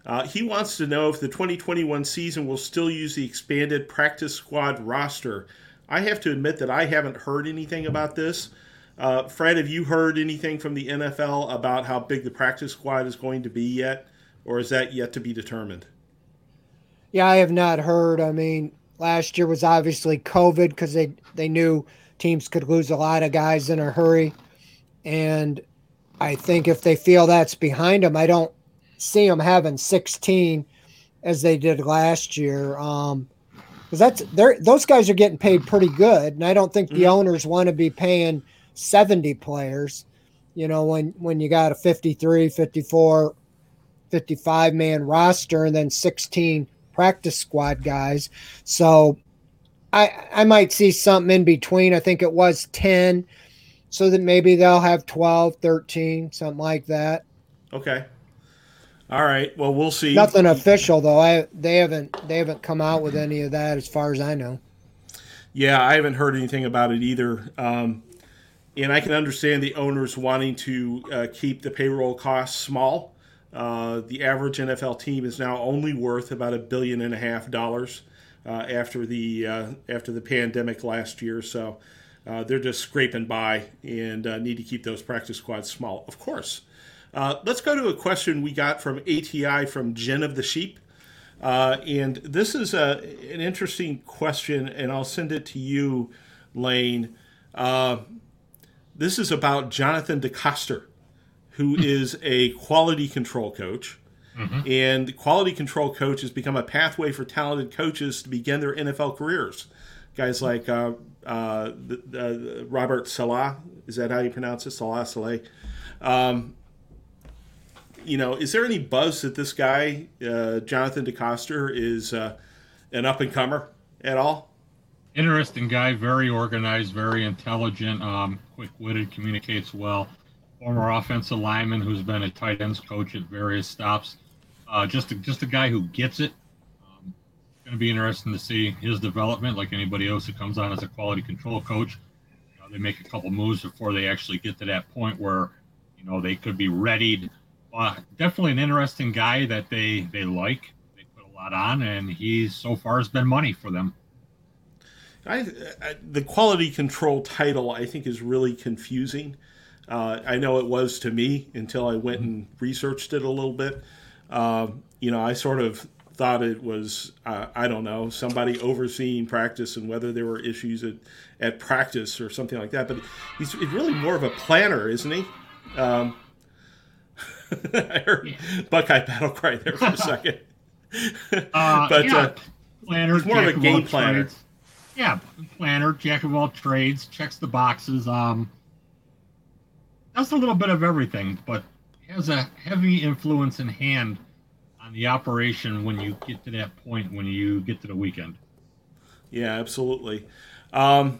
Uh, 0.05 0.27
he 0.27 0.43
wants 0.43 0.77
to 0.77 0.87
know 0.87 1.09
if 1.09 1.19
the 1.19 1.27
2021 1.27 2.03
season 2.03 2.45
will 2.45 2.57
still 2.57 2.91
use 2.91 3.15
the 3.15 3.25
expanded 3.25 3.87
practice 3.87 4.35
squad 4.35 4.79
roster. 4.85 5.47
I 5.87 6.01
have 6.01 6.19
to 6.21 6.31
admit 6.31 6.57
that 6.59 6.69
I 6.69 6.85
haven't 6.85 7.17
heard 7.17 7.47
anything 7.47 7.85
about 7.85 8.15
this. 8.15 8.49
Uh, 8.97 9.27
Fred, 9.27 9.57
have 9.57 9.67
you 9.67 9.85
heard 9.85 10.17
anything 10.17 10.59
from 10.59 10.73
the 10.73 10.87
NFL 10.87 11.53
about 11.53 11.85
how 11.85 11.99
big 11.99 12.23
the 12.23 12.31
practice 12.31 12.73
squad 12.73 13.07
is 13.07 13.15
going 13.15 13.43
to 13.43 13.49
be 13.49 13.63
yet, 13.63 14.07
or 14.45 14.59
is 14.59 14.69
that 14.69 14.93
yet 14.93 15.13
to 15.13 15.19
be 15.19 15.33
determined? 15.33 15.87
Yeah, 17.11 17.27
I 17.27 17.37
have 17.37 17.51
not 17.51 17.79
heard. 17.79 18.19
I 18.19 18.31
mean, 18.31 18.73
last 19.03 19.37
year 19.37 19.45
was 19.45 19.63
obviously 19.63 20.17
COVID 20.17 20.69
because 20.69 20.93
they 20.93 21.11
they 21.35 21.49
knew 21.49 21.85
teams 22.17 22.47
could 22.47 22.67
lose 22.69 22.89
a 22.89 22.95
lot 22.95 23.21
of 23.21 23.33
guys 23.33 23.69
in 23.69 23.79
a 23.79 23.91
hurry, 23.91 24.33
and 25.03 25.61
I 26.21 26.35
think 26.35 26.67
if 26.67 26.81
they 26.81 26.95
feel 26.95 27.27
that's 27.27 27.53
behind 27.53 28.03
them, 28.03 28.15
I 28.15 28.25
don't 28.25 28.51
see 28.97 29.27
them 29.27 29.39
having 29.39 29.77
16 29.77 30.65
as 31.21 31.41
they 31.41 31.57
did 31.57 31.85
last 31.85 32.37
year. 32.37 32.77
Um, 32.77 33.27
because 33.83 33.99
that's 33.99 34.21
they're 34.33 34.57
those 34.59 34.85
guys 34.85 35.09
are 35.09 35.13
getting 35.13 35.37
paid 35.37 35.67
pretty 35.67 35.89
good, 35.89 36.33
and 36.33 36.45
I 36.45 36.53
don't 36.53 36.73
think 36.73 36.89
the 36.89 36.95
mm-hmm. 36.95 37.11
owners 37.11 37.45
want 37.45 37.67
to 37.67 37.73
be 37.73 37.91
paying 37.91 38.41
70 38.73 39.35
players. 39.35 40.05
You 40.55 40.67
know, 40.67 40.85
when 40.85 41.13
when 41.19 41.39
you 41.39 41.49
got 41.49 41.73
a 41.73 41.75
53, 41.75 42.49
54, 42.49 43.35
55 44.09 44.73
man 44.73 45.03
roster 45.03 45.65
and 45.65 45.75
then 45.75 45.89
16 45.89 46.67
practice 46.93 47.37
squad 47.37 47.83
guys. 47.83 48.29
So 48.63 49.17
I 49.91 50.11
I 50.33 50.43
might 50.43 50.71
see 50.71 50.91
something 50.91 51.35
in 51.35 51.43
between. 51.43 51.93
I 51.93 51.99
think 51.99 52.21
it 52.21 52.33
was 52.33 52.67
10 52.71 53.25
so 53.89 54.09
that 54.09 54.21
maybe 54.21 54.55
they'll 54.55 54.79
have 54.79 55.05
12, 55.05 55.57
13, 55.57 56.31
something 56.31 56.57
like 56.57 56.87
that. 56.87 57.25
Okay. 57.71 58.05
All 59.09 59.23
right. 59.23 59.55
Well, 59.57 59.73
we'll 59.73 59.91
see. 59.91 60.15
Nothing 60.15 60.47
official 60.47 61.01
though. 61.01 61.19
I 61.19 61.47
they 61.53 61.77
haven't 61.77 62.27
they 62.27 62.37
haven't 62.37 62.63
come 62.63 62.81
out 62.81 63.03
with 63.03 63.15
any 63.15 63.41
of 63.41 63.51
that 63.51 63.77
as 63.77 63.87
far 63.87 64.11
as 64.11 64.19
I 64.19 64.33
know. 64.33 64.59
Yeah, 65.53 65.85
I 65.85 65.93
haven't 65.93 66.15
heard 66.15 66.35
anything 66.35 66.65
about 66.65 66.91
it 66.91 67.03
either. 67.03 67.51
Um, 67.59 68.01
and 68.75 68.91
I 68.91 68.99
can 68.99 69.11
understand 69.11 69.61
the 69.61 69.75
owners 69.75 70.17
wanting 70.17 70.55
to 70.55 71.03
uh, 71.11 71.27
keep 71.31 71.61
the 71.61 71.69
payroll 71.69 72.15
costs 72.15 72.59
small. 72.59 73.12
Uh, 73.53 74.01
the 74.01 74.23
average 74.23 74.57
NFL 74.57 74.99
team 74.99 75.25
is 75.25 75.39
now 75.39 75.57
only 75.59 75.93
worth 75.93 76.31
about 76.31 76.53
a 76.53 76.59
billion 76.59 77.01
and 77.01 77.13
a 77.13 77.17
half 77.17 77.51
dollars 77.51 78.01
uh, 78.45 78.65
after 78.69 79.05
the 79.05 79.45
uh, 79.45 79.67
after 79.87 80.11
the 80.11 80.21
pandemic 80.21 80.83
last 80.83 81.21
year. 81.21 81.41
So 81.41 81.77
uh, 82.25 82.43
they're 82.43 82.59
just 82.59 82.79
scraping 82.79 83.25
by 83.25 83.65
and 83.83 84.25
uh, 84.25 84.37
need 84.39 84.57
to 84.57 84.63
keep 84.63 84.83
those 84.83 85.01
practice 85.01 85.37
squads 85.37 85.69
small, 85.69 86.03
of 86.07 86.17
course. 86.17 86.61
let's 87.13 87.61
go 87.61 87.75
to 87.75 87.89
a 87.89 87.93
question 87.93 88.41
we 88.41 88.51
got 88.51 88.81
from 88.81 88.97
ATI 88.99 89.67
from 89.67 89.93
Jen 89.93 90.23
of 90.23 90.35
the 90.35 90.43
Sheep. 90.43 90.79
and 91.41 92.15
this 92.17 92.55
is 92.55 92.73
a, 92.73 92.99
an 93.31 93.39
interesting 93.39 93.99
question, 93.99 94.67
and 94.67 94.91
I'll 94.91 95.05
send 95.05 95.31
it 95.31 95.45
to 95.47 95.59
you, 95.59 96.09
Lane. 96.55 97.15
This 98.95 99.19
is 99.19 99.31
about 99.31 99.69
Jonathan 99.69 100.21
DeCoster, 100.21 100.85
who 101.53 101.75
is 101.77 102.17
a 102.21 102.49
quality 102.51 103.07
control 103.07 103.51
coach. 103.51 103.99
Mm-hmm. 104.37 104.61
And 104.65 105.15
quality 105.15 105.51
control 105.51 105.93
coach 105.93 106.21
has 106.21 106.31
become 106.31 106.55
a 106.55 106.63
pathway 106.63 107.11
for 107.11 107.23
talented 107.23 107.71
coaches 107.71 108.23
to 108.23 108.29
begin 108.29 108.59
their 108.59 108.75
NFL 108.75 109.17
careers. 109.17 109.67
Guys 110.15 110.41
like 110.41 110.67
uh, 110.67 110.93
uh, 111.25 111.71
uh, 112.15 112.65
Robert 112.65 113.07
Salah, 113.07 113.57
is 113.85 113.95
that 113.97 114.09
how 114.09 114.19
you 114.19 114.31
pronounce 114.31 114.65
it? 114.65 114.71
Salah 114.71 115.05
Saleh. 115.05 115.41
Um, 116.01 116.55
you 118.03 118.17
know, 118.17 118.35
is 118.35 118.51
there 118.51 118.65
any 118.65 118.79
buzz 118.79 119.21
that 119.21 119.35
this 119.35 119.53
guy, 119.53 120.07
uh, 120.25 120.59
Jonathan 120.61 121.05
DeCoster, 121.05 121.69
is 121.73 122.13
uh, 122.13 122.37
an 122.91 123.05
up 123.05 123.21
and 123.21 123.31
comer 123.31 123.69
at 124.03 124.17
all? 124.17 124.53
interesting 125.15 125.67
guy, 125.67 125.93
very 125.93 126.29
organized, 126.29 126.93
very 126.93 127.25
intelligent, 127.25 128.01
um, 128.01 128.39
quick 128.55 128.69
witted, 128.79 129.11
communicates 129.11 129.73
well. 129.73 130.07
Former 130.63 130.91
offensive 130.91 131.39
lineman 131.39 131.81
who's 131.81 132.01
been 132.01 132.23
a 132.23 132.29
tight 132.29 132.61
ends 132.61 132.79
coach 132.79 133.15
at 133.15 133.23
various 133.23 133.67
stops. 133.67 134.15
Uh, 134.65 134.87
just 134.87 135.11
a, 135.11 135.15
just 135.15 135.41
a 135.43 135.45
guy 135.45 135.67
who 135.69 135.81
gets 135.89 136.21
it. 136.21 136.31
Um, 136.81 137.13
going 137.65 137.73
to 137.73 137.77
be 137.77 137.89
interesting 137.89 138.31
to 138.31 138.39
see 138.39 138.71
his 138.71 139.01
development, 139.01 139.57
like 139.57 139.73
anybody 139.73 140.07
else 140.07 140.25
who 140.25 140.31
comes 140.31 140.57
on 140.57 140.71
as 140.71 140.81
a 140.81 140.87
quality 140.87 141.21
control 141.21 141.59
coach. 141.59 141.97
You 142.55 142.61
know, 142.61 142.71
they 142.71 142.77
make 142.77 143.01
a 143.01 143.03
couple 143.03 143.29
moves 143.29 143.61
before 143.61 143.91
they 143.91 144.07
actually 144.07 144.37
get 144.37 144.57
to 144.59 144.65
that 144.65 144.89
point 144.93 145.19
where 145.19 145.49
you 145.97 146.09
know 146.09 146.21
they 146.21 146.37
could 146.37 146.57
be 146.57 146.69
readied. 146.69 147.29
Uh, 147.73 147.95
definitely 148.17 148.53
an 148.53 148.59
interesting 148.59 149.11
guy 149.11 149.45
that 149.47 149.69
they 149.69 150.07
they 150.13 150.23
like. 150.23 150.71
They 150.95 151.03
put 151.13 151.29
a 151.29 151.35
lot 151.35 151.51
on, 151.51 151.81
and 151.81 152.09
he's 152.09 152.55
so 152.55 152.77
far 152.77 152.99
has 152.99 153.09
been 153.09 153.27
money 153.27 153.51
for 153.51 153.69
them. 153.69 153.93
I, 155.25 155.39
I, 155.81 155.95
the 156.09 156.21
quality 156.21 156.71
control 156.71 157.21
title 157.21 157.71
I 157.71 157.85
think 157.85 158.07
is 158.07 158.21
really 158.21 158.53
confusing. 158.53 159.35
Uh, 159.87 160.19
I 160.25 160.37
know 160.37 160.59
it 160.59 160.65
was 160.65 160.99
to 160.99 161.11
me 161.11 161.47
until 161.53 161.87
I 161.87 161.95
went 161.95 162.21
and 162.21 162.47
researched 162.59 163.13
it 163.13 163.21
a 163.21 163.29
little 163.29 163.53
bit. 163.53 163.83
Uh, 164.29 164.67
you 164.99 165.11
know, 165.11 165.21
I 165.21 165.33
sort 165.33 165.61
of 165.61 165.87
thought 166.15 166.43
it 166.43 166.63
was 166.63 167.11
uh, 167.25 167.47
I 167.55 167.67
don't 167.67 167.83
know 167.83 168.09
somebody 168.09 168.59
overseeing 168.59 169.25
practice 169.25 169.77
and 169.77 169.89
whether 169.89 170.13
there 170.13 170.25
were 170.25 170.39
issues 170.39 170.83
at, 170.83 170.93
at 171.39 171.59
practice 171.59 172.21
or 172.21 172.29
something 172.29 172.57
like 172.57 172.71
that. 172.71 172.87
But 172.87 172.99
he's 173.37 173.55
really 173.55 173.93
more 173.93 174.15
of 174.15 174.23
a 174.23 174.29
planner, 174.29 174.87
isn't 174.87 175.11
he? 175.11 175.25
Um, 175.77 176.15
I 177.73 177.99
heard. 178.05 178.37
Buckeye 178.69 179.05
battle 179.05 179.31
cry 179.31 179.57
there 179.57 179.77
for 179.77 179.87
a 179.87 179.97
second. 179.97 180.39
Uh, 181.53 181.89
but 181.89 182.05
yeah. 182.05 182.17
Uh, 182.17 182.35
planner, 182.85 183.15
he's 183.15 183.25
more 183.25 183.39
of 183.39 183.47
a 183.47 183.59
game 183.59 183.85
planner. 183.85 184.23
Trades 184.23 184.43
yeah, 184.95 185.19
planner, 185.57 185.93
jack 185.93 186.23
of 186.23 186.35
all 186.35 186.49
trades, 186.49 187.07
checks 187.07 187.37
the 187.37 187.47
boxes. 187.47 188.07
Um, 188.07 188.49
does 190.15 190.31
a 190.31 190.35
little 190.35 190.55
bit 190.55 190.69
of 190.69 190.83
everything, 190.83 191.39
but 191.45 191.63
has 192.07 192.29
a 192.29 192.43
heavy 192.63 192.97
influence 192.97 193.59
in 193.59 193.67
hand 193.67 194.17
on 194.81 194.93
the 194.93 195.07
operation 195.07 195.83
when 195.83 195.99
you 195.99 196.17
get 196.27 196.43
to 196.43 196.51
that 196.51 196.75
point 196.83 197.11
when 197.11 197.25
you 197.25 197.61
get 197.61 197.81
to 197.81 197.87
the 197.87 197.95
weekend. 197.95 198.37
Yeah, 199.31 199.59
absolutely. 199.59 200.27
Um, 200.73 201.19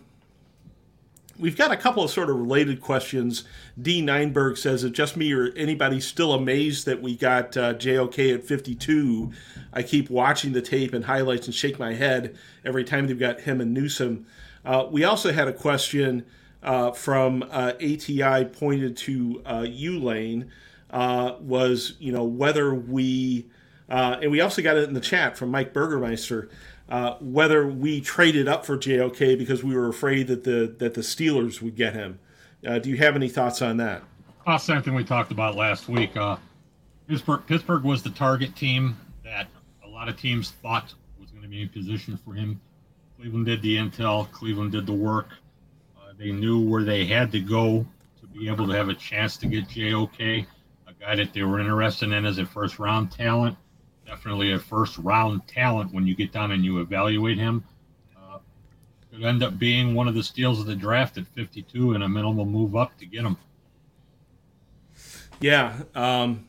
we've 1.40 1.58
got 1.58 1.72
a 1.72 1.78
couple 1.78 2.04
of 2.04 2.12
sort 2.12 2.30
of 2.30 2.36
related 2.36 2.82
questions. 2.82 3.44
D. 3.82 4.02
Neinberg 4.02 4.58
says, 4.58 4.84
"Is 4.84 4.92
just 4.92 5.18
me 5.18 5.34
or 5.34 5.52
anybody 5.56 6.00
still 6.00 6.34
amazed 6.34 6.86
that 6.86 7.02
we 7.02 7.16
got 7.16 7.58
uh, 7.58 7.74
JOK 7.74 8.20
at 8.34 8.44
52? 8.44 9.32
I 9.72 9.82
keep 9.82 10.10
watching 10.10 10.54
the 10.54 10.62
tape 10.62 10.94
and 10.94 11.06
highlights 11.06 11.48
and 11.48 11.56
shake 11.56 11.80
my 11.80 11.94
head 11.94 12.36
every 12.64 12.84
time 12.84 13.08
they've 13.08 13.18
got 13.18 13.42
him 13.42 13.62
and 13.62 13.74
Newsome." 13.74 14.26
Uh, 14.66 14.88
we 14.90 15.04
also 15.04 15.34
had 15.34 15.48
a 15.48 15.54
question 15.54 16.26
uh, 16.64 16.92
from 16.92 17.44
uh, 17.52 17.74
ATI 17.76 18.46
pointed 18.46 18.98
to 18.98 19.42
uh, 19.46 19.66
U 19.70 20.00
Lane 20.00 20.52
uh, 20.90 21.36
was 21.40 21.96
you 22.00 22.12
know 22.12 22.24
whether 22.24 22.74
we 22.74 23.46
and 23.90 24.32
we 24.32 24.42
also 24.42 24.62
got 24.64 24.76
it 24.76 24.88
in 24.88 24.96
the 24.96 25.02
chat 25.02 25.38
from 25.38 25.50
Mike 25.50 25.72
Burgermeister 25.74 26.50
uh, 26.90 27.16
whether 27.20 27.68
we 27.68 28.02
traded 28.02 28.48
up 28.48 28.66
for 28.66 28.78
JOK 28.78 29.38
because 29.38 29.64
we 29.64 29.76
were 29.76 29.88
afraid 29.88 30.28
that 30.28 30.44
the 30.44 30.76
that 30.80 30.94
the 30.94 31.02
Steelers 31.02 31.62
would 31.62 31.76
get 31.76 31.94
him. 31.94 32.20
Uh, 32.66 32.80
do 32.80 32.90
you 32.90 32.98
have 32.98 33.16
any 33.16 33.30
thoughts 33.30 33.62
on 33.62 33.78
that? 33.78 34.04
Uh, 34.46 34.58
same 34.58 34.82
thing 34.82 34.94
we 34.94 35.04
talked 35.04 35.32
about 35.32 35.56
last 35.56 35.88
week. 35.88 36.16
Uh, 36.16 36.38
Pittsburgh, 37.08 37.42
Pittsburgh 37.48 37.84
was 37.84 38.04
the 38.04 38.10
target 38.10 38.56
team 38.56 38.98
that 39.24 39.48
a 39.84 39.88
lot 39.88 40.08
of 40.10 40.18
teams 40.18 40.52
thought 40.52 40.94
was 41.20 41.32
going 41.32 41.44
to 41.44 41.50
be 41.50 41.62
in 41.62 41.70
position 41.70 42.18
for 42.24 42.34
him. 42.34 42.60
Cleveland 43.18 43.46
did 43.46 43.62
the 43.62 43.78
intel. 43.78 44.30
Cleveland 44.32 44.72
did 44.72 44.86
the 44.86 44.94
work. 44.94 45.30
They 46.18 46.32
knew 46.32 46.62
where 46.62 46.84
they 46.84 47.06
had 47.06 47.32
to 47.32 47.40
go 47.40 47.86
to 48.20 48.28
be 48.28 48.48
able 48.48 48.68
to 48.68 48.74
have 48.74 48.90
a 48.90 48.94
chance 48.94 49.38
to 49.38 49.48
get 49.48 49.68
JOK, 49.68 50.20
a 50.20 50.94
guy 51.00 51.16
that 51.16 51.34
they 51.34 51.44
were 51.44 51.60
interested 51.60 52.12
in 52.12 52.26
as 52.26 52.38
a 52.38 52.46
first 52.46 52.80
round 52.80 53.12
talent 53.12 53.58
definitely 54.06 54.52
a 54.54 54.60
first 54.60 54.98
round 54.98 55.46
talent 55.48 55.94
when 55.94 56.06
you 56.06 56.16
get 56.16 56.32
down 56.32 56.52
and 56.52 56.64
you 56.64 56.80
evaluate 56.80 57.38
him. 57.38 57.64
Uh, 58.16 58.38
could 59.12 59.24
end 59.24 59.44
up 59.44 59.58
being 59.58 59.96
one 59.96 60.08
of 60.08 60.16
the 60.16 60.24
steals 60.24 60.60
of 60.60 60.66
the 60.66 60.76
draft 60.76 61.18
at 61.18 61.28
52 61.28 61.94
and 61.94 62.04
a 62.04 62.10
minimal 62.10 62.46
move 62.46 62.76
up 62.76 62.98
to 63.00 63.06
get 63.06 63.24
him. 63.24 63.38
Yeah. 65.40 65.74
Um, 65.96 66.46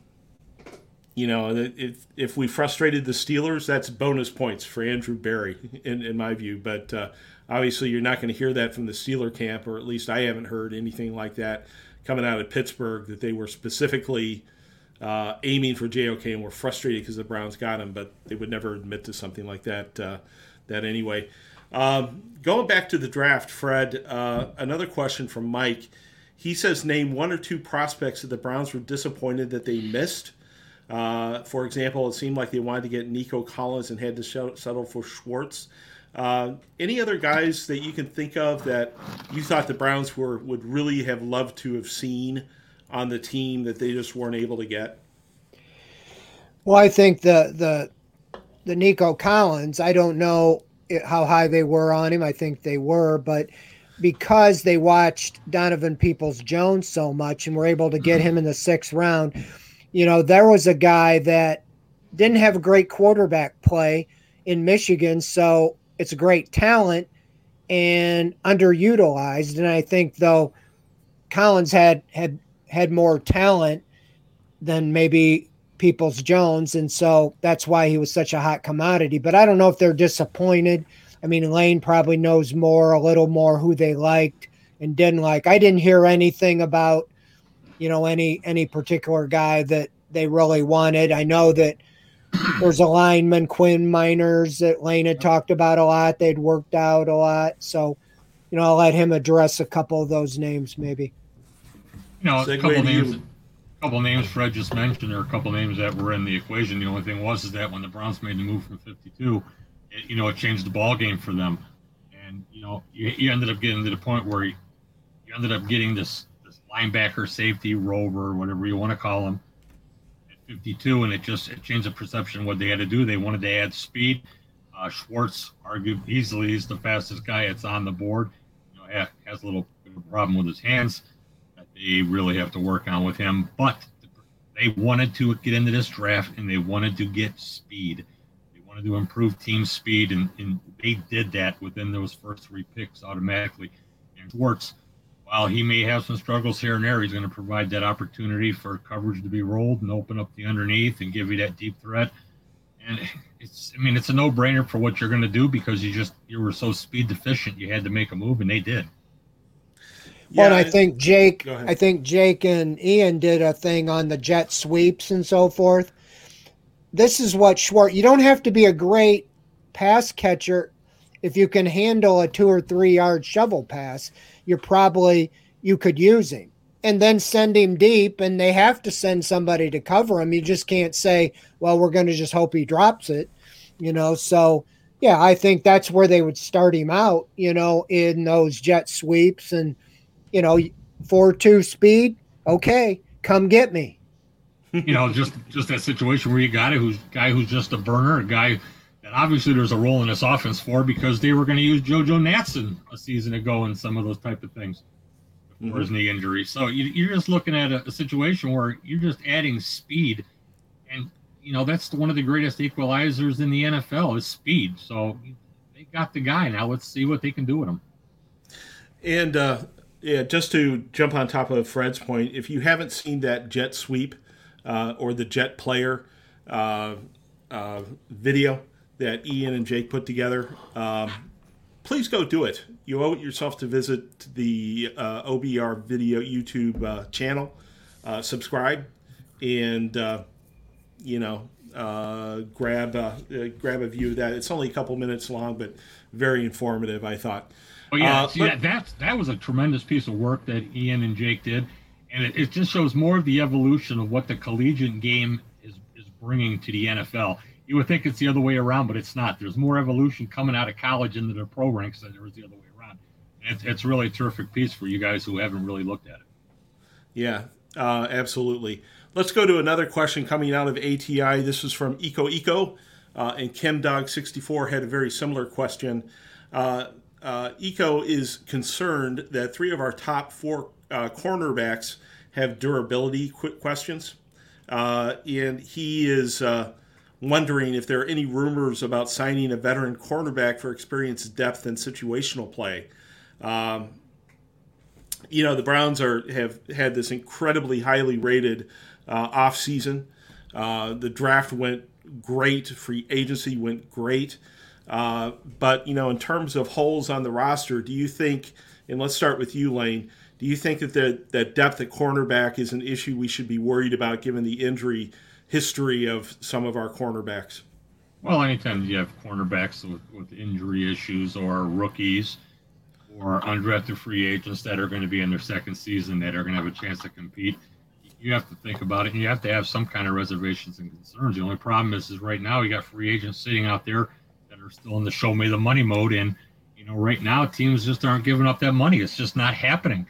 you 1.15 1.27
know, 1.27 1.55
if 1.55 2.05
if 2.17 2.35
we 2.35 2.47
frustrated 2.47 3.05
the 3.05 3.13
Steelers, 3.13 3.65
that's 3.65 3.89
bonus 3.89 4.29
points 4.29 4.65
for 4.65 4.83
Andrew 4.83 5.15
Berry, 5.15 5.57
in, 5.85 6.01
in 6.01 6.17
my 6.17 6.33
view. 6.33 6.57
But 6.57 6.93
uh, 6.93 7.09
obviously, 7.49 7.89
you're 7.89 8.01
not 8.01 8.17
going 8.17 8.33
to 8.33 8.37
hear 8.37 8.53
that 8.53 8.73
from 8.73 8.85
the 8.85 8.91
Steeler 8.91 9.33
camp, 9.33 9.67
or 9.67 9.77
at 9.77 9.85
least 9.85 10.09
I 10.09 10.21
haven't 10.21 10.45
heard 10.45 10.73
anything 10.73 11.15
like 11.15 11.35
that 11.35 11.67
coming 12.05 12.25
out 12.25 12.39
of 12.39 12.49
Pittsburgh 12.49 13.07
that 13.07 13.19
they 13.19 13.33
were 13.33 13.47
specifically 13.47 14.43
uh, 15.01 15.35
aiming 15.43 15.75
for 15.75 15.87
JOK 15.87 16.25
and 16.25 16.43
were 16.43 16.51
frustrated 16.51 17.01
because 17.01 17.15
the 17.15 17.23
Browns 17.23 17.57
got 17.57 17.81
him, 17.81 17.91
but 17.91 18.13
they 18.25 18.35
would 18.35 18.49
never 18.49 18.75
admit 18.75 19.03
to 19.05 19.13
something 19.13 19.45
like 19.45 19.63
that. 19.63 19.99
Uh, 19.99 20.17
that 20.67 20.85
anyway. 20.85 21.29
Um, 21.71 22.23
going 22.41 22.67
back 22.67 22.89
to 22.89 22.97
the 22.97 23.07
draft, 23.07 23.49
Fred. 23.49 24.03
Uh, 24.07 24.47
another 24.57 24.87
question 24.87 25.27
from 25.27 25.45
Mike. 25.45 25.89
He 26.35 26.53
says, 26.53 26.85
name 26.85 27.13
one 27.13 27.31
or 27.31 27.37
two 27.37 27.59
prospects 27.59 28.21
that 28.21 28.27
the 28.27 28.37
Browns 28.37 28.73
were 28.73 28.79
disappointed 28.79 29.49
that 29.51 29.65
they 29.65 29.81
missed. 29.81 30.31
Uh, 30.89 31.43
for 31.43 31.65
example, 31.65 32.07
it 32.07 32.13
seemed 32.13 32.37
like 32.37 32.51
they 32.51 32.59
wanted 32.59 32.83
to 32.83 32.89
get 32.89 33.09
Nico 33.09 33.41
Collins 33.41 33.89
and 33.89 33.99
had 33.99 34.15
to 34.17 34.23
settle 34.23 34.85
for 34.85 35.01
Schwartz. 35.01 35.67
Uh, 36.15 36.53
any 36.79 37.01
other 37.01 37.17
guys 37.17 37.67
that 37.67 37.79
you 37.79 37.91
can 37.91 38.07
think 38.07 38.37
of 38.37 38.63
that 38.63 38.93
you 39.33 39.43
thought 39.43 39.67
the 39.67 39.73
Browns 39.73 40.15
were 40.15 40.37
would 40.39 40.63
really 40.63 41.03
have 41.03 41.21
loved 41.21 41.57
to 41.57 41.73
have 41.73 41.89
seen 41.89 42.45
on 42.89 43.09
the 43.09 43.19
team 43.19 43.63
that 43.63 43.77
they 43.77 43.91
just 43.91 44.15
weren't 44.15 44.35
able 44.35 44.57
to 44.57 44.65
get? 44.65 44.99
Well, 46.63 46.77
I 46.77 46.89
think 46.89 47.21
the 47.21 47.53
the 47.53 47.91
the 48.65 48.75
Nico 48.75 49.13
Collins. 49.13 49.79
I 49.79 49.93
don't 49.93 50.17
know 50.17 50.61
how 51.03 51.25
high 51.25 51.47
they 51.47 51.63
were 51.63 51.91
on 51.91 52.13
him. 52.13 52.23
I 52.23 52.31
think 52.31 52.63
they 52.63 52.77
were, 52.77 53.17
but 53.17 53.49
because 53.99 54.63
they 54.63 54.77
watched 54.77 55.39
Donovan 55.49 55.95
Peoples 55.95 56.39
Jones 56.39 56.87
so 56.87 57.13
much 57.13 57.47
and 57.47 57.55
were 57.55 57.65
able 57.65 57.89
to 57.89 57.99
get 57.99 58.21
him 58.21 58.37
in 58.37 58.43
the 58.43 58.53
sixth 58.53 58.93
round, 58.93 59.33
you 59.91 60.05
know, 60.05 60.21
there 60.21 60.49
was 60.49 60.67
a 60.67 60.73
guy 60.73 61.19
that 61.19 61.63
didn't 62.15 62.37
have 62.37 62.55
a 62.55 62.59
great 62.59 62.89
quarterback 62.89 63.61
play 63.61 64.07
in 64.45 64.65
Michigan. 64.65 65.21
So 65.21 65.77
it's 65.97 66.11
a 66.11 66.15
great 66.15 66.51
talent 66.51 67.07
and 67.69 68.33
underutilized. 68.43 69.57
And 69.57 69.67
I 69.67 69.81
think 69.81 70.15
though 70.15 70.53
Collins 71.29 71.71
had 71.71 72.01
had 72.11 72.39
had 72.67 72.91
more 72.91 73.19
talent 73.19 73.83
than 74.61 74.93
maybe 74.93 75.49
Peoples 75.77 76.21
Jones, 76.21 76.75
and 76.75 76.91
so 76.91 77.35
that's 77.41 77.67
why 77.67 77.89
he 77.89 77.97
was 77.97 78.11
such 78.11 78.33
a 78.33 78.39
hot 78.39 78.63
commodity. 78.63 79.19
But 79.19 79.35
I 79.35 79.45
don't 79.45 79.57
know 79.57 79.69
if 79.69 79.77
they're 79.77 79.93
disappointed. 79.93 80.85
I 81.23 81.27
mean, 81.27 81.49
Lane 81.51 81.81
probably 81.81 82.17
knows 82.17 82.53
more, 82.53 82.93
a 82.93 83.01
little 83.01 83.27
more 83.27 83.57
who 83.57 83.75
they 83.75 83.95
liked 83.95 84.47
and 84.79 84.95
didn't 84.95 85.21
like. 85.21 85.47
I 85.47 85.57
didn't 85.57 85.79
hear 85.79 86.05
anything 86.05 86.61
about, 86.61 87.09
you 87.79 87.89
know, 87.89 88.05
any 88.05 88.39
any 88.43 88.65
particular 88.65 89.27
guy 89.27 89.63
that 89.63 89.89
they 90.11 90.27
really 90.27 90.63
wanted. 90.63 91.11
I 91.11 91.23
know 91.23 91.51
that 91.53 91.77
there's 92.59 92.79
a 92.79 92.85
lineman, 92.85 93.47
Quinn 93.47 93.87
Meinerz, 93.87 94.59
that 94.59 94.83
Lane 94.83 95.05
had 95.05 95.21
talked 95.21 95.51
about 95.51 95.77
a 95.77 95.85
lot. 95.85 96.19
They'd 96.19 96.39
worked 96.39 96.75
out 96.75 97.07
a 97.07 97.15
lot. 97.15 97.55
So, 97.59 97.97
you 98.51 98.57
know, 98.57 98.63
I'll 98.63 98.75
let 98.75 98.93
him 98.93 99.11
address 99.11 99.59
a 99.59 99.65
couple 99.65 100.01
of 100.01 100.09
those 100.09 100.37
names 100.37 100.77
maybe. 100.77 101.13
You 102.21 102.31
know, 102.31 102.41
a 102.41 102.57
couple 102.57 102.77
of 102.77 102.85
names 102.85 103.17
couple 103.85 104.01
names 104.01 104.27
Fred 104.27 104.51
just 104.51 104.73
mentioned. 104.73 105.11
There 105.11 105.19
are 105.19 105.23
a 105.23 105.25
couple 105.25 105.51
names 105.51 105.77
that 105.77 105.93
were 105.93 106.13
in 106.13 106.25
the 106.25 106.35
equation. 106.35 106.79
The 106.79 106.87
only 106.87 107.03
thing 107.03 107.21
was 107.21 107.43
is 107.43 107.51
that 107.51 107.71
when 107.71 107.83
the 107.83 107.87
Browns 107.87 108.23
made 108.23 108.35
the 108.37 108.43
move 108.43 108.63
from 108.63 108.79
52, 108.79 109.43
it, 109.91 110.09
you 110.09 110.15
know, 110.15 110.27
it 110.27 110.35
changed 110.35 110.65
the 110.65 110.71
ball 110.71 110.95
game 110.95 111.19
for 111.19 111.33
them. 111.33 111.59
And 112.25 112.43
you 112.51 112.63
know, 112.63 112.81
you, 112.93 113.09
you 113.09 113.31
ended 113.31 113.51
up 113.51 113.61
getting 113.61 113.83
to 113.83 113.89
the 113.91 113.97
point 113.97 114.25
where 114.25 114.43
you, 114.43 114.55
you 115.27 115.35
ended 115.35 115.51
up 115.51 115.67
getting 115.67 115.93
this 115.93 116.25
this 116.43 116.61
linebacker, 116.75 117.29
safety, 117.29 117.75
rover, 117.75 118.33
whatever 118.33 118.65
you 118.65 118.75
want 118.75 118.91
to 118.91 118.95
call 118.95 119.27
him, 119.27 119.35
at 119.35 119.44
52, 120.47 121.03
and 121.03 121.13
it 121.13 121.21
just 121.21 121.49
it 121.49 121.61
changed 121.63 121.87
the 121.87 121.91
perception 121.91 122.45
what 122.45 122.59
they 122.59 122.69
had 122.69 122.79
to 122.79 122.85
do. 122.85 123.05
They 123.05 123.17
wanted 123.17 123.41
to 123.41 123.51
add 123.51 123.73
speed. 123.73 124.21
Uh, 124.77 124.89
Schwartz 124.89 125.51
argued 125.63 126.01
easily 126.07 126.53
is 126.53 126.67
the 126.67 126.77
fastest 126.77 127.25
guy. 127.25 127.47
that's 127.47 127.63
on 127.63 127.85
the 127.85 127.91
board. 127.91 128.29
You 128.73 128.79
know, 128.79 129.07
has 129.25 129.43
a 129.43 129.45
little 129.45 129.65
problem 130.09 130.37
with 130.37 130.47
his 130.47 130.59
hands 130.59 131.03
that 131.55 131.65
they 131.73 132.01
really 132.01 132.37
have 132.37 132.51
to 132.51 132.59
work 132.59 132.87
on 132.87 133.03
with 133.03 133.17
him. 133.17 133.49
But 133.57 133.85
they 134.55 134.69
wanted 134.77 135.13
to 135.15 135.35
get 135.35 135.53
into 135.53 135.71
this 135.71 135.87
draft 135.87 136.37
and 136.37 136.49
they 136.49 136.57
wanted 136.57 136.97
to 136.97 137.05
get 137.05 137.39
speed. 137.39 138.05
They 138.53 138.61
wanted 138.67 138.85
to 138.85 138.95
improve 138.95 139.37
team 139.39 139.65
speed, 139.65 140.11
and, 140.11 140.29
and 140.37 140.59
they 140.81 140.95
did 141.09 141.31
that 141.33 141.61
within 141.61 141.91
those 141.91 142.13
first 142.13 142.43
three 142.43 142.65
picks 142.75 143.03
automatically. 143.03 143.71
And 144.21 144.31
Schwartz, 144.31 144.73
while 145.25 145.47
he 145.47 145.63
may 145.63 145.81
have 145.81 146.05
some 146.05 146.17
struggles 146.17 146.59
here 146.59 146.75
and 146.75 146.83
there, 146.83 147.01
he's 147.01 147.11
going 147.11 147.23
to 147.23 147.29
provide 147.29 147.69
that 147.71 147.83
opportunity 147.83 148.51
for 148.51 148.77
coverage 148.77 149.21
to 149.23 149.29
be 149.29 149.41
rolled 149.41 149.81
and 149.81 149.91
open 149.91 150.19
up 150.19 150.29
the 150.35 150.45
underneath 150.45 151.01
and 151.01 151.11
give 151.11 151.31
you 151.31 151.37
that 151.37 151.57
deep 151.57 151.79
threat. 151.81 152.11
And 152.87 152.99
it's, 153.39 153.73
I 153.75 153.81
mean, 153.81 153.97
it's 153.97 154.09
a 154.09 154.13
no-brainer 154.13 154.67
for 154.67 154.77
what 154.77 155.01
you're 155.01 155.09
going 155.09 155.23
to 155.23 155.27
do 155.27 155.47
because 155.47 155.83
you 155.83 155.91
just 155.91 156.13
you 156.27 156.39
were 156.39 156.51
so 156.51 156.71
speed 156.71 157.07
deficient, 157.07 157.57
you 157.57 157.73
had 157.73 157.83
to 157.83 157.89
make 157.89 158.11
a 158.11 158.15
move, 158.15 158.41
and 158.41 158.49
they 158.49 158.59
did. 158.59 158.87
Yeah, 160.29 160.49
well, 160.49 160.53
I 160.53 160.63
think 160.63 160.97
Jake, 160.97 161.47
I 161.47 161.73
think 161.73 162.03
Jake 162.03 162.45
and 162.45 162.79
Ian 162.83 163.19
did 163.19 163.41
a 163.41 163.53
thing 163.53 163.89
on 163.89 164.07
the 164.07 164.17
jet 164.17 164.51
sweeps 164.51 165.11
and 165.11 165.25
so 165.25 165.49
forth. 165.49 165.91
This 166.93 167.19
is 167.19 167.35
what 167.35 167.57
Schwartz. 167.59 167.95
You 167.95 168.03
don't 168.03 168.19
have 168.19 168.43
to 168.43 168.51
be 168.51 168.65
a 168.65 168.73
great 168.73 169.27
pass 169.73 170.11
catcher 170.11 170.71
if 171.25 171.35
you 171.35 171.47
can 171.47 171.65
handle 171.65 172.21
a 172.21 172.27
two 172.27 172.47
or 172.47 172.61
three 172.61 172.93
yard 172.93 173.25
shovel 173.25 173.63
pass. 173.63 174.11
You're 174.45 174.59
probably 174.59 175.31
you 175.63 175.75
could 175.75 175.97
use 175.97 176.31
him 176.31 176.51
and 176.83 177.01
then 177.01 177.19
send 177.19 177.57
him 177.57 177.77
deep, 177.77 178.21
and 178.21 178.39
they 178.39 178.51
have 178.51 178.79
to 178.83 178.91
send 178.91 179.25
somebody 179.25 179.71
to 179.71 179.79
cover 179.79 180.21
him. 180.21 180.33
You 180.33 180.41
just 180.43 180.67
can't 180.67 180.93
say, 180.93 181.33
"Well, 181.59 181.79
we're 181.79 181.89
going 181.89 182.05
to 182.05 182.13
just 182.13 182.31
hope 182.31 182.53
he 182.53 182.63
drops 182.63 183.09
it," 183.09 183.27
you 183.79 183.91
know. 183.91 184.13
So 184.13 184.65
yeah, 185.01 185.19
I 185.19 185.33
think 185.33 185.63
that's 185.63 185.89
where 185.89 186.07
they 186.07 186.21
would 186.21 186.37
start 186.37 186.75
him 186.75 186.91
out, 186.91 187.27
you 187.37 187.55
know, 187.55 187.87
in 187.89 188.23
those 188.23 188.61
jet 188.61 188.87
sweeps 188.87 189.51
and 189.51 189.75
you 190.31 190.43
know, 190.43 190.59
four 191.09 191.33
two 191.33 191.63
speed. 191.63 192.17
Okay, 192.45 193.01
come 193.23 193.49
get 193.49 193.73
me. 193.73 193.97
you 194.73 194.93
know, 194.93 195.11
just 195.11 195.33
just 195.49 195.69
that 195.69 195.81
situation 195.81 196.31
where 196.31 196.41
you 196.41 196.49
got 196.49 196.71
a 196.71 196.77
who's 196.77 196.99
guy 197.11 197.31
who's 197.31 197.49
just 197.49 197.73
a 197.73 197.79
burner, 197.79 198.19
a 198.19 198.23
guy 198.23 198.59
obviously 199.15 199.53
there's 199.53 199.71
a 199.71 199.77
role 199.77 200.01
in 200.01 200.09
this 200.09 200.21
offense 200.21 200.59
for 200.59 200.83
because 200.83 201.19
they 201.19 201.33
were 201.33 201.45
going 201.45 201.57
to 201.57 201.63
use 201.63 201.81
JoJo 201.81 202.19
Natson 202.21 202.75
a 202.91 202.97
season 202.97 203.33
ago 203.33 203.63
and 203.63 203.77
some 203.77 203.95
of 203.97 204.03
those 204.03 204.17
type 204.17 204.43
of 204.43 204.51
things 204.51 204.83
before 205.59 205.75
mm-hmm. 205.75 205.81
his 205.81 205.91
knee 205.91 206.09
injury. 206.09 206.43
So 206.43 206.67
you, 206.67 207.09
are 207.09 207.15
just 207.15 207.29
looking 207.29 207.55
at 207.55 207.71
a, 207.71 207.87
a, 207.87 207.91
situation 207.91 208.51
where 208.51 208.77
you're 208.83 208.99
just 208.99 209.19
adding 209.25 209.59
speed, 209.59 210.25
and 210.91 211.09
you 211.41 211.53
know 211.53 211.63
that's 211.63 211.93
one 211.93 212.09
of 212.09 212.17
the 212.17 212.21
greatest 212.21 212.59
equalizers 212.59 213.39
in 213.39 213.49
the 213.49 213.63
NFL 213.63 214.17
is 214.17 214.27
speed. 214.27 214.77
So 214.77 215.17
they 215.73 215.87
got 215.93 216.13
the 216.13 216.19
guy 216.19 216.49
now. 216.49 216.67
Let's 216.67 216.87
see 216.87 217.05
what 217.05 217.21
they 217.21 217.31
can 217.31 217.45
do 217.45 217.57
with 217.57 217.69
him. 217.69 217.81
And 219.01 219.37
uh, 219.37 219.59
yeah, 220.01 220.23
just 220.23 220.51
to 220.51 220.79
jump 220.91 221.15
on 221.15 221.27
top 221.29 221.49
of 221.51 221.67
Fred's 221.69 221.99
point, 221.99 222.35
if 222.35 222.49
you 222.49 222.59
haven't 222.59 222.91
seen 222.91 223.21
that 223.21 223.47
jet 223.47 223.73
sweep 223.75 224.13
uh, 224.65 224.95
or 224.97 225.13
the 225.13 225.25
jet 225.25 225.57
player 225.57 226.05
uh, 226.47 226.95
uh, 227.49 227.83
video 228.09 228.61
that 228.97 229.25
Ian 229.25 229.53
and 229.53 229.65
Jake 229.65 229.89
put 229.89 230.05
together, 230.05 230.55
um, 230.75 231.11
please 231.83 232.07
go 232.07 232.25
do 232.25 232.43
it. 232.43 232.65
You 232.85 233.03
owe 233.03 233.13
it 233.13 233.19
yourself 233.19 233.57
to 233.59 233.67
visit 233.67 234.33
the 234.35 234.93
uh, 234.97 235.23
OBR 235.23 235.83
video 235.83 236.19
YouTube 236.19 236.83
uh, 236.83 237.05
channel, 237.11 237.53
uh, 238.03 238.21
subscribe, 238.21 238.85
and 239.41 239.95
you 241.03 241.19
know 241.19 241.49
grab 242.53 242.93
grab 243.59 243.81
a 243.81 243.87
view 243.87 244.09
of 244.09 244.15
that. 244.17 244.33
It's 244.33 244.51
only 244.51 244.69
a 244.69 244.73
couple 244.73 244.95
minutes 244.95 245.29
long, 245.29 245.57
but 245.57 245.75
very 246.13 246.45
informative. 246.45 247.03
I 247.03 247.15
thought. 247.15 247.51
Oh 247.91 247.97
yeah, 247.97 248.23
uh, 248.23 248.27
see, 248.27 248.39
but, 248.39 248.61
that, 248.61 248.61
that 248.61 248.93
that 248.99 249.17
was 249.17 249.29
a 249.29 249.35
tremendous 249.35 249.83
piece 249.83 250.07
of 250.07 250.15
work 250.15 250.45
that 250.47 250.63
Ian 250.75 251.03
and 251.03 251.15
Jake 251.15 251.43
did, 251.43 251.67
and 252.11 252.25
it, 252.25 252.35
it, 252.35 252.51
just 252.51 252.71
shows 252.71 252.95
more 252.95 253.17
of 253.17 253.25
the 253.25 253.41
evolution 253.41 253.99
of 253.99 254.09
what 254.09 254.27
the 254.27 254.35
collegiate 254.35 254.99
game 254.99 255.41
is 255.63 255.73
is 255.95 256.05
bringing 256.21 256.59
to 256.59 256.71
the 256.71 256.85
NFL. 256.85 257.37
You 257.67 257.75
would 257.77 257.87
think 257.87 258.05
it's 258.05 258.19
the 258.19 258.27
other 258.27 258.39
way 258.39 258.57
around, 258.57 258.87
but 258.87 258.97
it's 258.97 259.15
not. 259.15 259.39
There's 259.39 259.57
more 259.57 259.77
evolution 259.77 260.27
coming 260.27 260.55
out 260.55 260.69
of 260.69 260.77
college 260.77 261.17
into 261.17 261.33
the 261.33 261.45
pro 261.45 261.69
ranks 261.69 262.01
than 262.01 262.13
there 262.13 262.25
is 262.27 262.33
the 262.33 262.43
other 262.43 262.55
way 262.55 262.61
around. 262.79 262.99
It's, 263.41 263.63
it's 263.63 263.85
really 263.85 264.07
a 264.07 264.09
terrific 264.09 264.53
piece 264.53 264.73
for 264.73 264.87
you 264.87 264.99
guys 264.99 265.25
who 265.25 265.37
haven't 265.39 265.65
really 265.65 265.83
looked 265.83 266.07
at 266.07 266.15
it. 266.15 266.25
Yeah, 267.13 267.45
uh, 267.75 268.07
absolutely. 268.09 268.83
Let's 269.15 269.31
go 269.31 269.45
to 269.47 269.57
another 269.57 269.85
question 269.85 270.27
coming 270.27 270.53
out 270.53 270.67
of 270.67 270.77
ATI. 270.77 271.41
This 271.41 271.63
is 271.63 271.73
from 271.73 271.97
Eco 271.99 272.27
Eco, 272.27 272.75
uh, 273.15 273.33
and 273.37 273.53
Kim 273.53 273.81
Dog 273.81 274.09
64 274.09 274.67
had 274.67 274.83
a 274.83 274.87
very 274.87 275.09
similar 275.09 275.45
question. 275.45 276.03
Uh, 276.51 276.87
uh, 277.21 277.51
Eco 277.57 278.03
is 278.03 278.37
concerned 278.37 279.27
that 279.31 279.55
three 279.55 279.71
of 279.71 279.79
our 279.79 279.91
top 279.91 280.31
four 280.31 280.69
uh, 280.91 281.09
cornerbacks 281.09 281.95
have 282.31 282.59
durability 282.59 283.29
questions. 283.29 284.15
Uh, 284.67 285.15
and 285.27 285.59
he 285.59 286.11
is 286.11 286.41
wondering 287.29 287.73
if 287.73 287.87
there 287.87 288.01
are 288.01 288.05
any 288.05 288.25
rumors 288.25 288.83
about 288.83 289.09
signing 289.09 289.51
a 289.51 289.57
veteran 289.57 289.95
cornerback 289.95 290.59
for 290.59 290.71
experience, 290.71 291.25
depth, 291.25 291.65
and 291.65 291.77
situational 291.77 292.51
play. 292.51 292.87
Um, 293.41 293.89
you 295.29 295.43
know, 295.43 295.55
the 295.55 295.63
Browns 295.63 296.01
are 296.01 296.31
have 296.31 296.59
had 296.67 296.95
this 296.95 297.11
incredibly 297.11 297.81
highly 297.81 298.17
rated 298.17 298.69
uh, 299.07 299.29
off 299.31 299.57
season. 299.57 300.07
Uh, 300.53 300.93
the 300.93 301.09
draft 301.09 301.51
went 301.51 301.83
great, 302.21 302.67
free 302.67 303.05
agency 303.09 303.57
went 303.57 303.89
great. 303.89 304.37
Uh, 304.87 305.31
but 305.59 305.87
you 305.87 305.93
know, 305.93 306.09
in 306.09 306.19
terms 306.19 306.55
of 306.55 306.69
holes 306.69 307.09
on 307.09 307.23
the 307.23 307.31
roster, 307.31 307.81
do 307.81 307.91
you 307.91 308.07
think? 308.07 308.53
And 308.87 308.99
let's 308.99 309.15
start 309.15 309.39
with 309.39 309.55
you, 309.55 309.73
Lane. 309.73 310.11
Do 310.37 310.45
you 310.45 310.55
think 310.55 310.79
that 310.79 310.93
the, 310.93 311.23
that 311.31 311.55
depth 311.55 311.81
at 311.81 311.89
cornerback 311.89 312.59
is 312.59 312.73
an 312.73 312.81
issue 312.81 313.15
we 313.15 313.27
should 313.27 313.47
be 313.47 313.57
worried 313.57 313.93
about, 313.93 314.21
given 314.21 314.43
the 314.43 314.63
injury 314.63 315.11
history 315.55 316.05
of 316.05 316.35
some 316.41 316.65
of 316.65 316.75
our 316.75 316.89
cornerbacks? 316.89 317.61
Well, 318.21 318.41
anytime 318.41 318.83
you 318.83 318.97
have 318.97 319.09
cornerbacks 319.23 319.89
with, 319.89 320.01
with 320.13 320.33
injury 320.33 320.91
issues 320.91 321.37
or 321.37 321.63
rookies 321.63 322.39
or 323.17 323.39
undrafted 323.39 323.95
free 323.95 324.27
agents 324.27 324.61
that 324.63 324.79
are 324.79 324.87
going 324.87 325.01
to 325.01 325.07
be 325.07 325.21
in 325.21 325.29
their 325.29 325.39
second 325.39 325.75
season 325.75 326.19
that 326.19 326.35
are 326.35 326.43
going 326.43 326.57
to 326.57 326.61
have 326.61 326.67
a 326.67 326.75
chance 326.75 326.99
to 327.03 327.09
compete, 327.09 327.57
you 328.19 328.33
have 328.33 328.49
to 328.49 328.55
think 328.63 328.81
about 328.81 329.05
it 329.05 329.13
and 329.13 329.21
you 329.21 329.29
have 329.29 329.39
to 329.43 329.53
have 329.53 329.65
some 329.65 329.85
kind 329.85 330.09
of 330.09 330.13
reservations 330.13 330.79
and 330.79 330.91
concerns. 330.91 331.37
The 331.37 331.41
only 331.41 331.55
problem 331.55 331.93
is, 331.93 332.09
is 332.09 332.19
right 332.19 332.41
now 332.41 332.59
you 332.59 332.69
got 332.69 332.83
free 332.83 333.09
agents 333.15 333.37
sitting 333.37 333.65
out 333.65 333.85
there 333.85 334.09
that 334.49 334.59
are 334.59 334.69
still 334.69 334.97
in 334.97 335.05
the 335.05 335.11
show 335.11 335.33
me 335.33 335.47
the 335.47 335.57
money 335.57 335.83
mode. 335.83 336.11
And, 336.11 336.35
you 336.75 336.83
know, 336.83 336.95
right 336.95 337.21
now 337.21 337.45
teams 337.45 337.85
just 337.85 338.03
aren't 338.03 338.25
giving 338.25 338.45
up 338.45 338.59
that 338.59 338.73
money. 338.73 338.99
It's 338.99 339.15
just 339.15 339.37
not 339.37 339.53
happening. 339.53 340.05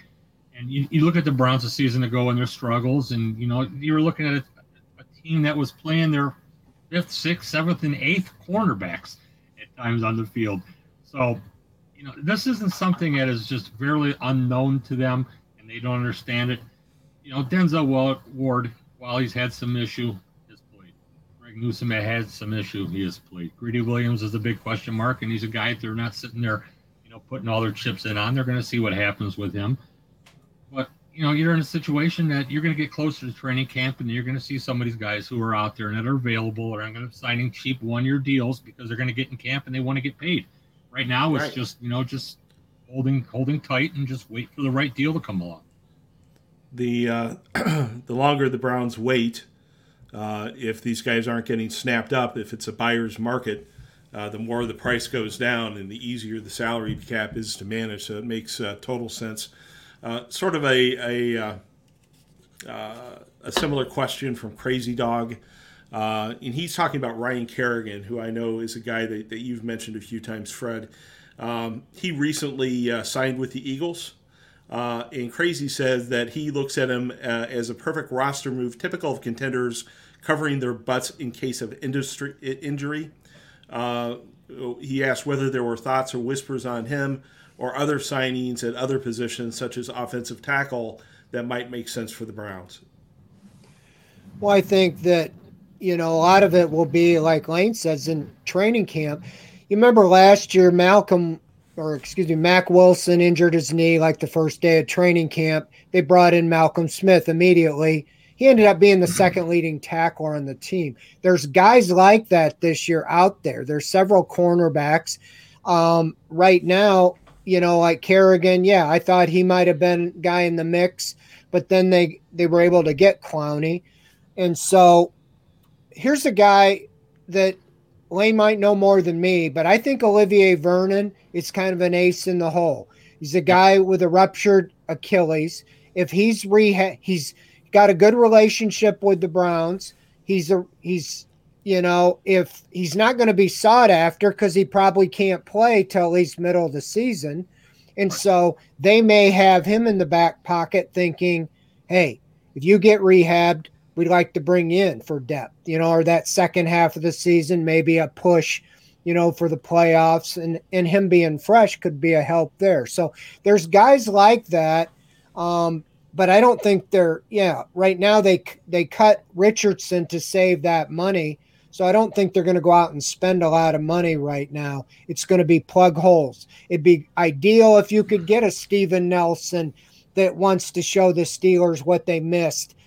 And 0.58 0.72
you, 0.72 0.88
you 0.90 1.06
look 1.06 1.18
at 1.18 1.26
the 1.26 1.32
Browns 1.32 1.66
a 1.66 1.70
season 1.70 2.04
ago 2.04 2.30
and 2.30 2.40
their 2.40 2.48
struggles, 2.48 3.12
and, 3.12 3.38
you 3.38 3.46
know, 3.46 3.62
you 3.78 3.94
were 3.94 4.02
looking 4.02 4.26
at 4.26 4.34
a 4.34 4.55
team 5.26 5.42
that 5.42 5.58
was 5.58 5.72
playing 5.72 6.12
their 6.12 6.36
fifth, 6.90 7.12
sixth, 7.12 7.50
seventh, 7.50 7.84
and 7.84 7.96
eighth 7.96 8.32
cornerbacks 8.48 9.18
at 9.60 9.76
times 9.76 10.04
on 10.04 10.16
the 10.16 10.26
field. 10.26 10.62
So, 11.04 11.40
you 11.96 12.04
know, 12.04 12.14
this 12.22 12.46
isn't 12.46 12.74
something 12.74 13.16
that 13.18 13.28
is 13.28 13.48
just 13.48 13.74
very 13.74 14.16
unknown 14.22 14.82
to 14.82 14.96
them 14.96 15.26
and 15.60 15.70
they 15.70 15.80
don't 15.80 15.96
understand 15.96 16.52
it. 16.52 16.60
You 17.24 17.34
know, 17.34 17.44
Denzel 17.44 17.88
Ward, 18.34 18.72
while 19.00 19.18
he's 19.18 19.34
had 19.34 19.52
some 19.52 19.76
issue, 19.76 20.16
has 20.48 20.60
played. 20.76 20.94
Greg 21.40 21.58
Newsome 21.58 21.90
had 21.90 22.30
some 22.30 22.54
issue, 22.54 22.88
he 22.88 23.04
has 23.04 23.18
played. 23.18 23.52
Greedy 23.58 23.82
Williams 23.82 24.22
is 24.22 24.36
a 24.36 24.40
big 24.40 24.62
question 24.62 24.94
mark, 24.94 25.24
and 25.24 25.32
he's 25.32 25.44
a 25.44 25.48
guy 25.48 25.74
they're 25.74 25.96
not 25.96 26.14
sitting 26.14 26.42
there, 26.42 26.66
you 27.04 27.10
know, 27.10 27.20
putting 27.28 27.48
all 27.48 27.62
their 27.62 27.72
chips 27.72 28.06
in 28.06 28.16
on. 28.16 28.36
They're 28.36 28.44
going 28.44 28.60
to 28.60 28.64
see 28.64 28.80
what 28.80 28.94
happens 28.94 29.40
with 29.40 29.56
him. 29.56 29.76
But 30.72 30.90
you 31.16 31.24
know, 31.24 31.32
you're 31.32 31.54
in 31.54 31.62
a 31.62 31.64
situation 31.64 32.28
that 32.28 32.52
you're 32.52 32.62
going 32.62 32.76
to 32.76 32.78
get 32.78 32.92
closer 32.92 33.26
to 33.26 33.32
training 33.32 33.68
camp, 33.68 34.02
and 34.02 34.12
you're 34.12 34.24
going 34.24 34.36
to 34.36 34.42
see 34.42 34.60
some 34.60 34.82
of 34.82 34.86
these 34.86 34.98
guys 34.98 35.28
who 35.28 35.42
are 35.42 35.56
out 35.56 35.78
there 35.78 35.88
and 35.88 35.98
that 35.98 36.06
are 36.06 36.16
available 36.16 36.76
are 36.76 36.82
going 36.92 37.10
to 37.10 37.16
signing 37.16 37.52
cheap 37.52 37.82
one-year 37.82 38.20
deals 38.20 38.60
because 38.60 38.90
they're 38.90 38.98
going 38.98 39.08
to 39.08 39.14
get 39.14 39.32
in 39.32 39.38
camp 39.38 39.66
and 39.66 39.74
they 39.74 39.80
want 39.80 39.96
to 39.96 40.02
get 40.02 40.18
paid. 40.18 40.46
Right 40.92 41.08
now, 41.08 41.34
it's 41.36 41.46
right. 41.46 41.54
just 41.54 41.82
you 41.82 41.90
know 41.90 42.04
just 42.04 42.38
holding 42.92 43.24
holding 43.24 43.62
tight 43.62 43.94
and 43.94 44.06
just 44.06 44.30
wait 44.30 44.50
for 44.54 44.62
the 44.62 44.72
right 44.72 44.94
deal 44.94 45.14
to 45.14 45.20
come 45.22 45.40
along. 45.40 45.62
The 46.74 47.10
uh, 47.10 47.36
the 47.54 48.14
longer 48.14 48.50
the 48.50 48.58
Browns 48.58 48.98
wait, 48.98 49.46
uh, 50.14 50.52
if 50.58 50.82
these 50.82 51.02
guys 51.02 51.30
aren't 51.30 51.46
getting 51.46 51.70
snapped 51.70 52.12
up, 52.12 52.38
if 52.38 52.52
it's 52.52 52.68
a 52.68 52.74
buyer's 52.74 53.18
market, 53.18 53.70
uh, 54.14 54.28
the 54.28 54.40
more 54.40 54.66
the 54.66 54.74
price 54.74 55.08
goes 55.08 55.38
down 55.38 55.78
and 55.78 55.90
the 55.90 56.06
easier 56.06 56.42
the 56.42 56.50
salary 56.50 56.96
cap 56.96 57.38
is 57.38 57.56
to 57.56 57.64
manage. 57.64 58.04
So 58.06 58.18
it 58.18 58.26
makes 58.26 58.60
uh, 58.60 58.76
total 58.82 59.08
sense. 59.08 59.48
Uh, 60.06 60.24
sort 60.30 60.54
of 60.54 60.64
a 60.64 61.34
a, 61.34 61.44
uh, 61.44 61.56
uh, 62.70 63.16
a 63.42 63.52
similar 63.52 63.86
question 63.86 64.36
from 64.36 64.56
Crazy 64.56 64.94
Dog, 64.94 65.36
uh, 65.92 66.36
and 66.44 66.54
he's 66.54 66.76
talking 66.76 66.98
about 66.98 67.18
Ryan 67.18 67.48
Kerrigan, 67.48 68.04
who 68.04 68.20
I 68.20 68.30
know 68.30 68.60
is 68.60 68.76
a 68.76 68.80
guy 68.80 69.08
that, 69.08 69.30
that 69.30 69.40
you've 69.40 69.64
mentioned 69.64 69.96
a 69.96 70.02
few 70.02 70.20
times, 70.20 70.52
Fred. 70.52 70.90
Um, 71.40 71.84
he 71.96 72.12
recently 72.12 72.92
uh, 72.92 73.02
signed 73.02 73.40
with 73.40 73.52
the 73.54 73.68
Eagles. 73.68 74.14
and 74.70 75.34
Crazy 75.34 75.68
says 75.68 76.10
that 76.10 76.30
he 76.30 76.52
looks 76.52 76.78
at 76.78 76.92
him 76.92 77.10
as 77.10 77.72
a 77.72 77.76
perfect 77.76 78.12
roster 78.12 78.52
move, 78.52 78.78
typical 78.78 79.12
of 79.12 79.22
contenders 79.22 79.86
covering 80.22 80.60
their 80.60 80.74
butts 80.74 81.10
in 81.12 81.32
case 81.32 81.64
of 81.64 81.76
industry 81.82 82.36
injury. 82.42 83.10
he 84.80 85.04
asked 85.04 85.26
whether 85.26 85.50
there 85.50 85.64
were 85.64 85.78
thoughts 85.78 86.14
or 86.14 86.20
whispers 86.20 86.64
on 86.64 86.86
him 86.86 87.24
or 87.58 87.76
other 87.76 88.00
signings 88.00 88.68
at 88.68 88.76
other 88.76 89.00
positions, 89.00 89.58
such 89.58 89.78
as 89.78 89.90
offensive 89.90 90.42
tackle, 90.42 91.02
that 91.32 91.44
might 91.44 91.72
make 91.72 91.90
sense 91.90 92.12
for 92.12 92.26
the 92.26 92.34
Browns? 92.34 92.82
Well, 94.40 94.56
I 94.56 94.62
think 94.62 95.02
that, 95.04 95.32
you 95.80 95.96
know, 95.96 96.12
a 96.12 96.18
lot 96.18 96.44
of 96.44 96.54
it 96.54 96.70
will 96.70 96.86
be, 96.86 97.20
like 97.20 97.48
Lane 97.48 97.74
says, 97.74 98.08
in 98.08 98.30
training 98.44 98.86
camp. 98.86 99.24
You 99.70 99.78
remember 99.78 100.08
last 100.08 100.54
year, 100.54 100.72
Malcolm, 100.72 101.40
or 101.78 101.96
excuse 101.96 102.28
me, 102.28 102.36
Mack 102.36 102.70
Wilson 102.70 103.22
injured 103.22 103.54
his 103.54 103.74
knee 103.74 104.00
like 104.00 104.20
the 104.20 104.28
first 104.28 104.62
day 104.62 104.80
of 104.80 104.88
training 104.88 105.30
camp. 105.30 105.70
They 105.92 106.02
brought 106.02 106.34
in 106.34 106.50
Malcolm 106.50 106.88
Smith 106.88 107.30
immediately. 107.30 108.06
He 108.36 108.48
ended 108.48 108.66
up 108.66 108.80
being 108.80 109.00
the 109.00 109.08
second 109.08 109.48
leading 109.48 109.80
tackler 109.80 110.36
on 110.36 110.46
the 110.46 110.56
team. 110.56 110.98
There's 111.22 111.46
guys 111.46 111.90
like 111.90 112.28
that 112.30 112.60
this 112.60 112.90
year 112.90 113.06
out 113.08 113.44
there. 113.44 113.64
There's 113.64 113.88
several 113.88 114.26
cornerbacks. 114.26 115.20
Um, 115.64 116.16
right 116.30 116.64
now, 116.64 117.16
you 117.46 117.60
know, 117.60 117.80
like 117.80 118.02
Kerrigan, 118.02 118.66
yeah, 118.66 118.90
I 118.90 119.00
thought 119.00 119.30
he 119.30 119.44
might 119.44 119.68
have 119.68 119.80
been 119.80 120.14
guy 120.22 120.42
in 120.42 120.56
the 120.56 120.64
mix, 120.64 121.16
but 121.52 121.70
then 121.70 121.90
they 121.90 122.20
they 122.34 122.48
were 122.48 122.62
able 122.62 122.84
to 122.84 122.94
get 122.94 123.22
Clowney, 123.22 123.84
and 124.38 124.58
so 124.58 125.12
here's 125.92 126.26
a 126.26 126.32
guy 126.32 126.88
that 127.30 127.56
Lane 128.10 128.36
might 128.36 128.60
know 128.60 128.76
more 128.76 129.02
than 129.02 129.22
me, 129.22 129.50
but 129.50 129.66
I 129.66 129.78
think 129.78 130.04
Olivier 130.04 130.56
Vernon 130.56 131.12
is 131.34 131.52
kind 131.52 131.74
of 131.74 131.82
an 131.82 131.94
ace 131.94 132.28
in 132.28 132.40
the 132.40 132.50
hole. 132.50 132.90
He's 133.20 133.36
a 133.36 133.42
guy 133.42 133.80
with 133.80 134.02
a 134.02 134.10
ruptured 134.10 134.74
Achilles. 134.90 135.64
If 135.96 136.12
he's 136.12 136.44
reha- 136.44 137.00
he's 137.02 137.34
got 137.76 137.90
a 137.90 137.94
good 137.94 138.16
relationship 138.16 139.04
with 139.04 139.20
the 139.20 139.28
Browns. 139.28 139.94
He's 140.24 140.50
a 140.50 140.66
he's 140.80 141.28
you 141.66 141.82
know, 141.82 142.20
if 142.26 142.62
he's 142.72 142.96
not 142.96 143.18
going 143.18 143.28
to 143.28 143.34
be 143.34 143.48
sought 143.48 143.90
after 143.90 144.30
because 144.30 144.54
he 144.54 144.64
probably 144.64 145.10
can't 145.10 145.44
play 145.46 145.84
till 145.84 146.06
at 146.06 146.12
least 146.12 146.40
middle 146.40 146.68
of 146.68 146.72
the 146.72 146.80
season. 146.80 147.46
And 147.98 148.14
so 148.14 148.58
they 148.80 149.02
may 149.02 149.32
have 149.32 149.66
him 149.66 149.88
in 149.88 149.98
the 149.98 150.06
back 150.06 150.44
pocket 150.44 150.92
thinking, 150.94 151.50
hey, 151.88 152.22
if 152.54 152.64
you 152.64 152.78
get 152.78 153.02
rehabbed, 153.02 153.68
we'd 153.96 154.10
like 154.10 154.34
to 154.34 154.40
bring 154.40 154.70
you 154.70 154.86
in 154.86 155.02
for 155.02 155.20
depth, 155.20 155.56
you 155.66 155.80
know, 155.80 155.90
or 155.90 156.04
that 156.04 156.28
second 156.28 156.68
half 156.68 156.96
of 156.96 157.02
the 157.02 157.12
season, 157.12 157.66
maybe 157.66 157.98
a 157.98 158.10
push, 158.10 158.62
you 159.04 159.16
know, 159.16 159.32
for 159.32 159.50
the 159.50 159.58
playoffs 159.58 160.42
and, 160.42 160.60
and 160.72 160.88
him 160.88 161.10
being 161.10 161.40
fresh 161.40 161.80
could 161.80 162.00
be 162.00 162.14
a 162.14 162.22
help 162.22 162.54
there. 162.60 162.86
So 162.86 163.12
there's 163.44 163.66
guys 163.66 164.08
like 164.08 164.46
that. 164.48 164.92
Um, 165.36 165.84
but 166.14 166.30
I 166.30 166.42
don't 166.42 166.62
think 166.62 166.92
they're, 166.92 167.24
yeah, 167.32 167.64
right 167.74 167.98
now 167.98 168.22
they, 168.22 168.44
they 168.68 168.86
cut 168.86 169.24
Richardson 169.34 170.06
to 170.08 170.20
save 170.20 170.62
that 170.62 170.92
money 170.92 171.40
so 171.76 171.84
I 171.84 171.92
don't 171.92 172.16
think 172.16 172.32
they're 172.32 172.42
going 172.42 172.56
to 172.56 172.62
go 172.62 172.72
out 172.72 172.94
and 172.94 173.04
spend 173.04 173.44
a 173.44 173.50
lot 173.50 173.76
of 173.76 173.82
money 173.82 174.16
right 174.16 174.50
now. 174.50 174.86
It's 175.10 175.26
going 175.26 175.40
to 175.40 175.44
be 175.44 175.60
plug 175.60 175.98
holes. 175.98 176.48
It'd 176.70 176.84
be 176.84 177.10
ideal 177.18 177.80
if 177.80 177.92
you 177.92 178.02
could 178.02 178.26
get 178.26 178.46
a 178.46 178.50
Steven 178.50 179.10
Nelson 179.10 179.74
that 180.14 180.38
wants 180.38 180.72
to 180.72 180.82
show 180.82 181.12
the 181.12 181.24
Steelers 181.24 181.86
what 181.86 182.06
they 182.06 182.22
missed, 182.22 182.78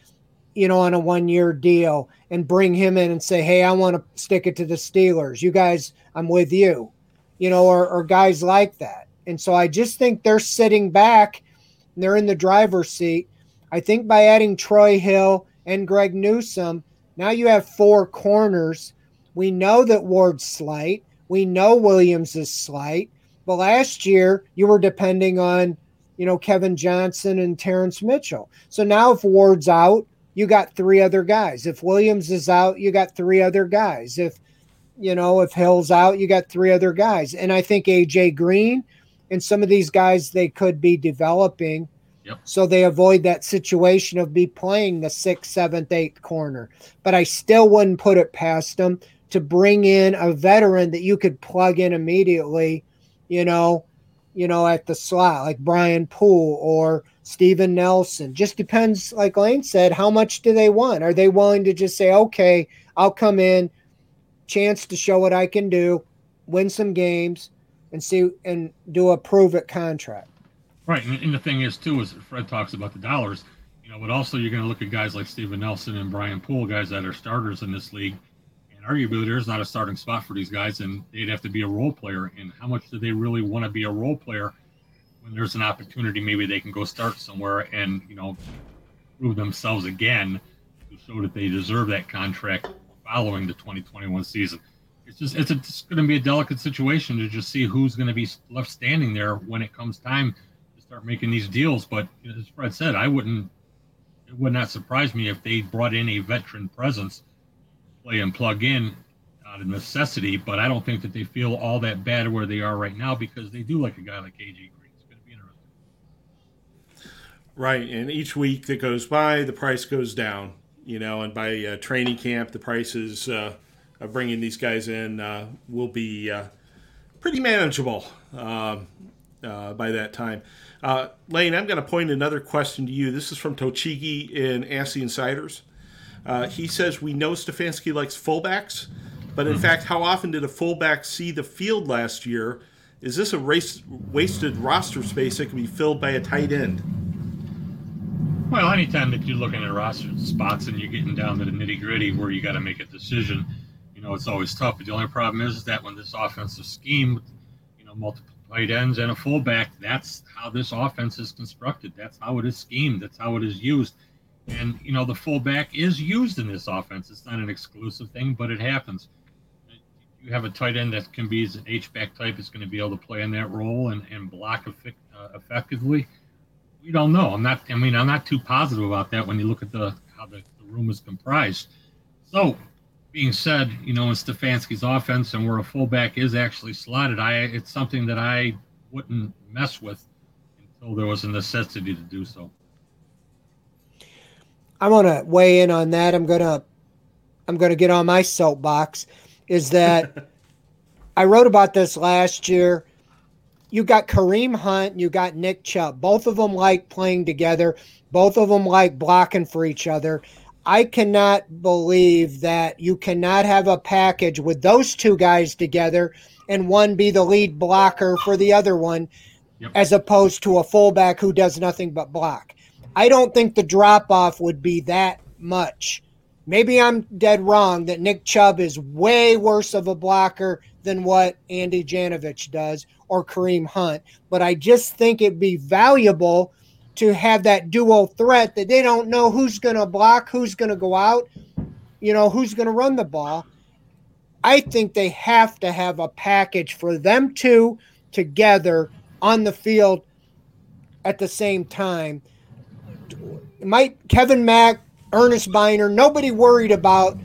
you 0.55 0.69
know, 0.69 0.81
on 0.81 0.95
a 0.95 0.99
one 0.99 1.29
year 1.29 1.53
deal 1.53 2.09
and 2.31 2.49
bring 2.49 2.73
him 2.73 2.97
in 2.97 3.11
and 3.11 3.23
say, 3.23 3.43
hey, 3.43 3.63
I 3.63 3.73
want 3.73 3.95
to 3.95 4.03
stick 4.19 4.47
it 4.47 4.57
to 4.57 4.65
the 4.65 4.77
Steelers. 4.77 5.43
You 5.43 5.51
guys, 5.51 5.93
I'm 6.15 6.27
with 6.27 6.51
you, 6.51 6.91
you 7.37 7.51
know, 7.51 7.67
or, 7.67 7.87
or 7.87 8.03
guys 8.03 8.43
like 8.43 8.79
that. 8.79 9.09
And 9.27 9.39
so 9.39 9.53
I 9.53 9.69
just 9.69 9.99
think 9.99 10.23
they're 10.23 10.39
sitting 10.39 10.91
back 10.91 11.43
they're 11.95 12.17
in 12.17 12.25
the 12.25 12.35
driver's 12.35 12.89
seat. 12.89 13.29
I 13.71 13.81
think 13.81 14.09
by 14.09 14.25
adding 14.25 14.57
Troy 14.57 14.99
Hill 14.99 15.47
and 15.67 15.87
Greg 15.87 16.15
Newsome, 16.15 16.85
now 17.19 17.31
you 17.31 17.49
have 17.49 17.69
four 17.69 18.07
corners. 18.07 18.95
We 19.35 19.51
know 19.51 19.85
that 19.85 20.05
Ward's 20.05 20.45
slight. 20.45 21.05
We 21.29 21.45
know 21.45 21.77
Williams 21.77 22.37
is 22.37 22.51
slight. 22.51 23.11
But 23.45 23.57
last 23.57 24.07
year 24.07 24.45
you 24.55 24.67
were 24.67 24.79
depending 24.79 25.39
on, 25.39 25.77
you 26.17 26.25
know, 26.25 26.39
Kevin 26.39 26.77
Johnson 26.77 27.39
and 27.41 27.59
Terrence 27.59 28.03
Mitchell. 28.03 28.51
So 28.69 28.85
now 28.85 29.13
if 29.13 29.25
Ward's 29.25 29.69
out, 29.69 30.07
you 30.35 30.47
got 30.47 30.75
three 30.75 31.01
other 31.01 31.25
guys. 31.25 31.67
If 31.67 31.83
Williams 31.83 32.31
is 32.31 32.49
out, 32.49 32.79
you 32.79 32.93
got 32.93 33.17
three 33.17 33.43
other 33.43 33.65
guys. 33.65 34.19
If 34.19 34.39
you 35.01 35.15
know, 35.15 35.41
if 35.41 35.53
Hill's 35.53 35.91
out, 35.91 36.19
you 36.19 36.27
got 36.27 36.49
three 36.49 36.73
other 36.73 36.93
guys. 36.93 37.35
And 37.35 37.53
I 37.53 37.63
think 37.63 37.87
AJ 37.87 38.35
Green 38.35 38.85
and 39.31 39.43
some 39.43 39.63
of 39.63 39.69
these 39.69 39.91
guys 39.91 40.31
they 40.31 40.49
could 40.49 40.81
be 40.81 40.97
developing 40.97 41.89
So 42.45 42.67
they 42.67 42.85
avoid 42.85 43.23
that 43.23 43.45
situation 43.45 44.19
of 44.19 44.35
be 44.35 44.47
playing 44.47 45.01
the 45.01 45.11
sixth, 45.11 45.51
seventh, 45.51 45.93
eighth 45.93 46.23
corner. 46.23 46.69
But 47.03 47.15
I 47.15 47.23
still 47.23 47.69
wouldn't 47.69 48.01
put 48.01 48.19
it 48.19 48.33
past 48.33 48.77
them 48.77 49.01
to 49.31 49.41
bring 49.41 49.85
in 49.85 50.15
a 50.15 50.33
veteran 50.33 50.91
that 50.93 51.03
you 51.03 51.17
could 51.17 51.41
plug 51.41 51.79
in 51.79 51.93
immediately, 51.93 52.85
you 53.29 53.45
know, 53.45 53.85
you 54.35 54.49
know, 54.49 54.67
at 54.67 54.87
the 54.87 54.95
slot, 54.95 55.45
like 55.45 55.59
Brian 55.59 56.07
Poole 56.07 56.59
or 56.61 57.05
Steven 57.25 57.75
Nelson. 57.75 58.35
Just 58.35 58.57
depends, 58.57 59.13
like 59.13 59.37
Lane 59.37 59.63
said, 59.63 59.93
how 59.93 60.11
much 60.11 60.43
do 60.43 60.53
they 60.53 60.69
want? 60.69 61.03
Are 61.03 61.13
they 61.13 61.29
willing 61.29 61.65
to 61.65 61.75
just 61.75 61.97
say, 61.97 62.13
okay, 62.13 62.69
I'll 62.97 63.11
come 63.11 63.39
in, 63.39 63.71
chance 64.47 64.87
to 64.87 64.97
show 64.97 65.19
what 65.19 65.33
I 65.33 65.47
can 65.47 65.69
do, 65.69 66.05
win 66.47 66.71
some 66.71 66.93
games, 66.95 67.51
and 67.93 68.03
see 68.03 68.31
and 68.45 68.73
do 68.93 69.11
a 69.11 69.19
prove 69.19 69.55
it 69.55 69.69
contract? 69.69 70.29
Right, 70.89 71.05
and, 71.05 71.35
the 71.35 71.39
thing 71.39 71.61
is 71.61 71.77
too 71.77 72.01
is 72.01 72.13
Fred 72.13 72.49
talks 72.49 72.73
about 72.73 72.95
the 72.95 72.99
dollars, 72.99 73.45
you 73.85 73.91
know, 73.91 73.99
but 73.99 74.09
also 74.09 74.39
you're 74.39 74.51
going 74.51 74.63
to 74.63 74.69
look 74.69 74.81
at 74.81 74.89
guys 74.89 75.15
like 75.15 75.27
Steven 75.27 75.61
Nelson 75.61 75.99
and 75.99 76.11
Brian 76.11 76.41
Poole, 76.41 76.65
guys 76.65 76.89
that 76.89 77.05
are 77.05 77.13
starters 77.13 77.61
in 77.61 77.71
this 77.71 77.93
league, 77.93 78.17
and 78.75 78.83
arguably 78.87 79.27
there's 79.27 79.47
not 79.47 79.61
a 79.61 79.67
starting 79.67 79.97
spot 79.97 80.25
for 80.25 80.33
these 80.33 80.49
guys, 80.49 80.81
and 80.81 81.05
they'd 81.13 81.29
have 81.29 81.43
to 81.43 81.51
be 81.51 81.61
a 81.61 81.69
role 81.69 81.93
player. 81.93 82.33
And 82.39 82.55
how 82.59 82.67
much 82.67 82.89
do 82.89 82.99
they 82.99 83.13
really 83.13 83.43
want 83.43 83.67
to 83.67 83.71
be 83.71 83.83
a 83.83 83.91
role 83.91 84.17
player 84.17 84.55
when 85.21 85.35
there's 85.35 85.55
an 85.55 85.61
opportunity? 85.61 86.21
Maybe 86.21 86.47
they 86.47 86.59
can 86.59 86.73
go 86.73 86.87
start 86.87 87.19
somewhere 87.19 87.69
and 87.75 88.01
you 88.09 88.15
know 88.15 88.35
prove 89.21 89.37
themselves 89.37 89.85
again 89.85 90.41
to 90.91 90.97
show 91.07 91.21
that 91.21 91.35
they 91.35 91.49
deserve 91.49 91.89
that 91.89 92.09
contract 92.09 92.71
following 93.05 93.47
the 93.47 93.53
2021 93.53 94.25
season. 94.25 94.59
It's 95.07 95.19
just 95.19 95.37
it's, 95.37 95.51
a, 95.51 95.55
it's 95.55 95.83
going 95.83 96.03
to 96.03 96.09
be 96.09 96.17
a 96.17 96.21
delicate 96.21 96.59
situation 96.59 97.19
to 97.19 97.29
just 97.29 97.51
see 97.51 97.65
who's 97.65 97.95
going 97.95 98.09
to 98.09 98.15
be 98.15 98.27
left 98.51 98.71
standing 98.71 99.13
there 99.13 99.35
when 99.35 99.61
it 99.61 99.71
comes 99.75 99.99
time 99.99 100.35
start 100.89 101.05
making 101.05 101.31
these 101.31 101.49
deals. 101.49 101.85
But 101.85 102.09
as 102.27 102.49
Fred 102.49 102.75
said, 102.75 102.95
I 102.95 103.07
wouldn't. 103.07 103.51
It 104.27 104.39
would 104.39 104.53
not 104.53 104.69
surprise 104.69 105.15
me 105.15 105.29
if 105.29 105.43
they 105.43 105.63
brought 105.63 105.95
in 105.95 106.09
a 106.09 106.19
veteran 106.19 106.69
presence, 106.69 107.23
play 108.03 108.21
and 108.21 108.35
plug 108.35 108.63
in 108.63 108.95
out 109.47 109.61
of 109.63 109.67
necessity, 109.67 110.37
but 110.37 110.59
I 110.59 110.69
don't 110.69 110.85
think 110.85 111.01
that 111.03 111.13
they 111.13 111.25
feel 111.25 111.55
all 111.55 111.81
that 111.81 112.05
bad 112.05 112.29
where 112.31 112.45
they 112.45 112.61
are 112.61 112.77
right 112.77 112.97
now 112.97 113.15
because 113.15 113.51
they 113.51 113.63
do 113.63 113.81
like 113.81 113.97
a 113.97 114.03
guy 114.03 114.19
like 114.19 114.35
AJ 114.35 114.71
Green. 114.79 114.91
It's 114.95 115.05
going 115.05 115.19
to 115.19 115.27
be 115.27 115.33
interesting. 115.33 117.11
Right, 117.57 117.89
and 117.89 118.11
each 118.11 118.37
week 118.37 118.67
that 118.67 118.81
goes 118.81 119.07
by, 119.07 119.45
the 119.45 119.53
price 119.53 119.85
goes 119.85 120.15
down. 120.15 120.53
You 120.85 120.99
know, 120.99 121.23
and 121.23 121.35
by 121.35 121.65
uh, 121.65 121.77
training 121.77 122.17
camp, 122.17 122.51
the 122.51 122.59
prices 122.59 123.29
uh, 123.29 123.55
of 124.01 124.13
bringing 124.13 124.41
these 124.41 124.57
guys 124.57 124.89
in 124.89 125.21
uh, 125.21 125.47
will 125.69 125.89
be 125.89 126.31
uh, 126.31 126.45
pretty 127.21 127.41
manageable 127.41 128.07
um, 128.37 128.87
uh, 129.43 129.75
by 129.75 129.91
that 129.91 130.13
time. 130.13 130.43
Uh, 130.83 131.09
Lane, 131.29 131.55
I'm 131.55 131.67
going 131.67 131.77
to 131.77 131.83
point 131.83 132.11
another 132.11 132.41
question 132.41 132.87
to 132.87 132.93
you. 132.93 133.11
This 133.11 133.33
is 133.33 133.39
from 133.39 133.57
Tochigi 133.57 134.31
in 134.31 134.61
the 134.63 135.03
Insiders. 135.03 135.63
he 136.51 136.67
says, 136.67 137.03
We 137.03 137.13
know 137.13 137.33
Stefanski 137.33 137.93
likes 137.93 138.17
fullbacks, 138.17 138.87
but 139.35 139.47
in 139.47 139.55
mm-hmm. 139.55 139.63
fact, 139.63 139.85
how 139.85 140.03
often 140.03 140.31
did 140.31 140.45
a 140.45 140.49
fullback 140.49 141.05
see 141.05 141.31
the 141.31 141.43
field 141.43 141.89
last 141.89 142.27
year? 142.27 142.61
Is 143.01 143.15
this 143.15 143.33
a 143.33 143.39
race, 143.39 143.83
wasted 144.11 144.57
roster 144.57 145.03
space 145.03 145.39
that 145.39 145.47
can 145.47 145.57
be 145.57 145.67
filled 145.67 146.01
by 146.01 146.11
a 146.11 146.21
tight 146.21 146.53
end? 146.53 146.83
Well, 148.51 148.73
anytime 148.73 149.11
that 149.11 149.25
you're 149.25 149.37
looking 149.37 149.63
at 149.63 149.73
roster 149.73 150.09
spots 150.19 150.69
and 150.69 150.79
you're 150.79 150.91
getting 150.91 151.15
down 151.15 151.39
to 151.39 151.45
the 151.45 151.51
nitty 151.51 151.81
gritty 151.81 152.13
where 152.13 152.31
you 152.31 152.41
got 152.41 152.53
to 152.53 152.61
make 152.61 152.81
a 152.81 152.87
decision, 152.87 153.45
you 153.95 154.01
know, 154.01 154.15
it's 154.15 154.27
always 154.27 154.55
tough. 154.55 154.79
But 154.79 154.87
the 154.87 154.93
only 154.93 155.07
problem 155.07 155.47
is, 155.47 155.57
is 155.57 155.65
that 155.65 155.83
when 155.83 155.95
this 155.95 156.15
offensive 156.17 156.65
scheme, 156.65 157.23
you 157.79 157.85
know, 157.85 157.95
multiple 157.95 158.35
tight 158.51 158.71
ends 158.71 158.99
and 158.99 159.11
a 159.11 159.15
fullback, 159.15 159.71
that's 159.81 160.23
how 160.35 160.51
this 160.51 160.73
offense 160.73 161.19
is 161.19 161.33
constructed. 161.33 161.93
That's 161.97 162.19
how 162.19 162.39
it 162.39 162.47
is 162.47 162.57
schemed. 162.57 163.03
That's 163.03 163.19
how 163.19 163.37
it 163.37 163.45
is 163.45 163.63
used. 163.63 163.95
And, 164.49 164.79
you 164.83 164.93
know, 164.93 165.05
the 165.05 165.15
fullback 165.15 165.77
is 165.77 166.01
used 166.01 166.39
in 166.39 166.49
this 166.49 166.69
offense. 166.69 167.11
It's 167.11 167.27
not 167.27 167.35
an 167.35 167.51
exclusive 167.51 168.11
thing, 168.11 168.35
but 168.35 168.51
it 168.51 168.61
happens. 168.61 169.09
You 170.23 170.33
have 170.33 170.45
a 170.45 170.51
tight 170.51 170.77
end 170.77 170.93
that 170.95 171.13
can 171.13 171.29
be 171.29 171.45
an 171.45 171.65
H-back 171.67 172.15
type, 172.17 172.39
is 172.39 172.49
going 172.49 172.63
to 172.63 172.67
be 172.67 172.79
able 172.79 172.97
to 172.97 173.07
play 173.07 173.23
in 173.23 173.31
that 173.33 173.51
role 173.51 173.91
and, 173.91 174.05
and 174.11 174.31
block 174.31 174.67
uh, 174.67 175.29
effectively 175.35 176.07
we 176.89 176.93
don't 176.93 177.13
know. 177.13 177.35
I'm 177.35 177.43
not. 177.43 177.63
I 177.69 177.75
mean, 177.75 177.95
I'm 177.95 178.07
not 178.07 178.27
too 178.27 178.39
positive 178.39 178.85
about 178.85 179.11
that 179.11 179.27
when 179.27 179.39
you 179.39 179.47
look 179.47 179.63
at 179.63 179.71
the 179.73 179.95
how 180.17 180.27
the, 180.27 180.43
the 180.59 180.65
room 180.65 180.91
is 180.91 181.01
comprised. 181.01 181.69
So, 182.25 182.57
being 183.13 183.33
said, 183.33 183.71
you 183.83 183.95
know, 183.95 184.05
in 184.05 184.15
Stefanski's 184.15 184.83
offense 184.83 185.35
and 185.35 185.47
where 185.47 185.59
a 185.59 185.65
fullback 185.65 186.19
is 186.19 186.35
actually 186.35 186.73
slotted, 186.73 187.19
I 187.19 187.35
it's 187.35 187.71
something 187.71 188.07
that 188.07 188.19
I 188.19 188.55
wouldn't 188.91 189.33
mess 189.51 189.81
with 189.83 190.05
until 190.81 190.95
there 190.95 191.07
was 191.07 191.25
a 191.25 191.29
necessity 191.29 191.95
to 191.95 192.01
do 192.03 192.25
so. 192.25 192.51
I 194.81 194.89
want 194.89 195.09
to 195.09 195.25
weigh 195.27 195.61
in 195.61 195.71
on 195.71 195.91
that. 195.91 196.15
I'm 196.15 196.27
gonna 196.27 196.63
I'm 197.49 197.57
gonna 197.57 197.77
get 197.77 197.91
on 197.91 198.07
my 198.07 198.23
soapbox. 198.23 199.07
Is 199.49 199.71
that 199.71 200.29
I 201.17 201.25
wrote 201.25 201.47
about 201.47 201.75
this 201.75 201.97
last 201.97 202.49
year 202.49 202.85
you 203.71 203.85
got 203.85 204.09
Kareem 204.09 204.55
Hunt, 204.55 204.99
you 204.99 205.11
got 205.11 205.37
Nick 205.37 205.63
Chubb. 205.63 206.01
Both 206.01 206.27
of 206.27 206.37
them 206.37 206.55
like 206.55 206.89
playing 206.89 207.27
together. 207.27 207.77
Both 208.11 208.39
of 208.39 208.49
them 208.49 208.65
like 208.65 208.99
blocking 208.99 209.45
for 209.45 209.67
each 209.67 209.87
other. 209.87 210.23
I 210.69 210.85
cannot 210.85 211.63
believe 211.63 212.43
that 212.43 212.79
you 212.79 212.99
cannot 212.99 213.47
have 213.47 213.69
a 213.69 213.79
package 213.79 214.39
with 214.39 214.61
those 214.61 214.95
two 214.95 215.17
guys 215.17 215.55
together 215.55 216.13
and 216.47 216.69
one 216.69 216.95
be 216.95 217.11
the 217.11 217.25
lead 217.25 217.59
blocker 217.59 218.19
for 218.23 218.37
the 218.37 218.53
other 218.53 218.77
one 218.77 219.09
yep. 219.61 219.71
as 219.75 219.93
opposed 219.93 220.43
to 220.43 220.59
a 220.59 220.63
fullback 220.63 221.21
who 221.21 221.33
does 221.33 221.59
nothing 221.59 221.93
but 221.93 222.13
block. 222.13 222.53
I 222.95 223.09
don't 223.09 223.33
think 223.33 223.55
the 223.55 223.63
drop 223.63 224.11
off 224.11 224.41
would 224.41 224.61
be 224.61 224.83
that 224.83 225.23
much. 225.39 226.03
Maybe 226.47 226.79
I'm 226.79 227.07
dead 227.17 227.41
wrong 227.41 227.87
that 227.87 228.01
Nick 228.01 228.27
Chubb 228.27 228.61
is 228.61 228.79
way 228.79 229.39
worse 229.39 229.73
of 229.73 229.89
a 229.89 229.95
blocker 229.95 230.61
than 230.83 231.03
what 231.03 231.39
Andy 231.49 231.83
Janovich 231.83 232.51
does 232.51 232.87
or 233.09 233.25
Kareem 233.25 233.67
Hunt. 233.67 234.03
But 234.29 234.43
I 234.43 234.53
just 234.53 234.99
think 234.99 235.23
it'd 235.23 235.41
be 235.41 235.57
valuable 235.57 236.53
to 236.99 237.15
have 237.15 237.43
that 237.45 237.71
dual 237.71 238.07
threat 238.07 238.55
that 238.57 238.69
they 238.69 238.83
don't 238.83 239.09
know 239.09 239.31
who's 239.31 239.59
going 239.59 239.77
to 239.77 239.87
block, 239.87 240.29
who's 240.29 240.55
going 240.55 240.69
to 240.69 240.77
go 240.77 240.95
out, 240.95 241.29
you 242.01 242.13
know, 242.13 242.29
who's 242.29 242.55
going 242.55 242.67
to 242.67 242.73
run 242.73 242.97
the 242.97 243.05
ball. 243.05 243.47
I 244.45 244.61
think 244.61 244.95
they 244.95 245.09
have 245.11 245.59
to 245.61 245.73
have 245.73 245.99
a 245.99 246.09
package 246.09 246.75
for 246.75 246.99
them 246.99 247.35
two 247.35 247.79
together 248.13 248.91
on 249.21 249.45
the 249.45 249.53
field 249.53 250.03
at 251.05 251.19
the 251.19 251.29
same 251.29 251.65
time. 251.65 252.23
Might 253.63 253.97
Kevin 254.09 254.45
Mack, 254.45 254.81
Ernest 255.13 255.51
Byner, 255.51 255.89
nobody 255.89 256.31
worried 256.31 256.71
about 256.71 257.19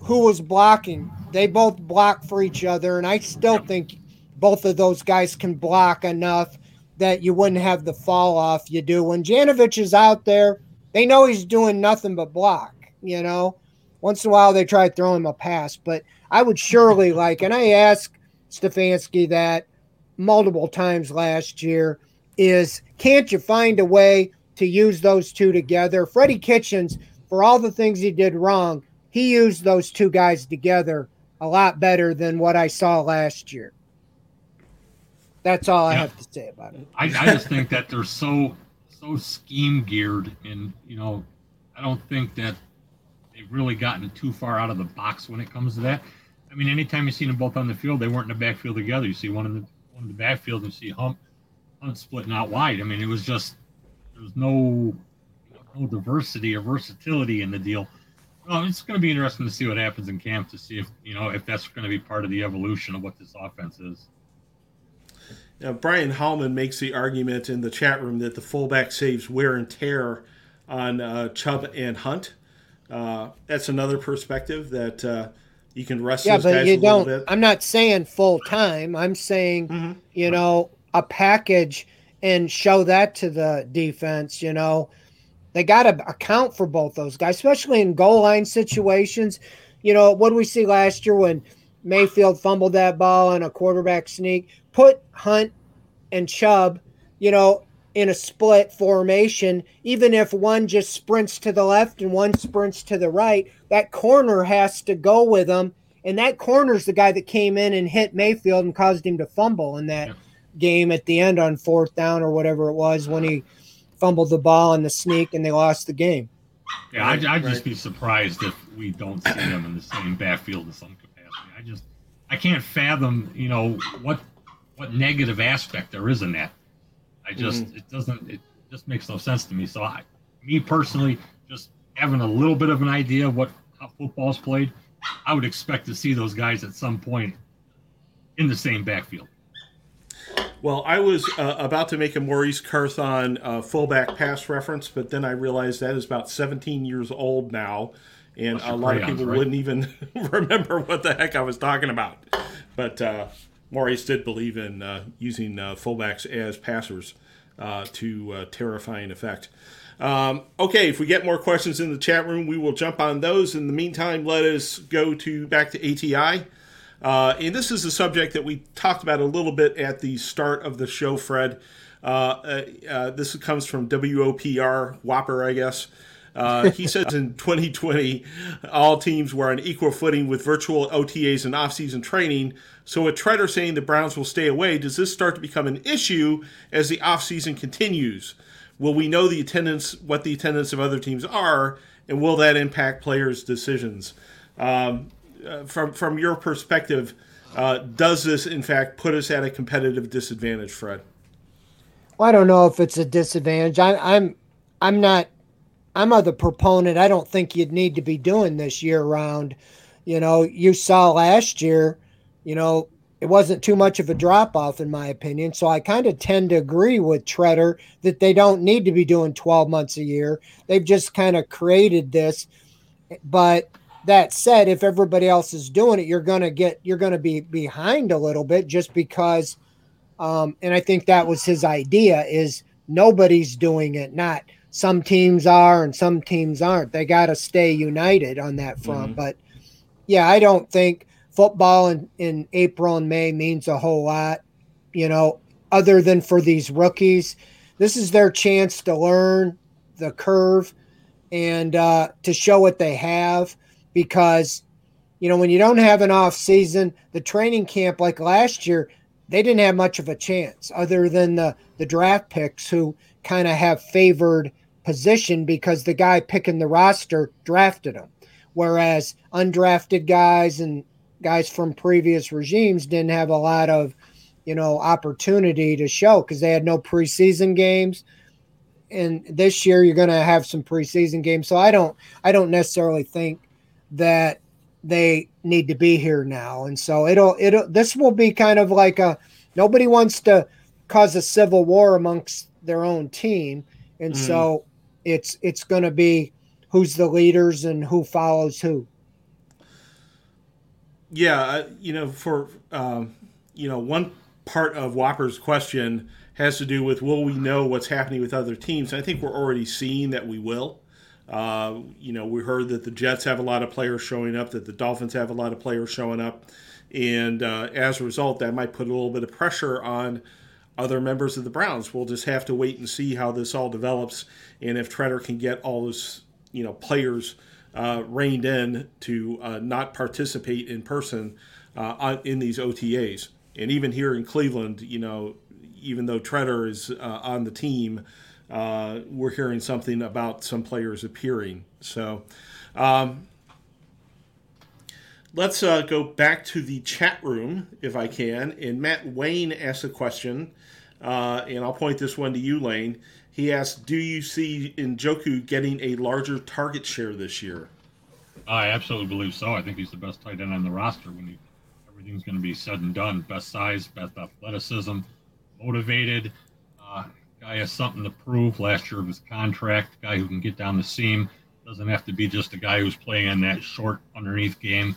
who 0.00 0.24
was 0.24 0.40
blocking 0.40 1.10
they 1.32 1.46
both 1.46 1.78
block 1.78 2.24
for 2.24 2.42
each 2.42 2.64
other, 2.64 2.98
and 2.98 3.06
I 3.06 3.18
still 3.18 3.58
think 3.58 3.98
both 4.36 4.64
of 4.64 4.76
those 4.76 5.02
guys 5.02 5.36
can 5.36 5.54
block 5.54 6.04
enough 6.04 6.56
that 6.98 7.22
you 7.22 7.32
wouldn't 7.32 7.60
have 7.60 7.84
the 7.84 7.94
fall 7.94 8.36
off 8.36 8.70
you 8.70 8.82
do 8.82 9.02
when 9.02 9.22
Janovich 9.22 9.78
is 9.78 9.94
out 9.94 10.24
there. 10.24 10.60
They 10.92 11.06
know 11.06 11.26
he's 11.26 11.44
doing 11.44 11.80
nothing 11.80 12.14
but 12.14 12.32
block. 12.32 12.74
You 13.02 13.22
know, 13.22 13.56
once 14.00 14.24
in 14.24 14.30
a 14.30 14.32
while 14.32 14.52
they 14.52 14.64
try 14.64 14.88
to 14.88 14.94
throw 14.94 15.14
him 15.14 15.26
a 15.26 15.32
pass, 15.32 15.76
but 15.76 16.02
I 16.30 16.42
would 16.42 16.58
surely 16.58 17.12
like, 17.24 17.42
and 17.42 17.54
I 17.54 17.70
asked 17.70 18.14
Stefanski 18.50 19.28
that 19.28 19.66
multiple 20.16 20.68
times 20.68 21.10
last 21.10 21.62
year, 21.62 22.00
is 22.36 22.82
can't 22.98 23.30
you 23.30 23.38
find 23.38 23.80
a 23.80 23.84
way 23.84 24.32
to 24.56 24.66
use 24.66 25.00
those 25.00 25.32
two 25.32 25.52
together? 25.52 26.06
Freddie 26.06 26.38
Kitchens, 26.38 26.98
for 27.28 27.42
all 27.42 27.58
the 27.58 27.70
things 27.70 28.00
he 28.00 28.10
did 28.10 28.34
wrong, 28.34 28.82
he 29.10 29.30
used 29.30 29.64
those 29.64 29.90
two 29.90 30.10
guys 30.10 30.46
together 30.46 31.08
a 31.40 31.46
lot 31.46 31.80
better 31.80 32.14
than 32.14 32.38
what 32.38 32.56
I 32.56 32.66
saw 32.66 33.00
last 33.00 33.52
year. 33.52 33.72
That's 35.48 35.66
all 35.66 35.86
I 35.86 35.94
have 35.94 36.14
to 36.14 36.26
say 36.30 36.50
about 36.50 36.74
it. 36.74 36.86
I, 36.94 37.06
I 37.06 37.08
just 37.08 37.48
think 37.48 37.70
that 37.70 37.88
they're 37.88 38.04
so 38.04 38.54
so 38.90 39.16
scheme 39.16 39.82
geared, 39.82 40.30
and 40.44 40.74
you 40.86 40.98
know, 40.98 41.24
I 41.74 41.80
don't 41.80 42.06
think 42.06 42.34
that 42.34 42.54
they've 43.34 43.50
really 43.50 43.74
gotten 43.74 44.10
too 44.10 44.30
far 44.30 44.60
out 44.60 44.68
of 44.68 44.76
the 44.76 44.84
box 44.84 45.26
when 45.26 45.40
it 45.40 45.50
comes 45.50 45.76
to 45.76 45.80
that. 45.80 46.02
I 46.52 46.54
mean, 46.54 46.68
anytime 46.68 47.06
you 47.06 47.12
see 47.12 47.24
them 47.24 47.36
both 47.36 47.56
on 47.56 47.66
the 47.66 47.72
field, 47.72 47.98
they 47.98 48.08
weren't 48.08 48.30
in 48.30 48.38
the 48.38 48.46
backfield 48.46 48.76
together. 48.76 49.06
You 49.06 49.14
see 49.14 49.30
one 49.30 49.46
in 49.46 49.54
the 49.54 49.66
one 49.94 50.02
in 50.02 50.08
the 50.08 50.14
backfield, 50.14 50.64
and 50.64 50.74
see 50.74 50.90
Hump 50.90 51.16
Hunt 51.80 51.96
splitting 51.96 52.32
out 52.32 52.50
wide. 52.50 52.82
I 52.82 52.84
mean, 52.84 53.00
it 53.00 53.06
was 53.06 53.24
just 53.24 53.56
there 54.12 54.22
was 54.22 54.36
no 54.36 54.94
no 55.74 55.86
diversity 55.86 56.54
or 56.54 56.60
versatility 56.60 57.40
in 57.40 57.50
the 57.50 57.58
deal. 57.58 57.88
Well, 58.46 58.64
it's 58.64 58.82
going 58.82 58.98
to 58.98 59.00
be 59.00 59.10
interesting 59.10 59.46
to 59.46 59.52
see 59.52 59.66
what 59.66 59.78
happens 59.78 60.10
in 60.10 60.18
camp 60.18 60.50
to 60.50 60.58
see 60.58 60.78
if 60.78 60.90
you 61.02 61.14
know 61.14 61.30
if 61.30 61.46
that's 61.46 61.68
going 61.68 61.84
to 61.84 61.88
be 61.88 61.98
part 61.98 62.26
of 62.26 62.30
the 62.30 62.44
evolution 62.44 62.94
of 62.94 63.02
what 63.02 63.18
this 63.18 63.34
offense 63.40 63.80
is. 63.80 64.08
Now, 65.60 65.72
Brian 65.72 66.10
Hallman 66.10 66.54
makes 66.54 66.78
the 66.78 66.94
argument 66.94 67.48
in 67.48 67.60
the 67.60 67.70
chat 67.70 68.02
room 68.02 68.20
that 68.20 68.34
the 68.34 68.40
fullback 68.40 68.92
saves 68.92 69.28
wear 69.28 69.56
and 69.56 69.68
tear 69.68 70.24
on 70.68 71.00
uh, 71.00 71.30
Chubb 71.30 71.68
and 71.74 71.96
Hunt. 71.96 72.34
Uh, 72.88 73.30
that's 73.46 73.68
another 73.68 73.98
perspective 73.98 74.70
that 74.70 75.04
uh, 75.04 75.28
you 75.74 75.84
can 75.84 76.02
rest. 76.02 76.26
Yeah, 76.26 76.38
but 76.38 76.66
you 76.66 76.80
don't. 76.80 77.24
I'm 77.28 77.40
not 77.40 77.62
saying 77.62 78.06
full 78.06 78.38
time. 78.40 78.96
I'm 78.96 79.14
saying 79.14 79.68
mm-hmm. 79.68 79.92
you 80.12 80.30
know 80.30 80.70
a 80.94 81.02
package 81.02 81.86
and 82.22 82.50
show 82.50 82.84
that 82.84 83.14
to 83.16 83.30
the 83.30 83.68
defense. 83.72 84.40
You 84.40 84.52
know, 84.52 84.90
they 85.52 85.64
got 85.64 85.84
to 85.84 86.08
account 86.08 86.56
for 86.56 86.66
both 86.66 86.94
those 86.94 87.16
guys, 87.16 87.36
especially 87.36 87.80
in 87.80 87.94
goal 87.94 88.22
line 88.22 88.44
situations. 88.44 89.40
You 89.82 89.94
know, 89.94 90.12
what 90.12 90.34
we 90.34 90.44
see 90.44 90.66
last 90.66 91.04
year 91.04 91.14
when 91.14 91.42
Mayfield 91.84 92.40
fumbled 92.40 92.72
that 92.72 92.98
ball 92.98 93.28
on 93.28 93.42
a 93.42 93.50
quarterback 93.50 94.08
sneak? 94.08 94.48
Put 94.72 95.00
Hunt 95.12 95.52
and 96.12 96.28
Chubb, 96.28 96.80
you 97.18 97.30
know, 97.30 97.64
in 97.94 98.08
a 98.08 98.14
split 98.14 98.72
formation, 98.72 99.62
even 99.82 100.14
if 100.14 100.32
one 100.32 100.68
just 100.68 100.92
sprints 100.92 101.38
to 101.40 101.52
the 101.52 101.64
left 101.64 102.00
and 102.02 102.12
one 102.12 102.34
sprints 102.34 102.82
to 102.84 102.98
the 102.98 103.10
right, 103.10 103.50
that 103.70 103.90
corner 103.90 104.44
has 104.44 104.82
to 104.82 104.94
go 104.94 105.24
with 105.24 105.46
them. 105.46 105.74
And 106.04 106.18
that 106.18 106.38
corner's 106.38 106.84
the 106.84 106.92
guy 106.92 107.12
that 107.12 107.26
came 107.26 107.58
in 107.58 107.72
and 107.72 107.88
hit 107.88 108.14
Mayfield 108.14 108.64
and 108.64 108.74
caused 108.74 109.04
him 109.04 109.18
to 109.18 109.26
fumble 109.26 109.78
in 109.78 109.86
that 109.86 110.08
yeah. 110.08 110.14
game 110.56 110.92
at 110.92 111.06
the 111.06 111.20
end 111.20 111.38
on 111.38 111.56
fourth 111.56 111.94
down 111.94 112.22
or 112.22 112.30
whatever 112.30 112.68
it 112.68 112.74
was 112.74 113.08
when 113.08 113.24
he 113.24 113.42
fumbled 113.98 114.30
the 114.30 114.38
ball 114.38 114.74
in 114.74 114.84
the 114.84 114.90
sneak 114.90 115.34
and 115.34 115.44
they 115.44 115.50
lost 115.50 115.86
the 115.86 115.92
game. 115.92 116.28
Yeah, 116.92 117.08
I'd, 117.08 117.24
I'd 117.24 117.42
just 117.42 117.64
be 117.64 117.74
surprised 117.74 118.42
if 118.42 118.54
we 118.76 118.90
don't 118.90 119.22
see 119.24 119.32
them 119.32 119.64
in 119.64 119.74
the 119.74 119.82
same 119.82 120.14
backfield 120.14 120.66
in 120.66 120.72
some 120.72 120.90
capacity. 120.90 120.97
I 120.97 120.97
just 120.97 120.97
I 122.30 122.36
can't 122.36 122.62
fathom, 122.62 123.30
you 123.34 123.48
know, 123.48 123.72
what 124.02 124.20
what 124.76 124.94
negative 124.94 125.40
aspect 125.40 125.90
there 125.90 126.08
is 126.08 126.22
in 126.22 126.32
that. 126.32 126.52
I 127.26 127.32
just 127.32 127.64
mm-hmm. 127.64 127.78
it 127.78 127.88
doesn't 127.88 128.30
it 128.30 128.40
just 128.70 128.86
makes 128.88 129.08
no 129.08 129.16
sense 129.16 129.44
to 129.46 129.54
me. 129.54 129.66
So 129.66 129.82
I, 129.82 130.02
me 130.42 130.60
personally, 130.60 131.18
just 131.48 131.70
having 131.94 132.20
a 132.20 132.26
little 132.26 132.54
bit 132.54 132.68
of 132.68 132.82
an 132.82 132.88
idea 132.88 133.26
of 133.26 133.36
what 133.36 133.50
how 133.80 133.88
football's 133.88 134.38
played, 134.38 134.72
I 135.26 135.34
would 135.34 135.44
expect 135.44 135.86
to 135.86 135.94
see 135.94 136.14
those 136.14 136.34
guys 136.34 136.64
at 136.64 136.74
some 136.74 136.98
point 136.98 137.34
in 138.36 138.46
the 138.46 138.56
same 138.56 138.84
backfield. 138.84 139.28
Well, 140.60 140.82
I 140.84 140.98
was 140.98 141.28
uh, 141.38 141.54
about 141.58 141.88
to 141.90 141.96
make 141.96 142.16
a 142.16 142.20
Maurice 142.20 142.60
Carthon 142.60 143.38
uh, 143.42 143.62
fullback 143.62 144.16
pass 144.16 144.48
reference, 144.48 144.88
but 144.88 145.10
then 145.10 145.24
I 145.24 145.30
realized 145.30 145.80
that 145.80 145.94
is 145.94 146.04
about 146.04 146.28
17 146.28 146.84
years 146.84 147.12
old 147.12 147.52
now, 147.52 147.92
and 148.38 148.60
a 148.60 148.76
lot 148.76 148.96
of 148.96 149.06
people 149.06 149.26
right? 149.26 149.38
wouldn't 149.38 149.56
even 149.56 149.92
remember 150.30 150.78
what 150.80 151.02
the 151.02 151.14
heck 151.14 151.34
I 151.34 151.42
was 151.42 151.58
talking 151.58 151.90
about. 151.90 152.18
But 152.76 153.02
uh, 153.02 153.28
Maurice 153.70 154.04
did 154.04 154.24
believe 154.24 154.56
in 154.56 154.82
uh, 154.82 155.04
using 155.18 155.58
uh, 155.58 155.74
fullbacks 155.74 156.24
as 156.24 156.56
passers 156.56 157.14
uh, 157.58 157.86
to 157.92 158.32
uh, 158.32 158.44
terrifying 158.50 159.10
effect. 159.10 159.48
Um, 160.00 160.42
okay, 160.60 160.88
if 160.88 161.00
we 161.00 161.06
get 161.06 161.24
more 161.24 161.38
questions 161.38 161.80
in 161.80 161.92
the 161.92 161.98
chat 161.98 162.26
room, 162.26 162.46
we 162.46 162.56
will 162.56 162.72
jump 162.72 163.00
on 163.00 163.20
those. 163.20 163.54
In 163.54 163.66
the 163.66 163.72
meantime, 163.72 164.24
let 164.24 164.44
us 164.44 164.78
go 164.78 165.14
to 165.14 165.46
back 165.48 165.72
to 165.72 165.78
ATI. 165.92 166.44
Uh, 167.02 167.34
and 167.40 167.54
this 167.54 167.70
is 167.70 167.84
a 167.84 167.90
subject 167.90 168.32
that 168.32 168.44
we 168.44 168.62
talked 168.74 169.02
about 169.02 169.20
a 169.20 169.24
little 169.24 169.52
bit 169.52 169.76
at 169.76 170.00
the 170.00 170.16
start 170.16 170.62
of 170.62 170.78
the 170.78 170.86
show, 170.86 171.16
Fred. 171.16 171.60
Uh, 172.02 172.06
uh, 172.06 172.62
uh 172.88 173.10
this 173.10 173.34
comes 173.36 173.66
from 173.66 173.88
WOPR, 173.88 174.98
Whopper, 175.02 175.44
I 175.44 175.52
guess. 175.52 175.88
Uh, 176.34 176.70
he 176.70 176.86
says 176.86 177.14
in 177.14 177.34
2020, 177.34 178.24
all 178.70 178.98
teams 178.98 179.34
were 179.34 179.50
on 179.50 179.58
equal 179.60 179.90
footing 179.90 180.28
with 180.28 180.44
virtual 180.44 180.88
OTAs 180.90 181.44
and 181.44 181.54
offseason 181.54 182.02
training. 182.02 182.54
So, 182.84 183.02
with 183.02 183.16
Tretter 183.16 183.48
saying 183.48 183.74
the 183.74 183.82
Browns 183.82 184.16
will 184.16 184.24
stay 184.24 184.46
away, 184.46 184.78
does 184.78 184.96
this 184.96 185.12
start 185.12 185.34
to 185.34 185.40
become 185.40 185.66
an 185.66 185.82
issue 185.84 186.42
as 186.72 186.88
the 186.88 186.98
offseason 186.98 187.56
continues? 187.56 188.34
Will 188.78 188.94
we 188.94 189.08
know 189.08 189.28
the 189.28 189.40
attendance, 189.40 190.00
what 190.00 190.24
the 190.24 190.32
attendance 190.32 190.72
of 190.72 190.80
other 190.80 190.98
teams 190.98 191.24
are, 191.24 191.78
and 192.08 192.20
will 192.20 192.36
that 192.36 192.56
impact 192.56 193.02
players' 193.02 193.42
decisions? 193.42 194.14
Um, 194.56 195.08
uh, 195.46 195.64
from 195.64 195.92
from 195.92 196.18
your 196.18 196.34
perspective, 196.34 197.14
uh, 197.56 197.78
does 197.78 198.24
this 198.24 198.46
in 198.46 198.62
fact 198.62 198.96
put 198.96 199.14
us 199.14 199.30
at 199.30 199.44
a 199.44 199.50
competitive 199.50 200.10
disadvantage, 200.10 200.72
Fred? 200.72 201.00
Well, 202.16 202.28
I 202.28 202.32
don't 202.32 202.46
know 202.46 202.66
if 202.66 202.80
it's 202.80 202.98
a 202.98 203.04
disadvantage. 203.04 203.78
I, 203.78 203.96
I'm 204.16 204.34
I'm 204.80 205.00
not. 205.00 205.28
I'm 205.94 206.12
of 206.12 206.24
the 206.24 206.32
proponent. 206.32 206.98
I 206.98 207.08
don't 207.08 207.28
think 207.28 207.56
you'd 207.56 207.72
need 207.72 207.94
to 207.96 208.02
be 208.02 208.18
doing 208.18 208.56
this 208.56 208.82
year 208.82 209.02
round. 209.02 209.54
You 210.04 210.20
know, 210.20 210.42
you 210.42 210.74
saw 210.74 211.12
last 211.12 211.60
year. 211.60 211.98
You 212.44 212.54
know, 212.54 212.88
it 213.20 213.26
wasn't 213.26 213.62
too 213.62 213.74
much 213.74 213.98
of 213.98 214.08
a 214.08 214.14
drop 214.14 214.56
off, 214.56 214.80
in 214.80 214.90
my 214.90 215.08
opinion. 215.08 215.52
So 215.52 215.66
I 215.66 215.80
kind 215.80 216.06
of 216.06 216.18
tend 216.18 216.50
to 216.50 216.56
agree 216.56 217.00
with 217.00 217.24
Tretter 217.24 217.76
that 218.02 218.20
they 218.20 218.32
don't 218.32 218.62
need 218.62 218.84
to 218.84 218.92
be 218.92 219.04
doing 219.04 219.34
12 219.34 219.68
months 219.68 219.96
a 219.96 220.04
year. 220.04 220.40
They've 220.66 220.84
just 220.84 221.14
kind 221.14 221.36
of 221.36 221.48
created 221.48 222.12
this. 222.12 222.46
But 223.24 223.70
that 224.06 224.32
said, 224.32 224.68
if 224.68 224.84
everybody 224.84 225.28
else 225.28 225.52
is 225.52 225.68
doing 225.68 225.98
it, 225.98 226.06
you're 226.06 226.20
going 226.20 226.42
to 226.42 226.50
get, 226.50 226.78
you're 226.84 226.96
going 226.96 227.12
to 227.12 227.18
be 227.18 227.40
behind 227.40 228.12
a 228.12 228.18
little 228.18 228.44
bit 228.44 228.66
just 228.68 228.94
because. 228.94 229.56
Um, 230.20 230.56
and 230.62 230.72
I 230.74 230.80
think 230.80 231.06
that 231.06 231.26
was 231.26 231.44
his 231.44 231.64
idea 231.64 232.24
is 232.24 232.62
nobody's 232.86 233.56
doing 233.56 233.94
it, 233.96 234.14
not 234.14 234.42
some 234.78 235.02
teams 235.02 235.44
are 235.44 235.82
and 235.82 235.96
some 235.96 236.22
teams 236.22 236.62
aren't. 236.62 236.92
They 236.92 237.04
got 237.04 237.26
to 237.26 237.34
stay 237.34 237.72
united 237.72 238.38
on 238.38 238.54
that 238.56 238.78
front. 238.78 239.06
Mm-hmm. 239.06 239.14
But 239.14 239.36
yeah, 240.06 240.28
I 240.28 240.38
don't 240.38 240.70
think 240.70 241.08
football 241.30 241.88
in, 241.88 242.08
in 242.18 242.46
April 242.52 242.96
and 242.96 243.08
May 243.08 243.32
means 243.32 243.66
a 243.66 243.76
whole 243.76 244.04
lot, 244.04 244.42
you 244.92 245.08
know, 245.08 245.40
other 245.72 246.00
than 246.00 246.20
for 246.20 246.40
these 246.40 246.70
rookies. 246.70 247.34
This 247.78 247.96
is 247.96 248.12
their 248.12 248.30
chance 248.30 248.80
to 248.82 248.96
learn 248.96 249.58
the 249.96 250.12
curve 250.12 250.72
and 251.32 251.74
uh, 251.74 252.10
to 252.22 252.32
show 252.32 252.60
what 252.60 252.78
they 252.78 252.94
have 252.94 253.56
because, 253.94 254.62
you 255.18 255.28
know, 255.28 255.36
when 255.36 255.50
you 255.50 255.58
don't 255.58 255.78
have 255.78 256.02
an 256.02 256.12
off 256.12 256.34
season, 256.34 256.94
the 257.10 257.20
training 257.20 257.66
camp 257.66 258.00
like 258.00 258.20
last 258.20 258.64
year, 258.64 258.88
they 259.28 259.42
didn't 259.42 259.58
have 259.58 259.74
much 259.74 259.98
of 259.98 260.08
a 260.08 260.14
chance 260.14 260.70
other 260.72 261.08
than 261.08 261.34
the, 261.34 261.56
the 261.78 261.86
draft 261.86 262.30
picks 262.30 262.70
who 262.70 262.94
kind 263.24 263.48
of 263.48 263.56
have 263.56 263.82
favored 263.82 264.52
position 264.88 265.44
because 265.44 265.84
the 265.84 265.92
guy 265.92 266.18
picking 266.18 266.58
the 266.58 266.66
roster 266.66 267.30
drafted 267.44 267.94
them. 267.94 268.08
Whereas 268.54 269.16
undrafted 269.34 270.06
guys 270.06 270.60
and 270.60 270.82
guys 271.22 271.46
from 271.46 271.74
previous 271.74 272.32
regimes 272.32 272.86
didn't 272.86 273.10
have 273.10 273.28
a 273.28 273.36
lot 273.36 273.68
of, 273.68 273.94
you 274.46 274.54
know, 274.54 274.78
opportunity 274.78 275.76
to 275.76 275.86
show 275.88 276.22
because 276.22 276.40
they 276.40 276.52
had 276.52 276.64
no 276.64 276.78
preseason 276.78 277.54
games. 277.54 278.04
And 278.90 279.26
this 279.28 279.66
year 279.66 279.84
you're 279.84 279.94
going 279.94 280.08
to 280.08 280.22
have 280.22 280.46
some 280.46 280.62
preseason 280.62 281.22
games. 281.22 281.48
So 281.48 281.58
I 281.58 281.70
don't, 281.70 281.94
I 282.24 282.32
don't 282.32 282.50
necessarily 282.50 283.02
think 283.02 283.46
that 283.90 284.40
they 284.82 285.28
need 285.44 285.68
to 285.68 285.74
be 285.74 285.98
here 285.98 286.24
now. 286.24 286.64
And 286.64 286.78
so 286.78 287.06
it'll, 287.06 287.36
it'll, 287.38 287.68
this 287.68 287.94
will 287.94 288.12
be 288.12 288.32
kind 288.32 288.58
of 288.58 288.70
like 288.70 288.98
a, 288.98 289.18
nobody 289.54 289.86
wants 289.86 290.20
to 290.20 290.48
cause 290.88 291.14
a 291.14 291.20
civil 291.20 291.66
war 291.66 291.94
amongst 291.94 292.48
their 292.62 292.86
own 292.86 293.10
team. 293.10 293.66
And 294.00 294.14
mm. 294.14 294.16
so 294.16 294.64
it's, 295.10 295.38
it's 295.42 295.64
going 295.64 295.82
to 295.82 295.90
be 295.90 296.32
who's 296.70 296.94
the 296.94 297.06
leaders 297.06 297.64
and 297.64 297.84
who 297.84 298.04
follows 298.04 298.60
who 298.60 298.86
yeah, 301.10 301.64
you 301.80 301.92
know, 301.92 302.08
for 302.08 302.48
um, 302.70 303.14
you 303.54 303.68
know, 303.68 303.78
one 303.78 304.12
part 304.44 304.76
of 304.76 304.94
Whopper's 304.94 305.38
question 305.38 306.10
has 306.34 306.58
to 306.58 306.66
do 306.66 306.84
with 306.84 307.02
will 307.02 307.24
we 307.24 307.32
know 307.32 307.66
what's 307.66 307.88
happening 307.88 308.20
with 308.20 308.34
other 308.34 308.54
teams? 308.54 308.92
I 308.92 309.00
think 309.00 309.22
we're 309.22 309.34
already 309.34 309.64
seeing 309.64 310.10
that 310.10 310.26
we 310.26 310.38
will. 310.38 310.80
Uh, 311.28 311.80
you 311.98 312.12
know, 312.12 312.26
we 312.26 312.42
heard 312.42 312.68
that 312.68 312.84
the 312.84 312.90
Jets 312.90 313.24
have 313.24 313.38
a 313.38 313.42
lot 313.42 313.62
of 313.62 313.70
players 313.70 314.00
showing 314.00 314.34
up, 314.34 314.50
that 314.50 314.64
the 314.64 314.72
Dolphins 314.72 315.12
have 315.12 315.30
a 315.30 315.34
lot 315.34 315.52
of 315.52 315.60
players 315.60 315.90
showing 315.90 316.20
up, 316.20 316.46
and 316.92 317.42
uh, 317.42 317.68
as 317.74 318.00
a 318.00 318.04
result, 318.04 318.38
that 318.38 318.54
might 318.54 318.72
put 318.72 318.86
a 318.86 318.90
little 318.90 319.10
bit 319.10 319.22
of 319.22 319.30
pressure 319.30 319.82
on 319.82 320.22
other 320.78 321.00
members 321.00 321.36
of 321.36 321.44
the 321.44 321.50
Browns. 321.50 321.92
We'll 321.92 322.06
just 322.06 322.24
have 322.24 322.44
to 322.46 322.54
wait 322.54 322.78
and 322.78 322.88
see 322.88 323.16
how 323.16 323.32
this 323.32 323.54
all 323.54 323.68
develops, 323.68 324.24
and 324.62 324.78
if 324.78 324.88
Tretter 324.88 325.22
can 325.22 325.36
get 325.36 325.60
all 325.62 325.84
those 325.84 326.22
you 326.52 326.64
know 326.64 326.72
players 326.72 327.34
uh, 327.74 328.02
reined 328.06 328.44
in 328.44 328.88
to 329.00 329.38
uh, 329.42 329.58
not 329.58 329.94
participate 329.94 330.68
in 330.68 330.82
person 330.82 331.36
uh, 331.76 332.16
in 332.24 332.38
these 332.38 332.58
OTAs. 332.58 333.28
And 333.56 333.70
even 333.70 333.92
here 333.92 334.14
in 334.14 334.24
Cleveland, 334.24 334.80
you 334.80 334.98
know, 334.98 335.36
even 335.80 336.06
though 336.06 336.20
Tretter 336.20 336.68
is 336.68 336.90
uh, 336.90 337.20
on 337.22 337.44
the 337.44 337.50
team, 337.50 338.04
uh, 338.50 339.00
we're 339.10 339.30
hearing 339.30 339.60
something 339.60 340.02
about 340.02 340.42
some 340.42 340.62
players 340.62 341.04
appearing. 341.04 341.64
So 341.80 342.24
um, 342.74 343.28
let's 345.34 345.62
uh, 345.62 345.82
go 345.82 346.02
back 346.02 346.44
to 346.46 346.62
the 346.62 346.80
chat 346.80 347.18
room, 347.22 347.68
if 347.82 347.96
I 347.96 348.06
can. 348.06 348.52
And 348.60 348.80
Matt 348.80 349.06
Wayne 349.06 349.52
asked 349.52 349.84
a 349.84 349.88
question, 349.88 350.50
and 351.00 351.64
I'll 351.64 351.72
point 351.72 351.98
this 351.98 352.18
one 352.18 352.32
to 352.32 352.38
you, 352.38 352.60
Lane. 352.60 352.98
He 353.30 353.52
asked, 353.52 353.86
"Do 353.86 353.96
you 353.96 354.20
see 354.20 354.74
Njoku 354.76 355.46
getting 355.46 355.80
a 355.80 355.94
larger 355.96 356.40
target 356.40 356.84
share 356.84 357.14
this 357.14 357.42
year?" 357.42 357.68
I 358.48 358.68
absolutely 358.68 359.08
believe 359.08 359.34
so. 359.34 359.52
I 359.52 359.62
think 359.62 359.76
he's 359.76 359.90
the 359.90 359.96
best 359.96 360.22
tight 360.22 360.40
end 360.40 360.54
on 360.54 360.64
the 360.64 360.70
roster 360.70 361.10
when 361.10 361.26
he, 361.26 361.38
everything's 361.88 362.22
going 362.22 362.36
to 362.36 362.42
be 362.42 362.54
said 362.54 362.80
and 362.80 362.94
done. 362.94 363.20
Best 363.28 363.50
size, 363.50 363.86
best 363.86 364.16
athleticism, 364.16 365.00
motivated. 365.62 366.32
Uh, 366.82 367.04
guy 367.40 367.58
has 367.58 367.70
something 367.70 368.02
to 368.02 368.10
prove. 368.10 368.58
Last 368.58 368.90
year 368.90 369.00
of 369.00 369.06
his 369.06 369.20
contract, 369.28 370.00
guy 370.02 370.16
who 370.16 370.26
can 370.26 370.40
get 370.40 370.56
down 370.56 370.76
the 370.76 370.82
seam. 370.82 371.28
Doesn't 371.66 371.88
have 371.88 372.04
to 372.06 372.12
be 372.12 372.26
just 372.26 372.54
a 372.54 372.56
guy 372.56 372.80
who's 372.80 372.96
playing 372.96 373.26
in 373.26 373.40
that 373.42 373.62
short 373.62 374.00
underneath 374.16 374.58
game, 374.58 374.96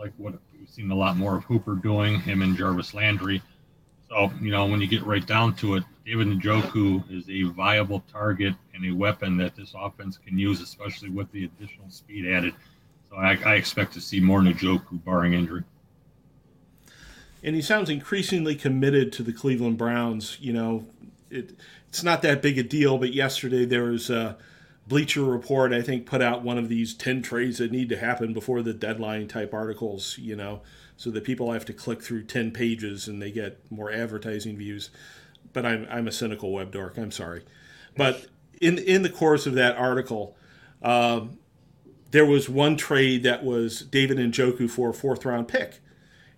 like 0.00 0.12
what 0.16 0.34
we've 0.58 0.68
seen 0.68 0.90
a 0.90 0.94
lot 0.94 1.16
more 1.16 1.36
of 1.36 1.44
Hooper 1.44 1.74
doing. 1.74 2.18
Him 2.20 2.42
and 2.42 2.56
Jarvis 2.56 2.94
Landry. 2.94 3.42
So, 4.08 4.32
you 4.40 4.50
know, 4.50 4.66
when 4.66 4.80
you 4.80 4.88
get 4.88 5.04
right 5.04 5.24
down 5.24 5.54
to 5.56 5.76
it, 5.76 5.84
David 6.04 6.26
Njoku 6.26 7.04
is 7.12 7.28
a 7.28 7.42
viable 7.52 8.02
target 8.10 8.54
and 8.74 8.84
a 8.84 8.90
weapon 8.90 9.36
that 9.36 9.54
this 9.54 9.72
offense 9.78 10.18
can 10.18 10.36
use, 10.36 10.60
especially 10.60 11.10
with 11.10 11.30
the 11.30 11.44
additional 11.44 11.88
speed 11.90 12.26
added. 12.26 12.54
So 13.10 13.16
I, 13.16 13.38
I 13.44 13.54
expect 13.54 13.92
to 13.92 14.00
see 14.00 14.18
more 14.18 14.40
Njoku, 14.40 15.04
barring 15.04 15.34
injury. 15.34 15.62
And 17.42 17.54
he 17.54 17.62
sounds 17.62 17.88
increasingly 17.88 18.54
committed 18.54 19.12
to 19.14 19.22
the 19.22 19.32
Cleveland 19.32 19.78
Browns. 19.78 20.38
You 20.40 20.54
know, 20.54 20.86
it, 21.30 21.54
it's 21.88 22.02
not 22.02 22.22
that 22.22 22.42
big 22.42 22.58
a 22.58 22.62
deal, 22.62 22.98
but 22.98 23.12
yesterday 23.12 23.64
there 23.64 23.84
was 23.84 24.10
a 24.10 24.36
Bleacher 24.90 25.24
Report, 25.24 25.72
I 25.72 25.80
think, 25.80 26.04
put 26.04 26.20
out 26.20 26.42
one 26.42 26.58
of 26.58 26.68
these 26.68 26.92
10 26.92 27.22
trades 27.22 27.56
that 27.58 27.72
need 27.72 27.88
to 27.88 27.96
happen 27.96 28.34
before 28.34 28.60
the 28.60 28.74
deadline 28.74 29.26
type 29.28 29.54
articles, 29.54 30.18
you 30.18 30.36
know 30.36 30.60
so 31.00 31.10
that 31.10 31.24
people 31.24 31.50
have 31.50 31.64
to 31.64 31.72
click 31.72 32.02
through 32.02 32.22
10 32.22 32.50
pages 32.50 33.08
and 33.08 33.22
they 33.22 33.30
get 33.30 33.58
more 33.70 33.90
advertising 33.90 34.58
views. 34.58 34.90
But 35.54 35.64
I'm, 35.64 35.86
I'm 35.90 36.06
a 36.06 36.12
cynical 36.12 36.52
web 36.52 36.72
dork. 36.72 36.98
I'm 36.98 37.10
sorry. 37.10 37.42
But 37.96 38.26
in, 38.60 38.76
in 38.76 39.00
the 39.00 39.08
course 39.08 39.46
of 39.46 39.54
that 39.54 39.78
article, 39.78 40.36
um, 40.82 41.38
there 42.10 42.26
was 42.26 42.50
one 42.50 42.76
trade 42.76 43.22
that 43.22 43.42
was 43.42 43.80
David 43.80 44.18
Njoku 44.18 44.68
for 44.68 44.90
a 44.90 44.92
fourth 44.92 45.24
round 45.24 45.48
pick. 45.48 45.80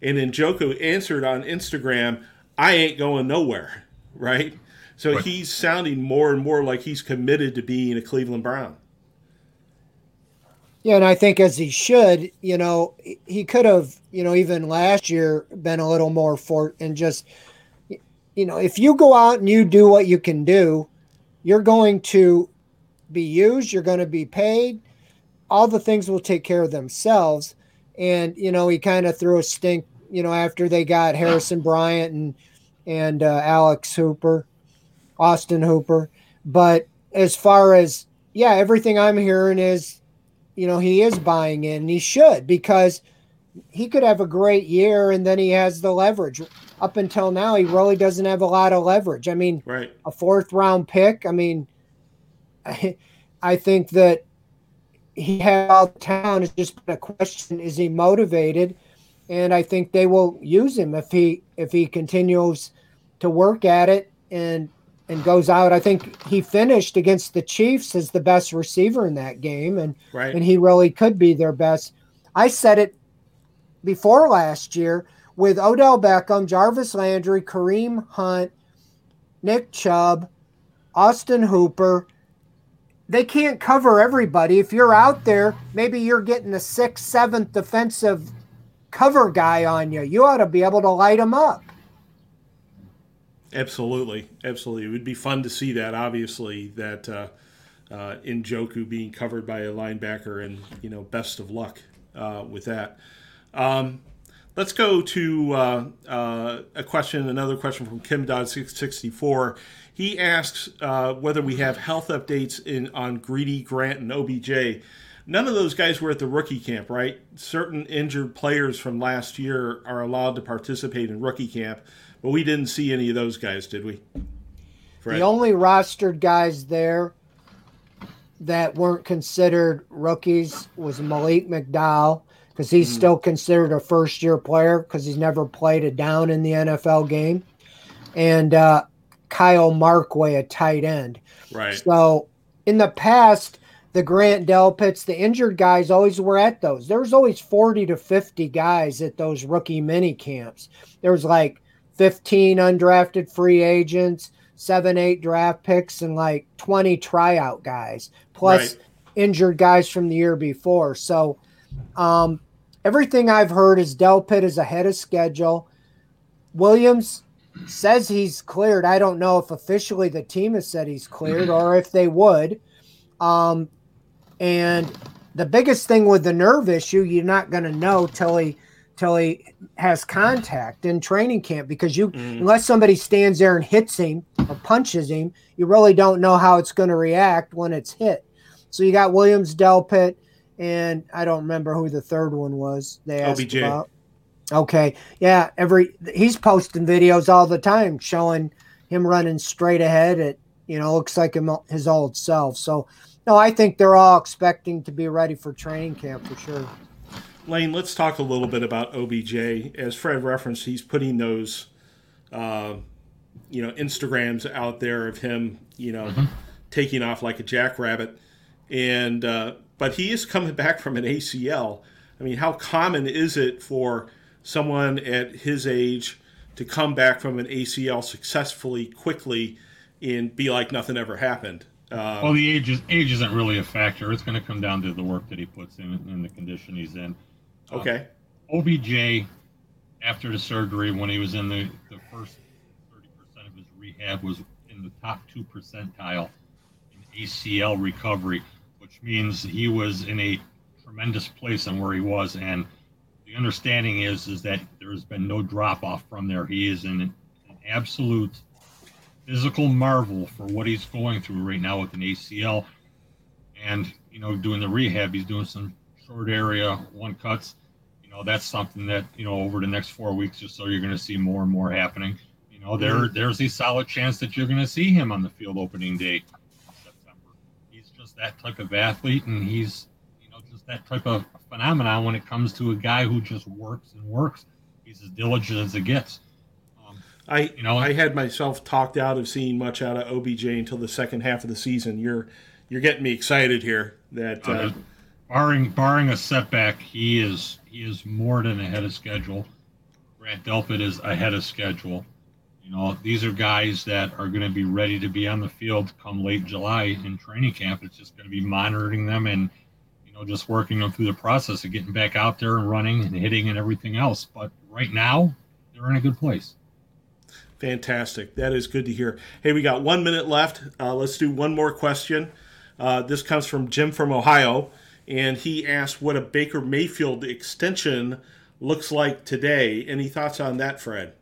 And 0.00 0.16
Njoku 0.16 0.80
answered 0.80 1.24
on 1.24 1.42
Instagram, 1.42 2.22
I 2.56 2.74
ain't 2.74 2.98
going 2.98 3.26
nowhere, 3.26 3.88
right? 4.14 4.60
So 5.02 5.14
right. 5.14 5.24
he's 5.24 5.52
sounding 5.52 6.00
more 6.00 6.32
and 6.32 6.44
more 6.44 6.62
like 6.62 6.82
he's 6.82 7.02
committed 7.02 7.56
to 7.56 7.62
being 7.62 7.96
a 7.96 8.00
Cleveland 8.00 8.44
Brown. 8.44 8.76
Yeah, 10.84 10.94
and 10.94 11.04
I 11.04 11.16
think 11.16 11.40
as 11.40 11.56
he 11.56 11.70
should, 11.70 12.30
you 12.40 12.56
know, 12.56 12.94
he 13.26 13.42
could 13.42 13.64
have, 13.64 13.96
you 14.12 14.22
know, 14.22 14.36
even 14.36 14.68
last 14.68 15.10
year 15.10 15.44
been 15.60 15.80
a 15.80 15.90
little 15.90 16.10
more 16.10 16.36
for 16.36 16.76
and 16.78 16.96
just, 16.96 17.26
you 17.88 18.46
know, 18.46 18.58
if 18.58 18.78
you 18.78 18.94
go 18.94 19.12
out 19.12 19.40
and 19.40 19.48
you 19.48 19.64
do 19.64 19.88
what 19.88 20.06
you 20.06 20.20
can 20.20 20.44
do, 20.44 20.86
you're 21.42 21.62
going 21.62 22.00
to 22.02 22.48
be 23.10 23.22
used, 23.22 23.72
you're 23.72 23.82
going 23.82 23.98
to 23.98 24.06
be 24.06 24.24
paid. 24.24 24.80
all 25.50 25.66
the 25.66 25.80
things 25.80 26.08
will 26.08 26.20
take 26.20 26.44
care 26.44 26.62
of 26.62 26.70
themselves. 26.70 27.56
And 27.98 28.36
you 28.36 28.52
know, 28.52 28.68
he 28.68 28.78
kind 28.78 29.06
of 29.06 29.18
threw 29.18 29.40
a 29.40 29.42
stink, 29.42 29.84
you 30.12 30.22
know, 30.22 30.32
after 30.32 30.68
they 30.68 30.84
got 30.84 31.16
Harrison 31.16 31.60
Bryant 31.60 32.14
and 32.14 32.34
and 32.86 33.24
uh, 33.24 33.40
Alex 33.42 33.96
Hooper, 33.96 34.46
Austin 35.18 35.62
Hooper. 35.62 36.10
But 36.44 36.86
as 37.12 37.36
far 37.36 37.74
as 37.74 38.06
yeah, 38.32 38.54
everything 38.54 38.98
I'm 38.98 39.18
hearing 39.18 39.58
is, 39.58 40.00
you 40.56 40.66
know, 40.66 40.78
he 40.78 41.02
is 41.02 41.18
buying 41.18 41.64
in. 41.64 41.88
he 41.88 41.98
should 41.98 42.46
because 42.46 43.02
he 43.68 43.88
could 43.88 44.02
have 44.02 44.20
a 44.20 44.26
great 44.26 44.64
year 44.64 45.10
and 45.10 45.26
then 45.26 45.38
he 45.38 45.50
has 45.50 45.80
the 45.80 45.92
leverage. 45.92 46.40
Up 46.80 46.96
until 46.96 47.30
now, 47.30 47.54
he 47.54 47.64
really 47.64 47.96
doesn't 47.96 48.24
have 48.24 48.40
a 48.40 48.46
lot 48.46 48.72
of 48.72 48.84
leverage. 48.84 49.28
I 49.28 49.34
mean, 49.34 49.62
right. 49.66 49.94
a 50.04 50.10
fourth 50.10 50.52
round 50.52 50.88
pick. 50.88 51.26
I 51.26 51.32
mean, 51.32 51.66
I, 52.64 52.96
I 53.42 53.56
think 53.56 53.90
that 53.90 54.24
he 55.14 55.38
had 55.38 55.70
all 55.70 55.88
the 55.88 55.98
town. 55.98 56.42
It's 56.42 56.52
just 56.52 56.84
been 56.86 56.94
a 56.94 56.98
question: 56.98 57.60
is 57.60 57.76
he 57.76 57.88
motivated? 57.88 58.76
And 59.28 59.54
I 59.54 59.62
think 59.62 59.92
they 59.92 60.06
will 60.06 60.38
use 60.42 60.76
him 60.76 60.94
if 60.94 61.10
he 61.10 61.42
if 61.56 61.72
he 61.72 61.86
continues 61.86 62.70
to 63.20 63.30
work 63.30 63.64
at 63.64 63.88
it 63.88 64.10
and 64.30 64.68
and 65.12 65.22
goes 65.22 65.48
out. 65.48 65.72
I 65.72 65.78
think 65.78 66.20
he 66.26 66.40
finished 66.40 66.96
against 66.96 67.34
the 67.34 67.42
Chiefs 67.42 67.94
as 67.94 68.10
the 68.10 68.20
best 68.20 68.52
receiver 68.52 69.06
in 69.06 69.14
that 69.14 69.40
game, 69.40 69.78
and 69.78 69.94
right. 70.12 70.34
and 70.34 70.42
he 70.42 70.56
really 70.56 70.90
could 70.90 71.18
be 71.18 71.34
their 71.34 71.52
best. 71.52 71.94
I 72.34 72.48
said 72.48 72.78
it 72.78 72.94
before 73.84 74.28
last 74.28 74.74
year 74.74 75.06
with 75.36 75.58
Odell 75.58 76.00
Beckham, 76.00 76.46
Jarvis 76.46 76.94
Landry, 76.94 77.42
Kareem 77.42 78.06
Hunt, 78.08 78.50
Nick 79.42 79.70
Chubb, 79.72 80.28
Austin 80.94 81.42
Hooper. 81.42 82.06
They 83.08 83.24
can't 83.24 83.60
cover 83.60 84.00
everybody. 84.00 84.58
If 84.58 84.72
you're 84.72 84.94
out 84.94 85.24
there, 85.24 85.54
maybe 85.74 86.00
you're 86.00 86.22
getting 86.22 86.50
the 86.50 86.60
sixth, 86.60 87.04
seventh 87.04 87.52
defensive 87.52 88.30
cover 88.90 89.30
guy 89.30 89.64
on 89.64 89.92
you. 89.92 90.02
You 90.02 90.24
ought 90.24 90.38
to 90.38 90.46
be 90.46 90.62
able 90.62 90.80
to 90.80 90.90
light 90.90 91.18
them 91.18 91.34
up. 91.34 91.62
Absolutely, 93.52 94.28
absolutely. 94.44 94.86
It 94.86 94.90
would 94.90 95.04
be 95.04 95.14
fun 95.14 95.42
to 95.42 95.50
see 95.50 95.72
that. 95.72 95.94
Obviously, 95.94 96.68
that 96.68 97.08
uh, 97.08 97.28
uh, 97.90 98.16
being 98.84 99.12
covered 99.12 99.46
by 99.46 99.60
a 99.60 99.72
linebacker, 99.72 100.44
and 100.44 100.58
you 100.80 100.88
know, 100.88 101.02
best 101.02 101.38
of 101.38 101.50
luck 101.50 101.80
uh, 102.14 102.44
with 102.48 102.64
that. 102.64 102.98
Um, 103.52 104.00
let's 104.56 104.72
go 104.72 105.02
to 105.02 105.52
uh, 105.52 105.84
uh, 106.08 106.62
a 106.74 106.84
question, 106.84 107.28
another 107.28 107.56
question 107.56 107.84
from 107.86 108.00
Kim 108.00 108.24
Dodd 108.24 108.48
six 108.48 108.74
sixty 108.74 109.10
four. 109.10 109.56
He 109.92 110.18
asks 110.18 110.70
uh, 110.80 111.12
whether 111.12 111.42
we 111.42 111.56
have 111.56 111.76
health 111.76 112.08
updates 112.08 112.64
in 112.64 112.88
on 112.94 113.16
Greedy, 113.16 113.62
Grant, 113.62 114.00
and 114.00 114.10
OBJ. 114.10 114.82
None 115.24 115.46
of 115.46 115.54
those 115.54 115.74
guys 115.74 116.00
were 116.00 116.10
at 116.10 116.18
the 116.18 116.26
rookie 116.26 116.58
camp, 116.58 116.90
right? 116.90 117.20
Certain 117.36 117.86
injured 117.86 118.34
players 118.34 118.78
from 118.78 118.98
last 118.98 119.38
year 119.38 119.80
are 119.86 120.00
allowed 120.00 120.34
to 120.36 120.42
participate 120.42 121.10
in 121.10 121.20
rookie 121.20 121.46
camp, 121.46 121.80
but 122.22 122.30
we 122.30 122.44
didn't 122.44 122.66
see 122.66 122.92
any 122.92 123.08
of 123.08 123.14
those 123.14 123.36
guys, 123.36 123.66
did 123.66 123.84
we? 123.84 124.00
Fred? 125.00 125.18
The 125.18 125.22
only 125.22 125.50
rostered 125.50 126.20
guys 126.20 126.66
there 126.66 127.12
that 128.40 128.74
weren't 128.74 129.04
considered 129.04 129.84
rookies 129.90 130.68
was 130.76 131.00
Malik 131.00 131.48
McDowell 131.48 132.22
because 132.50 132.70
he's 132.70 132.90
mm. 132.90 132.96
still 132.96 133.16
considered 133.16 133.72
a 133.72 133.80
first 133.80 134.22
year 134.22 134.38
player 134.38 134.80
because 134.80 135.04
he's 135.04 135.16
never 135.16 135.44
played 135.44 135.84
a 135.84 135.90
down 135.90 136.30
in 136.30 136.42
the 136.42 136.52
NFL 136.52 137.08
game. 137.08 137.42
And 138.14 138.54
uh, 138.54 138.84
Kyle 139.28 139.72
Markway, 139.72 140.38
a 140.38 140.42
tight 140.42 140.84
end. 140.84 141.18
Right. 141.52 141.74
So 141.74 142.28
in 142.66 142.78
the 142.78 142.88
past, 142.88 143.58
the 143.92 144.02
Grant 144.02 144.46
Delpits, 144.46 145.04
the 145.04 145.18
injured 145.18 145.56
guys 145.56 145.90
always 145.90 146.20
were 146.20 146.38
at 146.38 146.60
those. 146.60 146.88
There 146.88 147.00
was 147.00 147.12
always 147.12 147.40
40 147.40 147.86
to 147.86 147.96
50 147.96 148.48
guys 148.48 149.02
at 149.02 149.16
those 149.16 149.44
rookie 149.44 149.80
mini 149.80 150.14
camps. 150.14 150.68
There 151.00 151.12
was 151.12 151.24
like 151.24 151.62
15 151.94 152.58
undrafted 152.58 153.32
free 153.32 153.62
agents, 153.62 154.32
seven, 154.56 154.98
eight 154.98 155.20
draft 155.20 155.62
picks, 155.62 156.02
and 156.02 156.14
like 156.14 156.46
20 156.56 156.96
tryout 156.98 157.62
guys, 157.62 158.10
plus 158.32 158.76
right. 158.76 158.84
injured 159.16 159.58
guys 159.58 159.88
from 159.88 160.08
the 160.08 160.16
year 160.16 160.36
before. 160.36 160.94
So 160.94 161.38
um, 161.96 162.40
everything 162.84 163.30
I've 163.30 163.50
heard 163.50 163.78
is 163.78 163.96
Delpit 163.96 164.42
is 164.42 164.58
ahead 164.58 164.86
of 164.86 164.94
schedule. 164.94 165.68
Williams 166.54 167.22
says 167.66 168.08
he's 168.08 168.42
cleared. 168.42 168.84
I 168.84 168.98
don't 168.98 169.18
know 169.18 169.38
if 169.38 169.50
officially 169.50 170.08
the 170.08 170.22
team 170.22 170.54
has 170.54 170.66
said 170.66 170.88
he's 170.88 171.06
cleared 171.06 171.48
or 171.48 171.76
if 171.76 171.92
they 171.92 172.08
would. 172.08 172.60
Um, 173.20 173.68
and 174.40 174.90
the 175.34 175.46
biggest 175.46 175.86
thing 175.86 176.06
with 176.06 176.24
the 176.24 176.32
nerve 176.32 176.68
issue, 176.68 177.02
you're 177.02 177.24
not 177.24 177.50
going 177.50 177.64
to 177.64 177.72
know 177.72 178.06
till 178.06 178.36
he 178.36 178.56
till 179.02 179.16
he 179.16 179.44
has 179.78 180.04
contact 180.04 180.84
in 180.84 181.00
training 181.00 181.42
camp 181.42 181.66
because 181.66 181.96
you 181.96 182.08
mm. 182.10 182.38
unless 182.38 182.64
somebody 182.64 182.94
stands 182.94 183.40
there 183.40 183.56
and 183.56 183.64
hits 183.64 183.96
him 183.96 184.24
or 184.48 184.54
punches 184.62 185.10
him, 185.10 185.32
you 185.56 185.66
really 185.66 185.92
don't 185.92 186.20
know 186.20 186.36
how 186.36 186.56
it's 186.56 186.70
going 186.70 186.88
to 186.88 186.94
react 186.94 187.52
when 187.52 187.72
it's 187.72 187.92
hit. 187.92 188.24
So 188.70 188.84
you 188.84 188.92
got 188.92 189.12
Williams 189.12 189.56
Delpit 189.56 190.14
and 190.56 191.02
I 191.12 191.24
don't 191.24 191.42
remember 191.42 191.74
who 191.74 191.88
the 191.88 192.00
third 192.00 192.32
one 192.32 192.58
was. 192.58 193.00
They 193.04 193.20
asked 193.20 193.40
OBJ. 193.40 193.56
about. 193.56 193.90
Okay, 194.52 194.94
yeah, 195.18 195.50
every 195.58 195.96
he's 196.14 196.36
posting 196.36 196.86
videos 196.86 197.28
all 197.28 197.48
the 197.48 197.58
time 197.58 197.98
showing 197.98 198.52
him 198.88 199.04
running 199.04 199.38
straight 199.40 199.80
ahead. 199.80 200.20
It 200.20 200.38
you 200.68 200.78
know 200.78 200.94
looks 200.94 201.16
like 201.16 201.34
him, 201.34 201.50
his 201.68 201.88
old 201.88 202.16
self. 202.16 202.56
So 202.56 202.86
no, 203.26 203.34
I 203.34 203.50
think 203.50 203.78
they're 203.78 203.96
all 203.96 204.18
expecting 204.18 204.84
to 204.84 204.92
be 204.92 205.08
ready 205.08 205.34
for 205.34 205.52
training 205.52 205.96
camp 205.96 206.24
for 206.24 206.36
sure. 206.36 206.68
Lane, 207.46 207.72
let's 207.72 207.94
talk 207.94 208.18
a 208.18 208.22
little 208.22 208.46
bit 208.46 208.62
about 208.62 208.94
OBJ. 208.94 209.34
As 209.76 209.94
Fred 209.94 210.22
referenced, 210.22 210.64
he's 210.64 210.82
putting 210.82 211.16
those, 211.16 211.66
uh, 212.32 212.74
you 213.50 213.62
know, 213.62 213.72
Instagrams 213.72 214.50
out 214.52 214.80
there 214.80 215.08
of 215.08 215.18
him, 215.18 215.58
you 215.76 215.92
know, 215.92 216.06
mm-hmm. 216.06 216.24
taking 216.70 217.02
off 217.02 217.22
like 217.22 217.40
a 217.40 217.42
jackrabbit, 217.42 218.18
and 218.70 219.24
uh, 219.24 219.54
but 219.78 219.94
he 219.94 220.10
is 220.10 220.24
coming 220.24 220.54
back 220.54 220.80
from 220.80 220.96
an 220.96 221.04
ACL. 221.04 221.80
I 222.20 222.24
mean, 222.24 222.36
how 222.36 222.52
common 222.52 223.06
is 223.06 223.36
it 223.36 223.62
for 223.62 224.08
someone 224.44 224.98
at 225.00 225.36
his 225.36 225.66
age 225.66 226.20
to 226.56 226.64
come 226.64 226.94
back 226.94 227.20
from 227.20 227.38
an 227.38 227.46
ACL 227.46 228.04
successfully, 228.04 228.86
quickly, 228.86 229.58
and 230.00 230.34
be 230.34 230.50
like 230.50 230.70
nothing 230.70 230.96
ever 230.96 231.16
happened? 231.16 231.66
Um, 231.90 232.22
well, 232.22 232.32
the 232.32 232.50
age 232.50 232.70
is 232.70 232.80
age 232.88 233.12
isn't 233.12 233.34
really 233.34 233.58
a 233.58 233.64
factor. 233.64 234.12
It's 234.12 234.22
going 234.22 234.40
to 234.40 234.46
come 234.46 234.60
down 234.60 234.80
to 234.82 234.94
the 234.94 235.02
work 235.02 235.28
that 235.28 235.38
he 235.38 235.46
puts 235.46 235.78
in 235.78 235.84
and 235.84 236.24
the 236.24 236.28
condition 236.28 236.76
he's 236.76 236.94
in. 236.94 237.14
Okay. 237.72 238.06
Um, 238.52 238.58
OBJ, 238.60 239.26
after 240.02 240.30
the 240.30 240.38
surgery, 240.38 240.90
when 240.90 241.08
he 241.08 241.18
was 241.18 241.34
in 241.34 241.48
the, 241.48 241.70
the 241.90 241.98
first 242.10 242.36
30% 242.94 243.46
of 243.46 243.54
his 243.54 243.64
rehab, 243.78 244.22
was 244.22 244.40
in 244.68 244.82
the 244.82 244.90
top 245.00 245.20
two 245.32 245.44
percentile 245.44 246.28
in 246.92 247.24
ACL 247.24 247.80
recovery 247.80 248.42
which 248.92 249.02
means 249.02 249.42
he 249.42 249.68
was 249.68 250.04
in 250.06 250.20
a 250.20 250.38
tremendous 250.84 251.28
place 251.28 251.66
on 251.66 251.80
where 251.80 251.94
he 251.94 252.00
was. 252.00 252.36
And 252.36 252.66
the 253.24 253.36
understanding 253.36 254.02
is 254.02 254.28
is 254.28 254.42
that 254.42 254.60
there 254.80 254.90
has 254.90 255.04
been 255.04 255.26
no 255.26 255.40
drop 255.40 255.82
off 255.82 256.04
from 256.10 256.28
there. 256.28 256.44
He 256.44 256.68
is 256.68 256.84
in 256.84 257.00
an, 257.00 257.14
an 257.48 257.58
absolute 257.66 258.36
physical 259.24 259.68
marvel 259.68 260.26
for 260.26 260.44
what 260.46 260.66
he's 260.66 260.84
going 260.86 261.22
through 261.22 261.42
right 261.42 261.60
now 261.60 261.80
with 261.80 261.94
an 261.94 262.00
ACL. 262.00 262.66
And 263.64 263.92
you 264.10 264.18
know, 264.18 264.36
doing 264.36 264.60
the 264.60 264.68
rehab, 264.68 265.14
he's 265.14 265.24
doing 265.24 265.46
some 265.46 265.74
short 266.06 266.28
area 266.28 266.76
one 266.92 267.14
cuts. 267.14 267.54
You 268.12 268.18
know, 268.18 268.24
that's 268.24 268.44
something 268.44 268.84
that 268.86 269.06
you 269.16 269.24
know 269.24 269.40
over 269.40 269.58
the 269.58 269.66
next 269.66 269.88
four 269.88 270.12
weeks 270.12 270.42
or 270.42 270.48
so 270.48 270.66
you're 270.66 270.80
going 270.82 270.92
to 270.92 270.98
see 270.98 271.16
more 271.16 271.42
and 271.42 271.50
more 271.50 271.70
happening. 271.70 272.18
You 272.50 272.60
know, 272.60 272.76
there 272.76 272.92
mm-hmm. 272.92 273.14
there's 273.14 273.40
a 273.40 273.48
solid 273.48 273.88
chance 273.88 274.18
that 274.18 274.36
you're 274.36 274.46
going 274.46 274.58
to 274.58 274.66
see 274.66 274.92
him 274.92 275.10
on 275.10 275.22
the 275.22 275.30
field 275.30 275.56
opening 275.56 275.96
day 275.96 276.22
September. 276.84 277.34
He's 277.70 277.90
just 277.98 278.14
that 278.18 278.38
type 278.38 278.58
of 278.58 278.74
athlete, 278.74 279.24
and 279.24 279.42
he's 279.42 279.86
you 280.22 280.30
know 280.30 280.38
just 280.52 280.66
that 280.66 280.86
type 280.86 281.06
of 281.06 281.24
phenomenon 281.48 282.04
when 282.04 282.14
it 282.14 282.26
comes 282.26 282.52
to 282.54 282.72
a 282.72 282.74
guy 282.74 283.04
who 283.04 283.22
just 283.22 283.48
works 283.48 283.94
and 283.94 284.04
works. 284.04 284.44
He's 284.84 285.02
as 285.02 285.08
diligent 285.08 285.60
as 285.60 285.74
it 285.74 285.84
gets. 285.84 286.20
Um, 286.86 286.98
I 287.28 287.50
you 287.56 287.62
know 287.62 287.78
I 287.78 287.94
had 287.94 288.14
myself 288.14 288.62
talked 288.62 288.98
out 288.98 289.16
of 289.16 289.26
seeing 289.26 289.56
much 289.56 289.80
out 289.80 289.96
of 289.96 290.14
OBJ 290.14 290.44
until 290.44 290.76
the 290.76 290.86
second 290.86 291.22
half 291.22 291.44
of 291.44 291.48
the 291.48 291.56
season. 291.56 291.98
You're 291.98 292.28
you're 292.68 292.82
getting 292.82 293.04
me 293.04 293.12
excited 293.12 293.62
here. 293.62 293.96
That 294.12 294.46
uh, 294.46 294.52
uh, 294.52 294.72
barring 295.30 295.70
barring 295.70 296.10
a 296.10 296.16
setback, 296.18 296.78
he 296.78 297.22
is 297.22 297.58
he 297.72 297.82
is 297.84 298.04
more 298.04 298.42
than 298.42 298.60
ahead 298.60 298.84
of 298.84 298.92
schedule. 298.92 299.46
Grant 300.20 300.44
Delpit 300.44 300.82
is 300.82 301.00
ahead 301.00 301.32
of 301.32 301.42
schedule. 301.42 302.04
You 302.62 302.70
know, 302.70 302.96
these 303.02 303.24
are 303.24 303.32
guys 303.32 303.82
that 303.84 304.12
are 304.18 304.28
going 304.28 304.42
to 304.42 304.50
be 304.50 304.64
ready 304.64 305.00
to 305.00 305.08
be 305.08 305.26
on 305.26 305.40
the 305.40 305.48
field 305.48 305.92
come 306.00 306.22
late 306.22 306.44
July 306.44 306.96
in 307.04 307.16
training 307.16 307.54
camp. 307.54 307.82
It's 307.82 307.96
just 307.96 308.14
going 308.14 308.24
to 308.24 308.30
be 308.30 308.42
monitoring 308.42 309.06
them 309.06 309.26
and, 309.26 309.48
you 310.06 310.12
know, 310.12 310.22
just 310.24 310.50
working 310.50 310.78
them 310.78 310.92
through 310.92 311.06
the 311.06 311.14
process 311.14 311.64
of 311.64 311.72
getting 311.72 311.92
back 311.92 312.14
out 312.14 312.38
there 312.38 312.58
and 312.58 312.68
running 312.68 313.00
and 313.02 313.16
hitting 313.16 313.48
and 313.48 313.58
everything 313.58 313.96
else. 313.96 314.26
But 314.26 314.52
right 314.70 314.92
now, 314.92 315.34
they're 315.74 315.90
in 315.90 315.96
a 315.96 316.00
good 316.00 316.18
place. 316.18 316.54
Fantastic. 317.58 318.34
That 318.34 318.52
is 318.52 318.66
good 318.66 318.84
to 318.84 318.92
hear. 318.92 319.18
Hey, 319.42 319.52
we 319.52 319.62
got 319.62 319.82
one 319.82 320.04
minute 320.04 320.28
left. 320.28 320.62
Uh, 320.78 320.94
let's 320.94 321.16
do 321.16 321.30
one 321.30 321.54
more 321.54 321.72
question. 321.72 322.32
Uh, 322.78 323.00
this 323.00 323.22
comes 323.22 323.46
from 323.46 323.70
Jim 323.70 323.92
from 323.92 324.12
Ohio. 324.12 324.70
And 325.06 325.36
he 325.36 325.66
asked 325.66 326.00
what 326.00 326.16
a 326.16 326.20
Baker 326.20 326.60
Mayfield 326.60 327.24
extension 327.24 328.20
looks 328.60 328.92
like 328.92 329.24
today. 329.24 329.84
Any 329.84 330.08
thoughts 330.08 330.40
on 330.40 330.56
that, 330.58 330.80
Fred? 330.80 331.14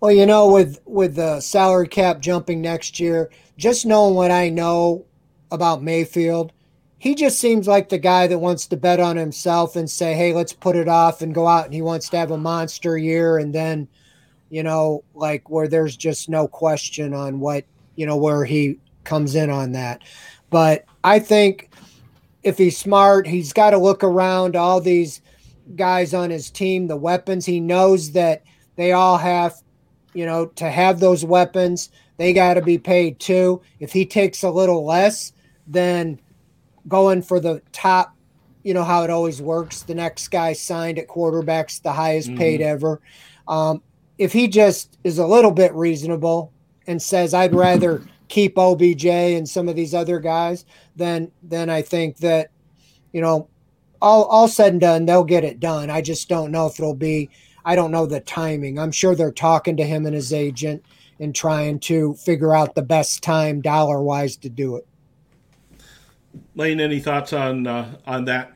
Well, 0.00 0.12
you 0.12 0.26
know, 0.26 0.50
with 0.50 0.80
with 0.84 1.14
the 1.14 1.40
salary 1.40 1.88
cap 1.88 2.20
jumping 2.20 2.60
next 2.60 2.98
year, 2.98 3.30
just 3.56 3.86
knowing 3.86 4.14
what 4.14 4.30
I 4.30 4.48
know 4.48 5.04
about 5.50 5.82
Mayfield, 5.82 6.52
he 6.98 7.14
just 7.14 7.38
seems 7.38 7.68
like 7.68 7.88
the 7.88 7.98
guy 7.98 8.26
that 8.26 8.38
wants 8.38 8.66
to 8.66 8.76
bet 8.76 9.00
on 9.00 9.16
himself 9.16 9.76
and 9.76 9.88
say, 9.88 10.14
"Hey, 10.14 10.32
let's 10.32 10.52
put 10.52 10.76
it 10.76 10.88
off 10.88 11.22
and 11.22 11.34
go 11.34 11.46
out." 11.46 11.66
And 11.66 11.74
he 11.74 11.82
wants 11.82 12.08
to 12.10 12.16
have 12.16 12.32
a 12.32 12.38
monster 12.38 12.98
year, 12.98 13.38
and 13.38 13.54
then, 13.54 13.86
you 14.50 14.62
know, 14.62 15.04
like 15.14 15.48
where 15.48 15.68
there's 15.68 15.96
just 15.96 16.28
no 16.28 16.48
question 16.48 17.14
on 17.14 17.38
what 17.38 17.64
you 17.94 18.04
know 18.04 18.16
where 18.16 18.44
he 18.44 18.78
comes 19.04 19.34
in 19.34 19.50
on 19.50 19.72
that. 19.72 20.02
But 20.50 20.84
I 21.04 21.18
think 21.18 21.70
if 22.42 22.58
he's 22.58 22.76
smart, 22.76 23.26
he's 23.26 23.52
got 23.52 23.70
to 23.70 23.78
look 23.78 24.02
around 24.02 24.56
all 24.56 24.80
these 24.80 25.20
guys 25.76 26.12
on 26.12 26.30
his 26.30 26.50
team, 26.50 26.86
the 26.86 26.96
weapons. 26.96 27.46
He 27.46 27.60
knows 27.60 28.12
that 28.12 28.42
they 28.76 28.92
all 28.92 29.18
have, 29.18 29.54
you 30.12 30.26
know, 30.26 30.46
to 30.46 30.70
have 30.70 31.00
those 31.00 31.24
weapons, 31.24 31.90
they 32.16 32.32
got 32.32 32.54
to 32.54 32.62
be 32.62 32.78
paid 32.78 33.18
too. 33.18 33.62
If 33.80 33.92
he 33.92 34.06
takes 34.06 34.42
a 34.42 34.50
little 34.50 34.84
less, 34.84 35.32
then 35.66 36.20
going 36.88 37.22
for 37.22 37.40
the 37.40 37.62
top, 37.72 38.14
you 38.62 38.74
know 38.74 38.84
how 38.84 39.02
it 39.02 39.10
always 39.10 39.42
works. 39.42 39.82
The 39.82 39.94
next 39.94 40.28
guy 40.28 40.52
signed 40.52 40.98
at 40.98 41.08
quarterbacks, 41.08 41.82
the 41.82 41.92
highest 41.92 42.28
mm-hmm. 42.28 42.38
paid 42.38 42.60
ever. 42.60 43.00
Um, 43.48 43.82
if 44.18 44.32
he 44.32 44.46
just 44.46 44.98
is 45.02 45.18
a 45.18 45.26
little 45.26 45.50
bit 45.50 45.74
reasonable 45.74 46.52
and 46.86 47.00
says, 47.00 47.34
I'd 47.34 47.54
rather 47.54 48.02
keep 48.32 48.56
OBJ 48.56 49.04
and 49.04 49.46
some 49.46 49.68
of 49.68 49.76
these 49.76 49.92
other 49.92 50.18
guys, 50.18 50.64
then 50.96 51.30
then 51.42 51.68
I 51.68 51.82
think 51.82 52.16
that, 52.18 52.50
you 53.12 53.20
know, 53.20 53.48
all 54.00 54.24
all 54.24 54.48
said 54.48 54.72
and 54.72 54.80
done, 54.80 55.04
they'll 55.04 55.22
get 55.22 55.44
it 55.44 55.60
done. 55.60 55.90
I 55.90 56.00
just 56.00 56.30
don't 56.30 56.50
know 56.50 56.66
if 56.66 56.80
it'll 56.80 56.94
be. 56.94 57.28
I 57.64 57.76
don't 57.76 57.92
know 57.92 58.06
the 58.06 58.20
timing. 58.20 58.78
I'm 58.78 58.90
sure 58.90 59.14
they're 59.14 59.30
talking 59.30 59.76
to 59.76 59.84
him 59.84 60.06
and 60.06 60.14
his 60.14 60.32
agent 60.32 60.82
and 61.20 61.34
trying 61.34 61.78
to 61.80 62.14
figure 62.14 62.56
out 62.56 62.74
the 62.74 62.82
best 62.82 63.22
time 63.22 63.60
dollar 63.60 64.02
wise 64.02 64.36
to 64.38 64.48
do 64.48 64.76
it. 64.76 64.86
Lane, 66.56 66.80
any 66.80 67.00
thoughts 67.00 67.34
on 67.34 67.66
uh, 67.66 67.98
on 68.06 68.24
that? 68.24 68.52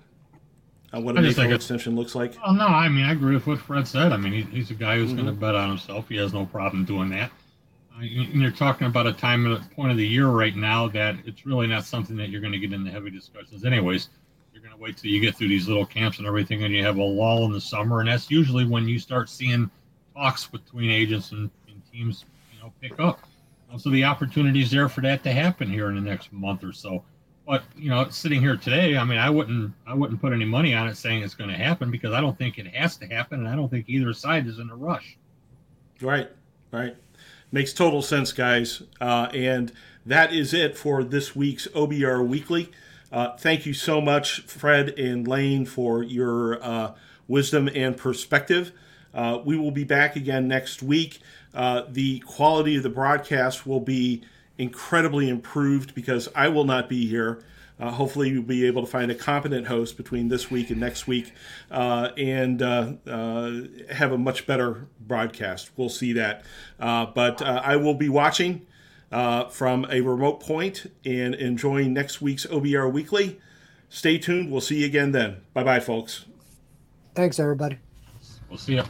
On 0.95 1.05
what 1.05 1.19
a 1.19 1.21
Mayfield 1.21 1.53
extension 1.53 1.95
looks 1.97 2.15
like? 2.15 2.35
Well, 2.43 2.55
no, 2.55 2.67
I 2.67 2.89
mean 2.89 3.05
I 3.05 3.13
agree 3.13 3.35
with 3.35 3.47
what 3.47 3.59
Fred 3.59 3.87
said. 3.87 4.11
I 4.13 4.17
mean 4.17 4.33
he, 4.33 4.43
he's 4.43 4.71
a 4.71 4.75
guy 4.75 4.97
who's 4.97 5.09
mm-hmm. 5.09 5.17
going 5.17 5.35
to 5.35 5.39
bet 5.39 5.55
on 5.55 5.69
himself. 5.69 6.09
He 6.09 6.17
has 6.17 6.33
no 6.33 6.47
problem 6.47 6.87
doing 6.87 7.11
that. 7.11 7.31
Uh, 7.97 8.03
you're 8.03 8.51
talking 8.51 8.87
about 8.87 9.07
a 9.07 9.13
time 9.13 9.51
at 9.51 9.59
a 9.59 9.65
point 9.75 9.91
of 9.91 9.97
the 9.97 10.07
year 10.07 10.29
right 10.29 10.57
now 10.57 10.87
that 10.89 11.17
it's 11.25 11.47
really 11.47 11.67
not 11.67 11.85
something 11.85 12.17
that 12.17 12.29
you're 12.29 12.41
going 12.41 12.53
to 12.53 12.59
get 12.59 12.73
into 12.73 12.91
heavy 12.91 13.11
discussions, 13.11 13.65
anyways 13.65 14.11
You're 14.53 14.63
going 14.63 14.75
to 14.75 14.81
wait 14.81 14.97
till 14.99 15.11
you 15.11 15.21
get 15.21 15.37
through 15.37 15.49
these 15.49 15.67
little 15.67 15.87
camps 15.87 16.19
and 16.19 16.27
everything, 16.27 16.65
and 16.65 16.75
you 16.75 16.85
have 16.85 16.99
a 16.99 17.03
lull 17.03 17.45
in 17.47 17.53
the 17.53 17.61
summer, 17.61 18.01
and 18.01 18.09
that's 18.09 18.31
usually 18.31 18.67
when 18.67 18.87
you 18.87 18.99
start 18.99 19.31
seeing 19.31 19.71
talks 20.15 20.47
between 20.47 20.91
agents 20.91 21.33
and, 21.33 21.51
and 21.69 21.81
teams, 21.91 22.25
you 22.53 22.61
know, 22.61 22.73
pick 22.81 22.99
up. 23.01 23.21
so 23.79 23.91
the 23.91 24.05
opportunity 24.05 24.63
is 24.63 24.71
there 24.71 24.89
for 24.89 25.01
that 25.03 25.23
to 25.23 25.33
happen 25.33 25.69
here 25.69 25.89
in 25.89 25.95
the 25.95 26.01
next 26.01 26.33
month 26.33 26.65
or 26.65 26.73
so. 26.73 27.03
But 27.47 27.63
you 27.77 27.91
know, 27.91 28.09
sitting 28.11 28.41
here 28.41 28.57
today, 28.57 28.97
I 28.97 29.05
mean, 29.05 29.19
I 29.19 29.31
wouldn't, 29.31 29.73
I 29.87 29.95
wouldn't 29.95 30.21
put 30.21 30.33
any 30.33 30.45
money 30.45 30.75
on 30.75 30.89
it 30.89 30.97
saying 30.97 31.23
it's 31.23 31.35
going 31.35 31.51
to 31.51 31.57
happen 31.57 31.91
because 31.91 32.13
I 32.13 32.21
don't 32.21 32.37
think 32.37 32.59
it 32.59 32.67
has 32.75 32.97
to 32.99 33.07
happen, 33.07 33.41
and 33.41 33.49
I 33.49 33.55
don't 33.55 33.71
think 33.71 33.87
either 33.89 34.13
side 34.13 34.47
is 34.47 34.59
in 34.59 34.69
a 34.69 34.77
rush. 34.77 35.17
Right, 36.03 36.29
right, 36.73 36.97
makes 37.57 37.73
total 37.73 38.03
sense, 38.03 38.35
guys. 38.35 38.83
Uh, 39.01 39.31
and 39.33 39.73
that 40.05 40.31
is 40.31 40.53
it 40.53 40.77
for 40.77 41.03
this 41.03 41.35
week's 41.35 41.67
OBR 41.69 42.23
Weekly. 42.23 42.71
Uh, 43.11 43.35
thank 43.39 43.65
you 43.65 43.73
so 43.73 43.99
much, 43.99 44.43
Fred 44.43 44.91
and 44.99 45.27
Lane, 45.27 45.65
for 45.65 46.03
your 46.03 46.63
uh, 46.63 46.93
wisdom 47.27 47.67
and 47.75 47.97
perspective. 47.97 48.73
Uh, 49.15 49.41
we 49.43 49.57
will 49.57 49.71
be 49.71 49.85
back 49.85 50.17
again 50.17 50.47
next 50.47 50.83
week. 50.83 51.19
Uh, 51.55 51.85
the 51.89 52.19
quality 52.19 52.77
of 52.77 52.83
the 52.83 52.91
broadcast 52.91 53.67
will 53.67 53.81
be 53.81 54.23
incredibly 54.59 55.31
improved 55.31 55.95
because 55.95 56.29
I 56.35 56.49
will 56.49 56.65
not 56.65 56.91
be 56.91 57.07
here. 57.07 57.43
Uh, 57.79 57.91
hopefully, 57.91 58.31
you'll 58.31 58.43
be 58.43 58.67
able 58.67 58.83
to 58.83 58.91
find 58.91 59.11
a 59.11 59.15
competent 59.15 59.67
host 59.67 59.97
between 59.97 60.29
this 60.29 60.51
week 60.51 60.71
and 60.71 60.81
next 60.81 61.07
week 61.07 61.33
uh, 61.71 62.11
and 62.17 62.61
have 62.61 64.13
a 64.13 64.19
much 64.19 64.47
better 64.47 64.87
broadcast. 65.01 65.71
We'll 65.77 65.89
see 65.91 66.13
that. 66.15 66.45
but 66.79 67.43
I 67.43 67.77
will 67.77 67.95
be 67.95 68.09
watching 68.09 68.67
uh, 69.13 69.45
from 69.49 69.87
a 69.91 70.01
remote 70.01 70.41
point 70.41 70.87
and 71.05 71.35
enjoying 71.35 71.93
next 71.93 72.21
week's 72.21 72.47
OBR 72.47 72.93
Weekly. 72.93 73.41
Stay 73.89 74.19
tuned. 74.19 74.51
We'll 74.51 74.61
see 74.61 74.81
you 74.81 74.87
again 74.87 75.13
then. 75.13 75.39
Bye 75.55 75.65
bye, 75.65 75.81
folks. 75.81 76.27
Thanks, 77.15 77.39
everybody. 77.39 77.79
We'll 78.49 78.59
see 78.59 78.75
you. 78.75 78.85